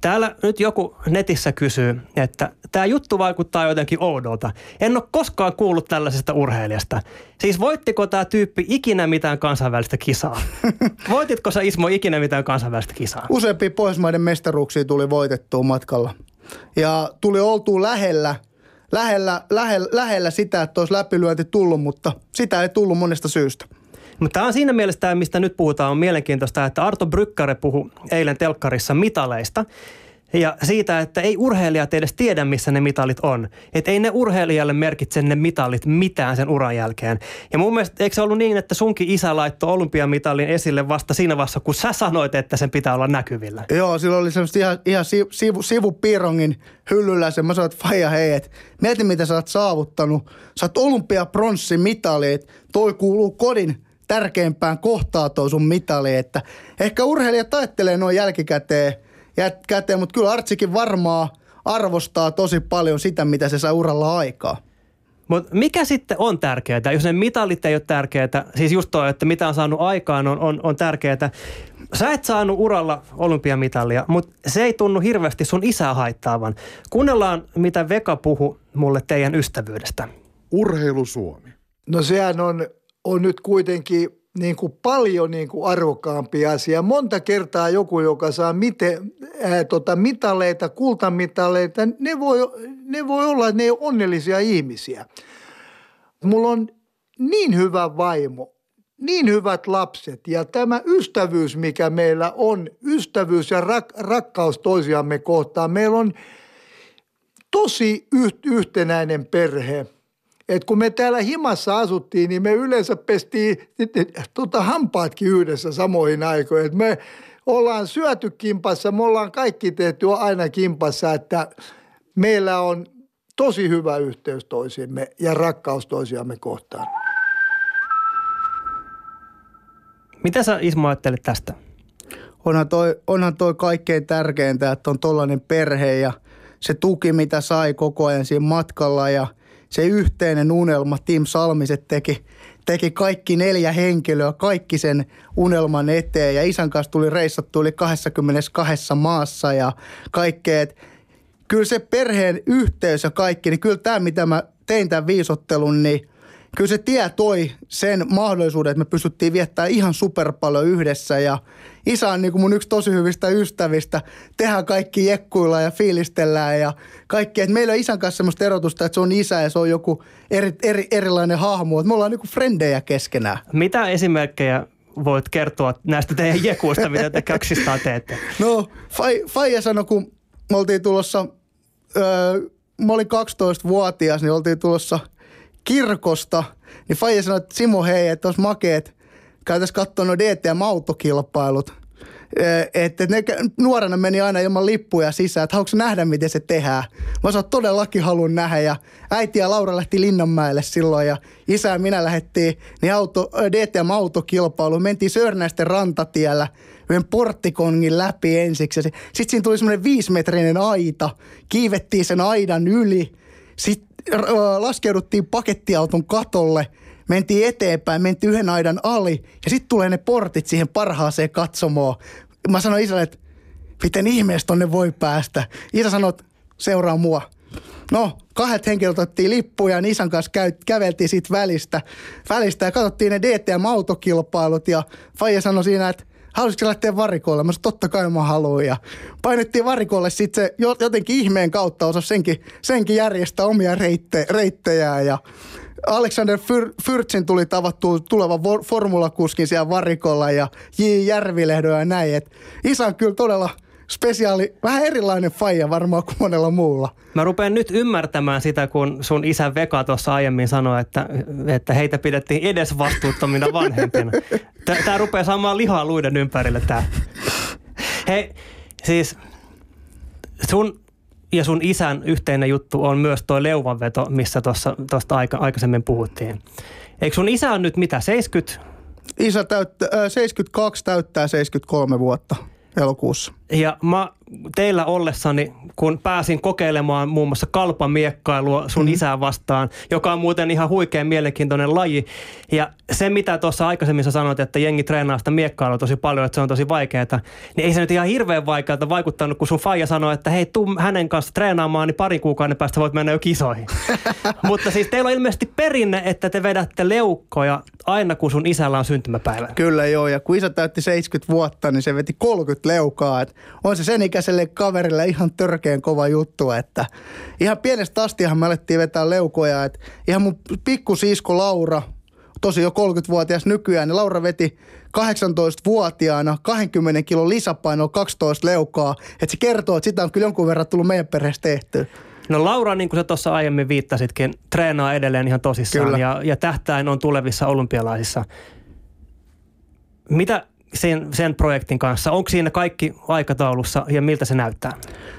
Täällä 0.01 0.35
nyt 0.43 0.59
joku 0.59 0.95
netissä 1.09 1.51
kysyy, 1.51 2.01
että 2.15 2.51
tämä 2.71 2.85
juttu 2.85 3.17
vaikuttaa 3.17 3.67
jotenkin 3.67 4.03
oudolta. 4.03 4.51
En 4.79 4.97
ole 4.97 5.03
koskaan 5.11 5.55
kuullut 5.55 5.85
tällaisesta 5.85 6.33
urheilijasta. 6.33 7.01
Siis 7.41 7.59
voittiko 7.59 8.07
tämä 8.07 8.25
tyyppi 8.25 8.65
ikinä 8.67 9.07
mitään 9.07 9.39
kansainvälistä 9.39 9.97
kisaa? 9.97 10.41
Voititko 11.09 11.51
sä 11.51 11.61
Ismo 11.61 11.87
ikinä 11.87 12.19
mitään 12.19 12.43
kansainvälistä 12.43 12.93
kisaa? 12.93 13.25
Useampia 13.29 13.71
Pohjoismaiden 13.71 14.21
mestaruuksia 14.21 14.85
tuli 14.85 15.09
voitettua 15.09 15.63
matkalla. 15.63 16.13
Ja 16.75 17.09
tuli 17.21 17.39
oltua 17.39 17.81
lähellä, 17.81 18.35
lähellä, 18.91 19.41
lähellä, 19.49 19.87
lähellä 19.91 20.31
sitä, 20.31 20.61
että 20.61 20.81
olisi 20.81 20.93
läpilyönti 20.93 21.45
tullut, 21.45 21.81
mutta 21.81 22.11
sitä 22.35 22.61
ei 22.61 22.69
tullut 22.69 22.97
monesta 22.97 23.27
syystä. 23.27 23.65
Mutta 24.19 24.33
tämä 24.33 24.45
on 24.45 24.53
siinä 24.53 24.73
mielessä 24.73 24.99
tämä, 24.99 25.15
mistä 25.15 25.39
nyt 25.39 25.57
puhutaan, 25.57 25.91
on 25.91 25.97
mielenkiintoista, 25.97 26.65
että 26.65 26.85
Arto 26.85 27.05
Brykkare 27.05 27.55
puhui 27.55 27.89
eilen 28.11 28.37
telkkarissa 28.37 28.93
mitaleista. 28.93 29.65
Ja 30.33 30.57
siitä, 30.63 30.99
että 30.99 31.21
ei 31.21 31.37
urheilijat 31.37 31.93
edes 31.93 32.13
tiedä, 32.13 32.45
missä 32.45 32.71
ne 32.71 32.81
mitalit 32.81 33.19
on. 33.19 33.47
Että 33.73 33.91
ei 33.91 33.99
ne 33.99 34.09
urheilijalle 34.13 34.73
merkitse 34.73 35.21
ne 35.21 35.35
mitalit 35.35 35.85
mitään 35.85 36.35
sen 36.35 36.49
uran 36.49 36.75
jälkeen. 36.75 37.19
Ja 37.53 37.59
mun 37.59 37.73
mielestä, 37.73 38.03
eikö 38.03 38.15
se 38.15 38.21
ollut 38.21 38.37
niin, 38.37 38.57
että 38.57 38.75
sunkin 38.75 39.09
isä 39.09 39.35
laittoi 39.35 39.73
olympiamitalin 39.73 40.47
esille 40.49 40.87
vasta 40.87 41.13
siinä 41.13 41.37
vaiheessa, 41.37 41.59
kun 41.59 41.73
sä 41.73 41.93
sanoit, 41.93 42.35
että 42.35 42.57
sen 42.57 42.69
pitää 42.69 42.93
olla 42.93 43.07
näkyvillä? 43.07 43.65
Joo, 43.71 43.99
silloin 43.99 44.21
oli 44.21 44.31
semmoista 44.31 44.59
ihan, 44.59 44.79
ihan 44.85 45.05
sivu, 45.05 45.29
sivu, 45.31 45.61
sivupiirongin 45.61 46.55
hyllyllä 46.91 47.31
se. 47.31 47.41
Mä 47.41 47.53
sanoin, 47.53 47.71
että 47.71 47.87
faija 47.87 48.09
hei, 48.09 48.31
et 48.31 48.51
mieti 48.81 49.03
mitä 49.03 49.25
sä 49.25 49.35
oot 49.35 49.47
saavuttanut. 49.47 50.31
Sä 50.59 50.65
oot 50.65 50.77
olympiapronssin 50.77 51.79
mitali, 51.79 52.33
että 52.33 52.53
toi 52.73 52.93
kuuluu 52.93 53.31
kodin 53.31 53.83
tärkeimpään 54.07 54.77
kohtaa 54.77 55.29
tuo 55.29 55.49
sun 55.49 55.65
mitali. 55.65 56.15
Että 56.15 56.41
ehkä 56.79 57.03
urheilijat 57.03 57.53
ajattelee 57.53 57.97
noin 57.97 58.15
jälkikäteen, 58.15 58.93
käteen, 59.67 59.99
mutta 59.99 60.13
kyllä 60.13 60.31
Artsikin 60.31 60.73
varmaa 60.73 61.33
arvostaa 61.65 62.31
tosi 62.31 62.59
paljon 62.59 62.99
sitä, 62.99 63.25
mitä 63.25 63.49
se 63.49 63.59
saa 63.59 63.73
uralla 63.73 64.17
aikaa. 64.17 64.57
Mutta 65.27 65.55
mikä 65.55 65.85
sitten 65.85 66.17
on 66.19 66.39
tärkeää? 66.39 66.81
Jos 66.93 67.03
ne 67.03 67.13
mitalit 67.13 67.65
ei 67.65 67.75
ole 67.75 67.83
tärkeää, 67.87 68.45
siis 68.55 68.71
just 68.71 68.91
toi, 68.91 69.09
että 69.09 69.25
mitä 69.25 69.47
on 69.47 69.53
saanut 69.53 69.81
aikaan 69.81 70.27
on, 70.27 70.39
on, 70.39 70.59
on 70.63 70.75
tärkeää. 70.75 71.31
Sä 71.93 72.11
et 72.11 72.25
saanut 72.25 72.59
uralla 72.59 73.01
olympiamitalia, 73.17 74.05
mutta 74.07 74.35
se 74.47 74.63
ei 74.63 74.73
tunnu 74.73 74.99
hirveästi 74.99 75.45
sun 75.45 75.63
isää 75.63 75.93
haittaavan. 75.93 76.55
Kuunnellaan, 76.89 77.43
mitä 77.55 77.89
Veka 77.89 78.15
puhu 78.15 78.57
mulle 78.73 79.01
teidän 79.07 79.35
ystävyydestä. 79.35 80.07
Urheilu 80.51 81.05
Suomi. 81.05 81.49
No 81.89 82.01
sehän 82.01 82.39
on, 82.39 82.67
on 83.03 83.21
nyt 83.21 83.41
kuitenkin 83.41 84.09
niin 84.39 84.55
kuin 84.55 84.71
paljon 84.81 85.31
niin 85.31 85.47
kuin 85.47 85.71
arvokkaampi 85.71 86.45
asia. 86.45 86.81
Monta 86.81 87.19
kertaa 87.19 87.69
joku, 87.69 87.99
joka 87.99 88.31
saa 88.31 88.53
mite, 88.53 89.01
ää, 89.43 89.63
tota, 89.63 89.95
mitaleita, 89.95 90.69
kultamitaleita, 90.69 91.81
ne 91.99 92.19
voi, 92.19 92.37
ne 92.83 93.07
voi 93.07 93.25
olla, 93.25 93.47
että 93.47 93.63
ne 93.63 93.71
on 93.71 93.77
onnellisia 93.81 94.39
ihmisiä. 94.39 95.05
Mulla 96.23 96.49
on 96.49 96.69
niin 97.19 97.55
hyvä 97.55 97.97
vaimo, 97.97 98.53
niin 98.97 99.29
hyvät 99.29 99.67
lapset 99.67 100.27
ja 100.27 100.45
tämä 100.45 100.81
ystävyys, 100.85 101.57
mikä 101.57 101.89
meillä 101.89 102.33
on, 102.35 102.69
ystävyys 102.85 103.51
ja 103.51 103.61
rak, 103.61 103.93
rakkaus 103.97 104.57
toisiamme 104.57 105.19
kohtaan. 105.19 105.71
Meillä 105.71 105.97
on 105.97 106.13
tosi 107.51 108.07
yhtenäinen 108.45 109.25
perhe– 109.25 109.85
et 110.49 110.63
kun 110.65 110.77
me 110.77 110.89
täällä 110.89 111.21
himassa 111.21 111.77
asuttiin, 111.77 112.29
niin 112.29 112.43
me 112.43 112.53
yleensä 112.53 112.95
pestiin 112.95 113.57
tota, 114.33 114.61
hampaatkin 114.61 115.27
yhdessä 115.27 115.71
samoihin 115.71 116.23
aikoihin. 116.23 116.65
Et 116.65 116.73
me 116.73 116.97
ollaan 117.45 117.87
syöty 117.87 118.29
kimpassa, 118.29 118.91
me 118.91 119.03
ollaan 119.03 119.31
kaikki 119.31 119.71
tehty 119.71 120.13
aina 120.13 120.49
kimpassa, 120.49 121.13
että 121.13 121.49
meillä 122.15 122.59
on 122.59 122.85
tosi 123.35 123.69
hyvä 123.69 123.97
yhteys 123.97 124.45
toisimme 124.45 125.09
ja 125.19 125.33
rakkaus 125.33 125.87
toisiamme 125.87 126.37
kohtaan. 126.39 126.87
Mitä 130.23 130.43
sä 130.43 130.59
Ismo 130.61 130.87
ajattelet 130.87 131.21
tästä? 131.21 131.53
Onhan 132.45 132.69
toi, 132.69 132.95
onhan 133.07 133.37
toi 133.37 133.53
kaikkein 133.53 134.07
tärkeintä, 134.07 134.71
että 134.71 134.89
on 134.89 134.99
tollainen 134.99 135.41
perhe 135.41 135.95
ja 135.95 136.11
se 136.59 136.73
tuki, 136.73 137.13
mitä 137.13 137.41
sai 137.41 137.73
koko 137.73 138.05
ajan 138.05 138.25
siinä 138.25 138.45
matkalla 138.45 139.09
ja– 139.09 139.27
se 139.69 139.85
yhteinen 139.85 140.51
unelma, 140.51 140.97
Tim 140.97 141.25
Salmiset 141.25 141.87
teki, 141.87 142.25
teki 142.65 142.91
kaikki 142.91 143.35
neljä 143.35 143.71
henkilöä, 143.71 144.33
kaikki 144.33 144.77
sen 144.77 145.05
unelman 145.35 145.89
eteen 145.89 146.35
ja 146.35 146.43
isän 146.43 146.69
kanssa 146.69 146.91
tuli 146.91 147.09
reissattu 147.09 147.61
yli 147.61 147.71
22 147.71 148.95
maassa 148.95 149.53
ja 149.53 149.71
kaikkea. 150.11 150.65
Kyllä 151.47 151.65
se 151.65 151.79
perheen 151.79 152.41
yhteys 152.45 153.03
ja 153.03 153.11
kaikki, 153.11 153.49
niin 153.49 153.59
kyllä 153.59 153.77
tämä 153.77 153.99
mitä 153.99 154.25
mä 154.25 154.43
tein 154.65 154.89
tämän 154.89 155.07
viisottelun, 155.07 155.83
niin– 155.83 156.09
kyllä 156.55 156.67
se 156.67 156.77
tie 156.77 157.09
toi 157.09 157.51
sen 157.67 158.05
mahdollisuuden, 158.09 158.71
että 158.71 158.79
me 158.79 158.85
pystyttiin 158.85 159.33
viettämään 159.33 159.71
ihan 159.71 159.93
super 159.93 160.33
paljon 160.33 160.65
yhdessä 160.65 161.19
ja 161.19 161.37
isä 161.85 162.09
on 162.09 162.21
niin 162.21 162.31
kuin 162.31 162.41
mun 162.41 162.53
yksi 162.53 162.69
tosi 162.69 162.91
hyvistä 162.91 163.27
ystävistä. 163.27 164.01
Tehdään 164.37 164.65
kaikki 164.65 165.05
jekkuilla 165.05 165.61
ja 165.61 165.71
fiilistellään 165.71 166.59
ja 166.59 166.73
kaikki. 167.07 167.41
Et 167.41 167.49
meillä 167.49 167.71
on 167.71 167.79
isän 167.79 167.99
kanssa 167.99 168.17
semmoista 168.17 168.45
erotusta, 168.45 168.85
että 168.85 168.93
se 168.93 168.99
on 168.99 169.11
isä 169.11 169.41
ja 169.41 169.49
se 169.49 169.59
on 169.59 169.69
joku 169.69 170.03
eri, 170.31 170.55
eri, 170.63 170.87
erilainen 170.91 171.37
hahmo. 171.37 171.79
Et 171.79 171.85
me 171.85 171.93
ollaan 171.93 172.11
niin 172.11 172.19
kuin 172.19 172.31
frendejä 172.31 172.81
keskenään. 172.81 173.37
Mitä 173.53 173.89
esimerkkejä 173.89 174.67
voit 175.05 175.29
kertoa 175.29 175.73
näistä 175.83 176.15
teidän 176.15 176.43
jekuista, 176.43 176.89
mitä 176.89 177.09
te 177.09 177.21
kaksistaan 177.21 177.79
teette? 177.79 178.17
No, 178.39 178.67
Faija 179.29 179.61
sanoi, 179.61 179.85
kun 179.85 180.11
me 180.51 180.57
oltiin 180.57 180.81
tulossa, 180.81 181.25
öö, 181.97 182.41
mä 182.81 182.93
olin 182.93 183.07
12-vuotias, 183.07 184.21
niin 184.21 184.31
oltiin 184.31 184.59
tulossa– 184.59 184.99
kirkosta, 185.67 186.43
niin 186.87 186.97
Faija 186.97 187.23
sanoi, 187.23 187.37
että 187.37 187.55
Simo 187.55 187.83
hei, 187.83 188.07
että 188.07 188.27
olisi 188.27 188.41
makeet, 188.41 188.95
käytäisiin 189.45 189.73
katsoa 189.73 190.05
nuo 190.05 190.17
DTM-autokilpailut. 190.17 191.73
Että 192.73 193.07
ne 193.07 193.23
nuorena 193.59 193.97
meni 193.97 194.21
aina 194.21 194.39
ilman 194.39 194.65
lippuja 194.65 195.11
sisään, 195.11 195.43
että 195.43 195.55
haluatko 195.55 195.77
nähdä, 195.77 196.05
miten 196.05 196.29
se 196.29 196.39
tehdään. 196.39 196.83
Mä 197.23 197.31
sanoin, 197.31 197.49
todellakin 197.49 198.01
haluan 198.01 198.35
nähdä 198.35 198.59
ja 198.59 198.75
äiti 199.11 199.39
ja 199.39 199.49
Laura 199.49 199.75
lähti 199.75 200.01
Linnanmäelle 200.01 200.61
silloin 200.61 201.07
ja 201.07 201.17
isä 201.47 201.69
ja 201.69 201.79
minä 201.79 202.03
lähdettiin 202.03 202.57
niin 202.81 202.93
auto, 202.93 203.31
DTM-autokilpailuun. 203.51 204.83
Mentiin 204.83 205.09
Sörnäisten 205.09 205.67
rantatiellä 205.67 206.47
yhden 206.89 207.05
porttikongin 207.05 207.97
läpi 207.97 208.39
ensiksi. 208.39 208.81
Sitten 208.81 209.29
siinä 209.29 209.43
tuli 209.43 209.57
semmoinen 209.57 209.83
viisimetrinen 209.83 210.57
aita, 210.57 211.09
kiivettiin 211.49 212.05
sen 212.05 212.21
aidan 212.21 212.67
yli. 212.67 213.11
Sitten 213.55 213.86
laskeuduttiin 214.59 215.25
pakettiauton 215.25 216.05
katolle, 216.05 216.67
mentiin 217.09 217.47
eteenpäin, 217.47 218.01
mentiin 218.01 218.29
yhden 218.29 218.49
aidan 218.49 218.79
ali 218.83 219.23
ja 219.45 219.49
sitten 219.49 219.69
tulee 219.69 219.89
ne 219.89 219.97
portit 219.97 220.47
siihen 220.47 220.67
parhaaseen 220.67 221.29
katsomoon. 221.29 221.95
Mä 222.49 222.61
sanoin 222.61 222.83
isälle, 222.83 223.01
että 223.01 223.17
miten 223.83 224.07
ihmeessä 224.07 224.45
tonne 224.45 224.71
voi 224.71 224.91
päästä. 224.91 225.43
Isä 225.73 225.89
sanoi, 225.89 226.09
että 226.09 226.23
seuraa 226.57 226.97
mua. 226.97 227.21
No, 227.91 228.17
kahdet 228.33 228.67
henkilöt 228.67 228.99
otettiin 228.99 229.29
lippuja 229.29 229.79
ja 229.79 229.87
isän 229.87 230.09
kanssa 230.09 230.31
käy, 230.31 230.51
käveltiin 230.65 231.09
siitä 231.09 231.29
välistä, 231.31 231.81
välistä 232.29 232.65
ja 232.65 232.71
katsottiin 232.71 233.11
ne 233.11 233.21
DTM-autokilpailut 233.21 234.67
ja 234.67 234.83
Faija 235.17 235.41
sanoi 235.41 235.63
siinä, 235.63 235.89
että 235.89 236.03
halusitko 236.37 236.65
lähteä 236.65 236.95
varikolle? 236.95 237.43
Mä 237.43 237.51
sanoin, 237.51 237.61
totta 237.61 237.89
kai 237.89 238.09
mä 238.09 238.23
haluan. 238.23 238.65
Ja 238.65 238.77
painettiin 239.21 239.65
varikolle 239.65 240.09
sitten 240.09 240.45
se 240.45 240.55
jotenkin 240.79 241.15
ihmeen 241.15 241.51
kautta 241.51 241.85
osa 241.85 242.01
senkin, 242.01 242.41
senkin 242.61 242.95
järjestää 242.95 243.45
omia 243.45 243.75
reitte, 243.75 244.25
reittejään. 244.29 245.05
Ja 245.05 245.17
Alexander 245.87 246.39
Fyr, 246.39 246.73
Fyrtsin 246.83 247.25
tuli 247.25 247.45
tavattu 247.45 247.99
tuleva 247.99 248.39
formulakuskin 248.65 249.47
siellä 249.47 249.69
varikolla 249.69 250.31
ja 250.31 250.47
J. 250.77 250.83
Järvilehdo 250.83 251.67
ja 251.67 251.85
näin. 251.85 252.15
Et 252.15 252.31
isä 252.63 252.85
on 252.85 252.95
kyllä 252.95 253.15
todella– 253.15 253.49
spesiaali, 253.91 254.53
vähän 254.63 254.85
erilainen 254.85 255.31
faija 255.31 255.69
varmaan 255.69 256.03
kuin 256.03 256.15
monella 256.19 256.51
muulla. 256.51 256.95
Mä 257.13 257.23
rupean 257.23 257.53
nyt 257.53 257.71
ymmärtämään 257.71 258.41
sitä, 258.41 258.67
kun 258.67 258.97
sun 259.01 259.25
isä 259.25 259.55
Veka 259.55 259.83
tuossa 259.83 260.13
aiemmin 260.13 260.47
sanoi, 260.47 260.81
että, 260.81 261.09
että 261.47 261.73
heitä 261.73 261.97
pidettiin 261.97 262.43
edes 262.43 262.77
vastuuttomina 262.77 263.47
vanhempina. 263.53 264.11
Tää 264.85 264.97
rupeaa 264.97 265.23
saamaan 265.23 265.57
lihaa 265.57 265.85
luiden 265.85 266.17
ympärille 266.17 266.61
tää. 266.67 266.83
Hei, 268.07 268.33
siis 268.83 269.15
sun 270.49 270.79
ja 271.31 271.43
sun 271.43 271.59
isän 271.61 272.03
yhteinen 272.03 272.49
juttu 272.49 272.83
on 272.83 272.97
myös 272.97 273.23
tuo 273.27 273.43
leuvanveto, 273.43 274.05
missä 274.09 274.41
tuosta 274.89 275.15
aika, 275.15 275.37
aikaisemmin 275.37 275.83
puhuttiin. 275.83 276.39
Eikö 277.01 277.15
sun 277.15 277.29
isä 277.29 277.51
on 277.51 277.61
nyt 277.61 277.77
mitä, 277.77 277.99
70? 277.99 278.67
Isä 279.19 279.43
täyttää, 279.43 279.89
äh, 279.93 280.11
72 280.11 280.83
täyttää 280.83 281.27
73 281.27 281.99
vuotta 281.99 282.35
elokuussa. 282.77 283.31
Ja 283.51 283.77
mä 283.81 284.09
teillä 284.55 284.85
ollessani, 284.85 285.53
kun 285.75 285.99
pääsin 285.99 286.41
kokeilemaan 286.41 287.09
muun 287.09 287.27
muassa 287.27 287.47
kalpamiekkailua 287.51 288.69
sun 288.69 288.83
mm-hmm. 288.83 288.93
isää 288.93 289.19
vastaan, 289.19 289.69
joka 289.91 290.13
on 290.13 290.19
muuten 290.19 290.51
ihan 290.51 290.69
huikean 290.69 291.07
mielenkiintoinen 291.07 291.75
laji. 291.75 292.05
Ja 292.51 292.71
se, 292.91 293.09
mitä 293.09 293.37
tuossa 293.37 293.67
aikaisemmin 293.67 294.03
sä 294.03 294.11
sanoit, 294.11 294.39
että 294.39 294.59
jengi 294.59 294.83
treenaa 294.83 295.17
sitä 295.17 295.31
miekkailua 295.31 295.77
tosi 295.77 295.95
paljon, 295.95 296.25
että 296.25 296.35
se 296.35 296.41
on 296.41 296.47
tosi 296.47 296.67
vaikeaa, 296.67 297.05
niin 297.55 297.65
ei 297.65 297.73
se 297.73 297.79
nyt 297.79 297.91
ihan 297.91 298.07
hirveän 298.07 298.45
vaikealta 298.45 298.89
vaikuttanut, 298.89 299.37
kun 299.37 299.47
sun 299.47 299.59
faija 299.59 299.87
sanoi, 299.87 300.13
että 300.13 300.29
hei, 300.29 300.45
tuu 300.45 300.75
hänen 300.79 301.09
kanssa 301.09 301.33
treenaamaan, 301.33 301.87
niin 301.87 301.95
pari 301.95 302.19
kuukauden 302.19 302.57
päästä 302.57 302.79
voit 302.79 302.93
mennä 302.93 303.11
jo 303.11 303.19
kisoihin. 303.19 303.65
Mutta 304.43 304.71
siis 304.71 304.87
teillä 304.87 305.07
on 305.07 305.13
ilmeisesti 305.13 305.45
perinne, 305.45 306.01
että 306.05 306.29
te 306.29 306.43
vedätte 306.43 306.89
leukkoja 306.89 307.63
aina, 307.85 308.15
kun 308.15 308.31
sun 308.31 308.45
isällä 308.45 308.79
on 308.79 308.85
syntymäpäivä. 308.85 309.47
Kyllä 309.55 309.85
joo, 309.85 310.07
ja 310.07 310.19
kun 310.19 310.35
isä 310.35 310.49
täytti 310.49 310.81
70 310.81 311.33
vuotta, 311.33 311.71
niin 311.71 311.81
se 311.81 311.95
veti 311.95 312.15
30 312.17 312.69
leukaa. 312.69 313.21
Et 313.21 313.35
on 313.63 313.77
se 313.77 313.83
sen 313.83 314.01
ikä 314.01 314.16
ikäiselle 314.17 314.45
kaverille 314.45 315.05
ihan 315.05 315.33
törkeän 315.33 315.81
kova 315.81 316.07
juttu, 316.07 316.51
että 316.51 316.85
ihan 317.39 317.57
pienestä 317.57 318.03
astihan 318.03 318.37
me 318.37 318.45
alettiin 318.45 318.79
vetää 318.79 319.09
leukoja, 319.09 319.63
että 319.63 319.79
ihan 320.07 320.21
mun 320.21 320.39
pikkusisko 320.63 321.37
Laura, 321.37 321.81
tosi 322.41 322.61
jo 322.61 322.69
30-vuotias 322.69 323.45
nykyään, 323.45 323.87
niin 323.87 323.95
Laura 323.95 324.23
veti 324.23 324.57
18-vuotiaana 324.97 326.37
20 326.41 327.01
kilon 327.01 327.29
lisäpainoa 327.29 327.87
12 327.87 328.47
leukaa, 328.47 328.95
että 329.11 329.31
se 329.31 329.37
kertoo, 329.37 329.77
että 329.77 329.89
sitä 329.89 330.03
on 330.03 330.11
kyllä 330.11 330.25
jonkun 330.25 330.47
verran 330.47 330.67
tullut 330.67 330.87
meidän 330.87 331.07
perheessä 331.07 331.41
tehty. 331.41 331.87
No 332.29 332.45
Laura, 332.45 332.75
niin 332.75 332.89
kuin 332.89 332.99
sä 332.99 333.03
tuossa 333.03 333.33
aiemmin 333.33 333.67
viittasitkin, 333.67 334.33
treenaa 334.49 334.93
edelleen 334.93 335.27
ihan 335.27 335.41
tosissaan 335.41 335.85
Kyllä. 335.85 335.97
ja, 335.97 336.21
ja 336.23 336.35
tähtäin 336.35 336.87
on 336.87 336.99
tulevissa 336.99 337.47
olympialaisissa. 337.47 338.25
Mitä 340.09 340.47
sen, 340.73 341.07
sen 341.13 341.35
projektin 341.35 341.79
kanssa? 341.79 342.11
Onko 342.11 342.29
siinä 342.29 342.49
kaikki 342.49 342.93
aikataulussa 343.07 343.85
ja 343.89 344.01
miltä 344.01 344.25
se 344.25 344.35
näyttää? 344.35 344.73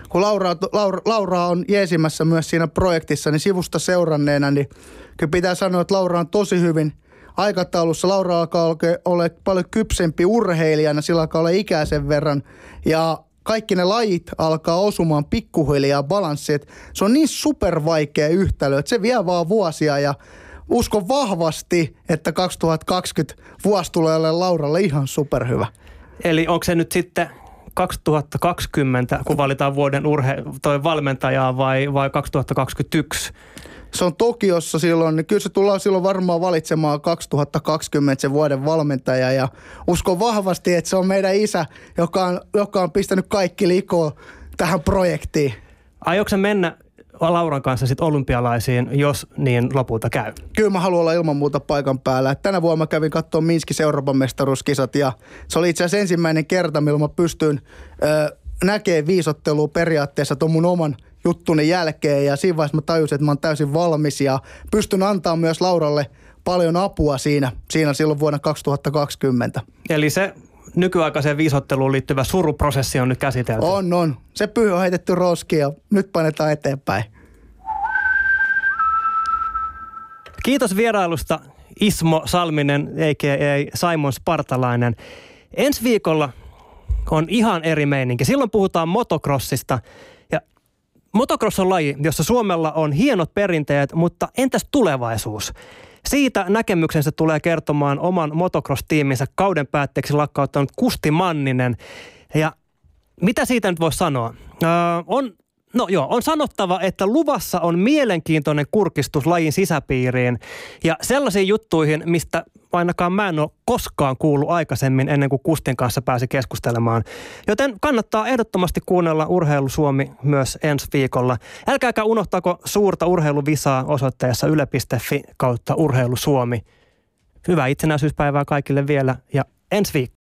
Kun 0.08 0.20
Laura, 0.20 0.56
Laura, 0.72 1.00
Laura 1.04 1.46
on 1.46 1.64
jeesimässä 1.68 2.24
myös 2.24 2.50
siinä 2.50 2.68
projektissa, 2.68 3.30
niin 3.30 3.40
sivusta 3.40 3.78
seuranneena, 3.78 4.50
niin 4.50 4.68
kyllä 5.16 5.30
pitää 5.30 5.54
sanoa, 5.54 5.80
että 5.80 5.94
Laura 5.94 6.20
on 6.20 6.28
tosi 6.28 6.60
hyvin 6.60 6.92
aikataulussa. 7.36 8.08
Laura 8.08 8.38
alkaa 8.38 8.76
olla 9.04 9.24
paljon 9.44 9.64
kypsempi 9.70 10.24
urheilijana, 10.26 11.02
sillä 11.02 11.20
alkaa 11.20 11.38
olla 11.38 11.50
ikäisen 11.50 12.08
verran. 12.08 12.42
Ja 12.86 13.18
kaikki 13.42 13.74
ne 13.74 13.84
lajit 13.84 14.30
alkaa 14.38 14.80
osumaan 14.80 15.24
pikkuhiljaa 15.24 16.02
balanssiin. 16.02 16.60
Se 16.94 17.04
on 17.04 17.12
niin 17.12 17.28
super 17.28 17.84
vaikea 17.84 18.28
yhtälö, 18.28 18.78
että 18.78 18.88
se 18.88 19.02
vie 19.02 19.26
vaan 19.26 19.48
vuosia 19.48 19.98
ja 19.98 20.14
uskon 20.68 21.08
vahvasti, 21.08 21.96
että 22.08 22.32
2020 22.32 23.34
vuosi 23.64 23.92
tulee 23.92 24.16
olemaan 24.16 24.40
Lauralle 24.40 24.80
ihan 24.80 25.06
superhyvä. 25.06 25.66
Eli 26.24 26.46
onko 26.46 26.64
se 26.64 26.74
nyt 26.74 26.92
sitten 26.92 27.30
2020, 27.74 29.20
kun 29.26 29.36
valitaan 29.36 29.74
vuoden 29.74 30.06
urhe, 30.06 30.36
toi 30.62 30.82
valmentajaa 30.82 31.56
vai, 31.56 31.92
vai 31.92 32.10
2021? 32.10 33.32
Se 33.94 34.04
on 34.04 34.16
Tokiossa 34.16 34.78
silloin, 34.78 35.16
niin 35.16 35.26
kyllä 35.26 35.40
se 35.40 35.48
tullaan 35.48 35.80
silloin 35.80 36.04
varmaan 36.04 36.40
valitsemaan 36.40 37.00
2020 37.00 38.20
se 38.20 38.32
vuoden 38.32 38.64
valmentaja 38.64 39.32
ja 39.32 39.48
uskon 39.86 40.18
vahvasti, 40.18 40.74
että 40.74 40.90
se 40.90 40.96
on 40.96 41.06
meidän 41.06 41.34
isä, 41.34 41.66
joka 41.98 42.24
on, 42.24 42.40
joka 42.54 42.82
on 42.82 42.92
pistänyt 42.92 43.26
kaikki 43.28 43.68
likoon 43.68 44.12
tähän 44.56 44.80
projektiin. 44.80 45.54
Aiotko 46.00 46.36
mennä 46.36 46.76
Lauran 47.20 47.62
kanssa 47.62 47.86
sitten 47.86 48.06
olympialaisiin, 48.06 48.88
jos 48.92 49.26
niin 49.36 49.68
lopulta 49.74 50.10
käy? 50.10 50.32
Kyllä 50.56 50.70
mä 50.70 50.80
haluan 50.80 51.00
olla 51.00 51.12
ilman 51.12 51.36
muuta 51.36 51.60
paikan 51.60 51.98
päällä. 51.98 52.34
Tänä 52.34 52.62
vuonna 52.62 52.82
mä 52.82 52.86
kävin 52.86 53.10
katsomaan 53.10 53.46
Minskissä 53.46 53.84
Euroopan 53.84 54.16
mestaruuskisat 54.16 54.94
ja 54.94 55.12
se 55.48 55.58
oli 55.58 55.70
itse 55.70 55.84
asiassa 55.84 56.00
ensimmäinen 56.00 56.46
kerta, 56.46 56.80
milloin 56.80 57.02
mä 57.02 57.08
pystyin 57.08 57.60
ö, 58.02 58.36
näkee 58.64 59.06
viisottelua 59.06 59.68
periaatteessa 59.68 60.36
tuon 60.36 60.50
mun 60.50 60.64
oman 60.64 60.96
juttuni 61.24 61.68
jälkeen 61.68 62.24
ja 62.24 62.36
siinä 62.36 62.56
vaiheessa 62.56 62.76
mä 62.76 62.82
tajusin, 62.82 63.16
että 63.16 63.24
mä 63.24 63.30
oon 63.30 63.38
täysin 63.38 63.74
valmis 63.74 64.20
ja 64.20 64.38
pystyn 64.70 65.02
antaa 65.02 65.36
myös 65.36 65.60
Lauralle 65.60 66.06
paljon 66.44 66.76
apua 66.76 67.18
siinä, 67.18 67.52
siinä 67.70 67.92
silloin 67.92 68.18
vuonna 68.18 68.38
2020. 68.38 69.60
Eli 69.90 70.10
se 70.10 70.34
nykyaikaiseen 70.80 71.36
viisotteluun 71.36 71.92
liittyvä 71.92 72.24
suruprosessi 72.24 73.00
on 73.00 73.08
nyt 73.08 73.18
käsitelty. 73.18 73.66
On, 73.66 73.92
on. 73.92 74.16
Se 74.34 74.46
pyhy 74.46 74.72
on 74.72 74.80
heitetty 74.80 75.14
roskiin 75.14 75.60
ja 75.60 75.72
nyt 75.90 76.12
painetaan 76.12 76.52
eteenpäin. 76.52 77.04
Kiitos 80.42 80.76
vierailusta 80.76 81.40
Ismo 81.80 82.22
Salminen, 82.24 82.88
a.k.a. 82.88 83.76
Simon 83.76 84.12
Spartalainen. 84.12 84.96
Ensi 85.56 85.84
viikolla 85.84 86.32
on 87.10 87.26
ihan 87.28 87.64
eri 87.64 87.86
meininki. 87.86 88.24
Silloin 88.24 88.50
puhutaan 88.50 88.88
motocrossista. 88.88 89.78
Ja 90.32 90.40
motocross 91.12 91.60
on 91.60 91.70
laji, 91.70 91.96
jossa 92.02 92.24
Suomella 92.24 92.72
on 92.72 92.92
hienot 92.92 93.34
perinteet, 93.34 93.92
mutta 93.92 94.28
entäs 94.38 94.66
tulevaisuus? 94.70 95.52
Siitä 96.06 96.46
näkemyksensä 96.48 97.12
tulee 97.12 97.40
kertomaan 97.40 97.98
oman 97.98 98.30
motocross-tiiminsä 98.34 99.26
kauden 99.34 99.66
päätteeksi 99.66 100.12
lakkauttanut 100.12 100.72
Kusti 100.76 101.10
Manninen. 101.10 101.76
Ja 102.34 102.52
mitä 103.22 103.44
siitä 103.44 103.70
nyt 103.70 103.80
voisi 103.80 103.98
sanoa? 103.98 104.34
Öö, 104.62 104.68
on 105.06 105.32
No 105.74 105.86
joo, 105.88 106.06
on 106.10 106.22
sanottava, 106.22 106.80
että 106.80 107.06
luvassa 107.06 107.60
on 107.60 107.78
mielenkiintoinen 107.78 108.66
kurkistus 108.70 109.26
lajin 109.26 109.52
sisäpiiriin 109.52 110.38
ja 110.84 110.96
sellaisiin 111.02 111.48
juttuihin, 111.48 112.02
mistä 112.06 112.44
ainakaan 112.72 113.12
mä 113.12 113.28
en 113.28 113.38
ole 113.38 113.50
koskaan 113.64 114.16
kuullut 114.18 114.50
aikaisemmin 114.50 115.08
ennen 115.08 115.28
kuin 115.28 115.42
Kustin 115.42 115.76
kanssa 115.76 116.02
pääsi 116.02 116.28
keskustelemaan. 116.28 117.04
Joten 117.46 117.74
kannattaa 117.80 118.28
ehdottomasti 118.28 118.80
kuunnella 118.86 119.26
Urheilu 119.26 119.68
Suomi 119.68 120.12
myös 120.22 120.58
ensi 120.62 120.86
viikolla. 120.92 121.36
Älkääkä 121.66 122.04
unohtako 122.04 122.58
suurta 122.64 123.06
urheiluvisaa 123.06 123.84
osoitteessa 123.84 124.46
yle.fi 124.46 125.22
kautta 125.36 125.74
Urheilu 125.74 126.16
Suomi. 126.16 126.62
Hyvää 127.48 127.66
itsenäisyyspäivää 127.66 128.44
kaikille 128.44 128.86
vielä 128.86 129.16
ja 129.34 129.44
ensi 129.72 129.94
viikko. 129.94 130.17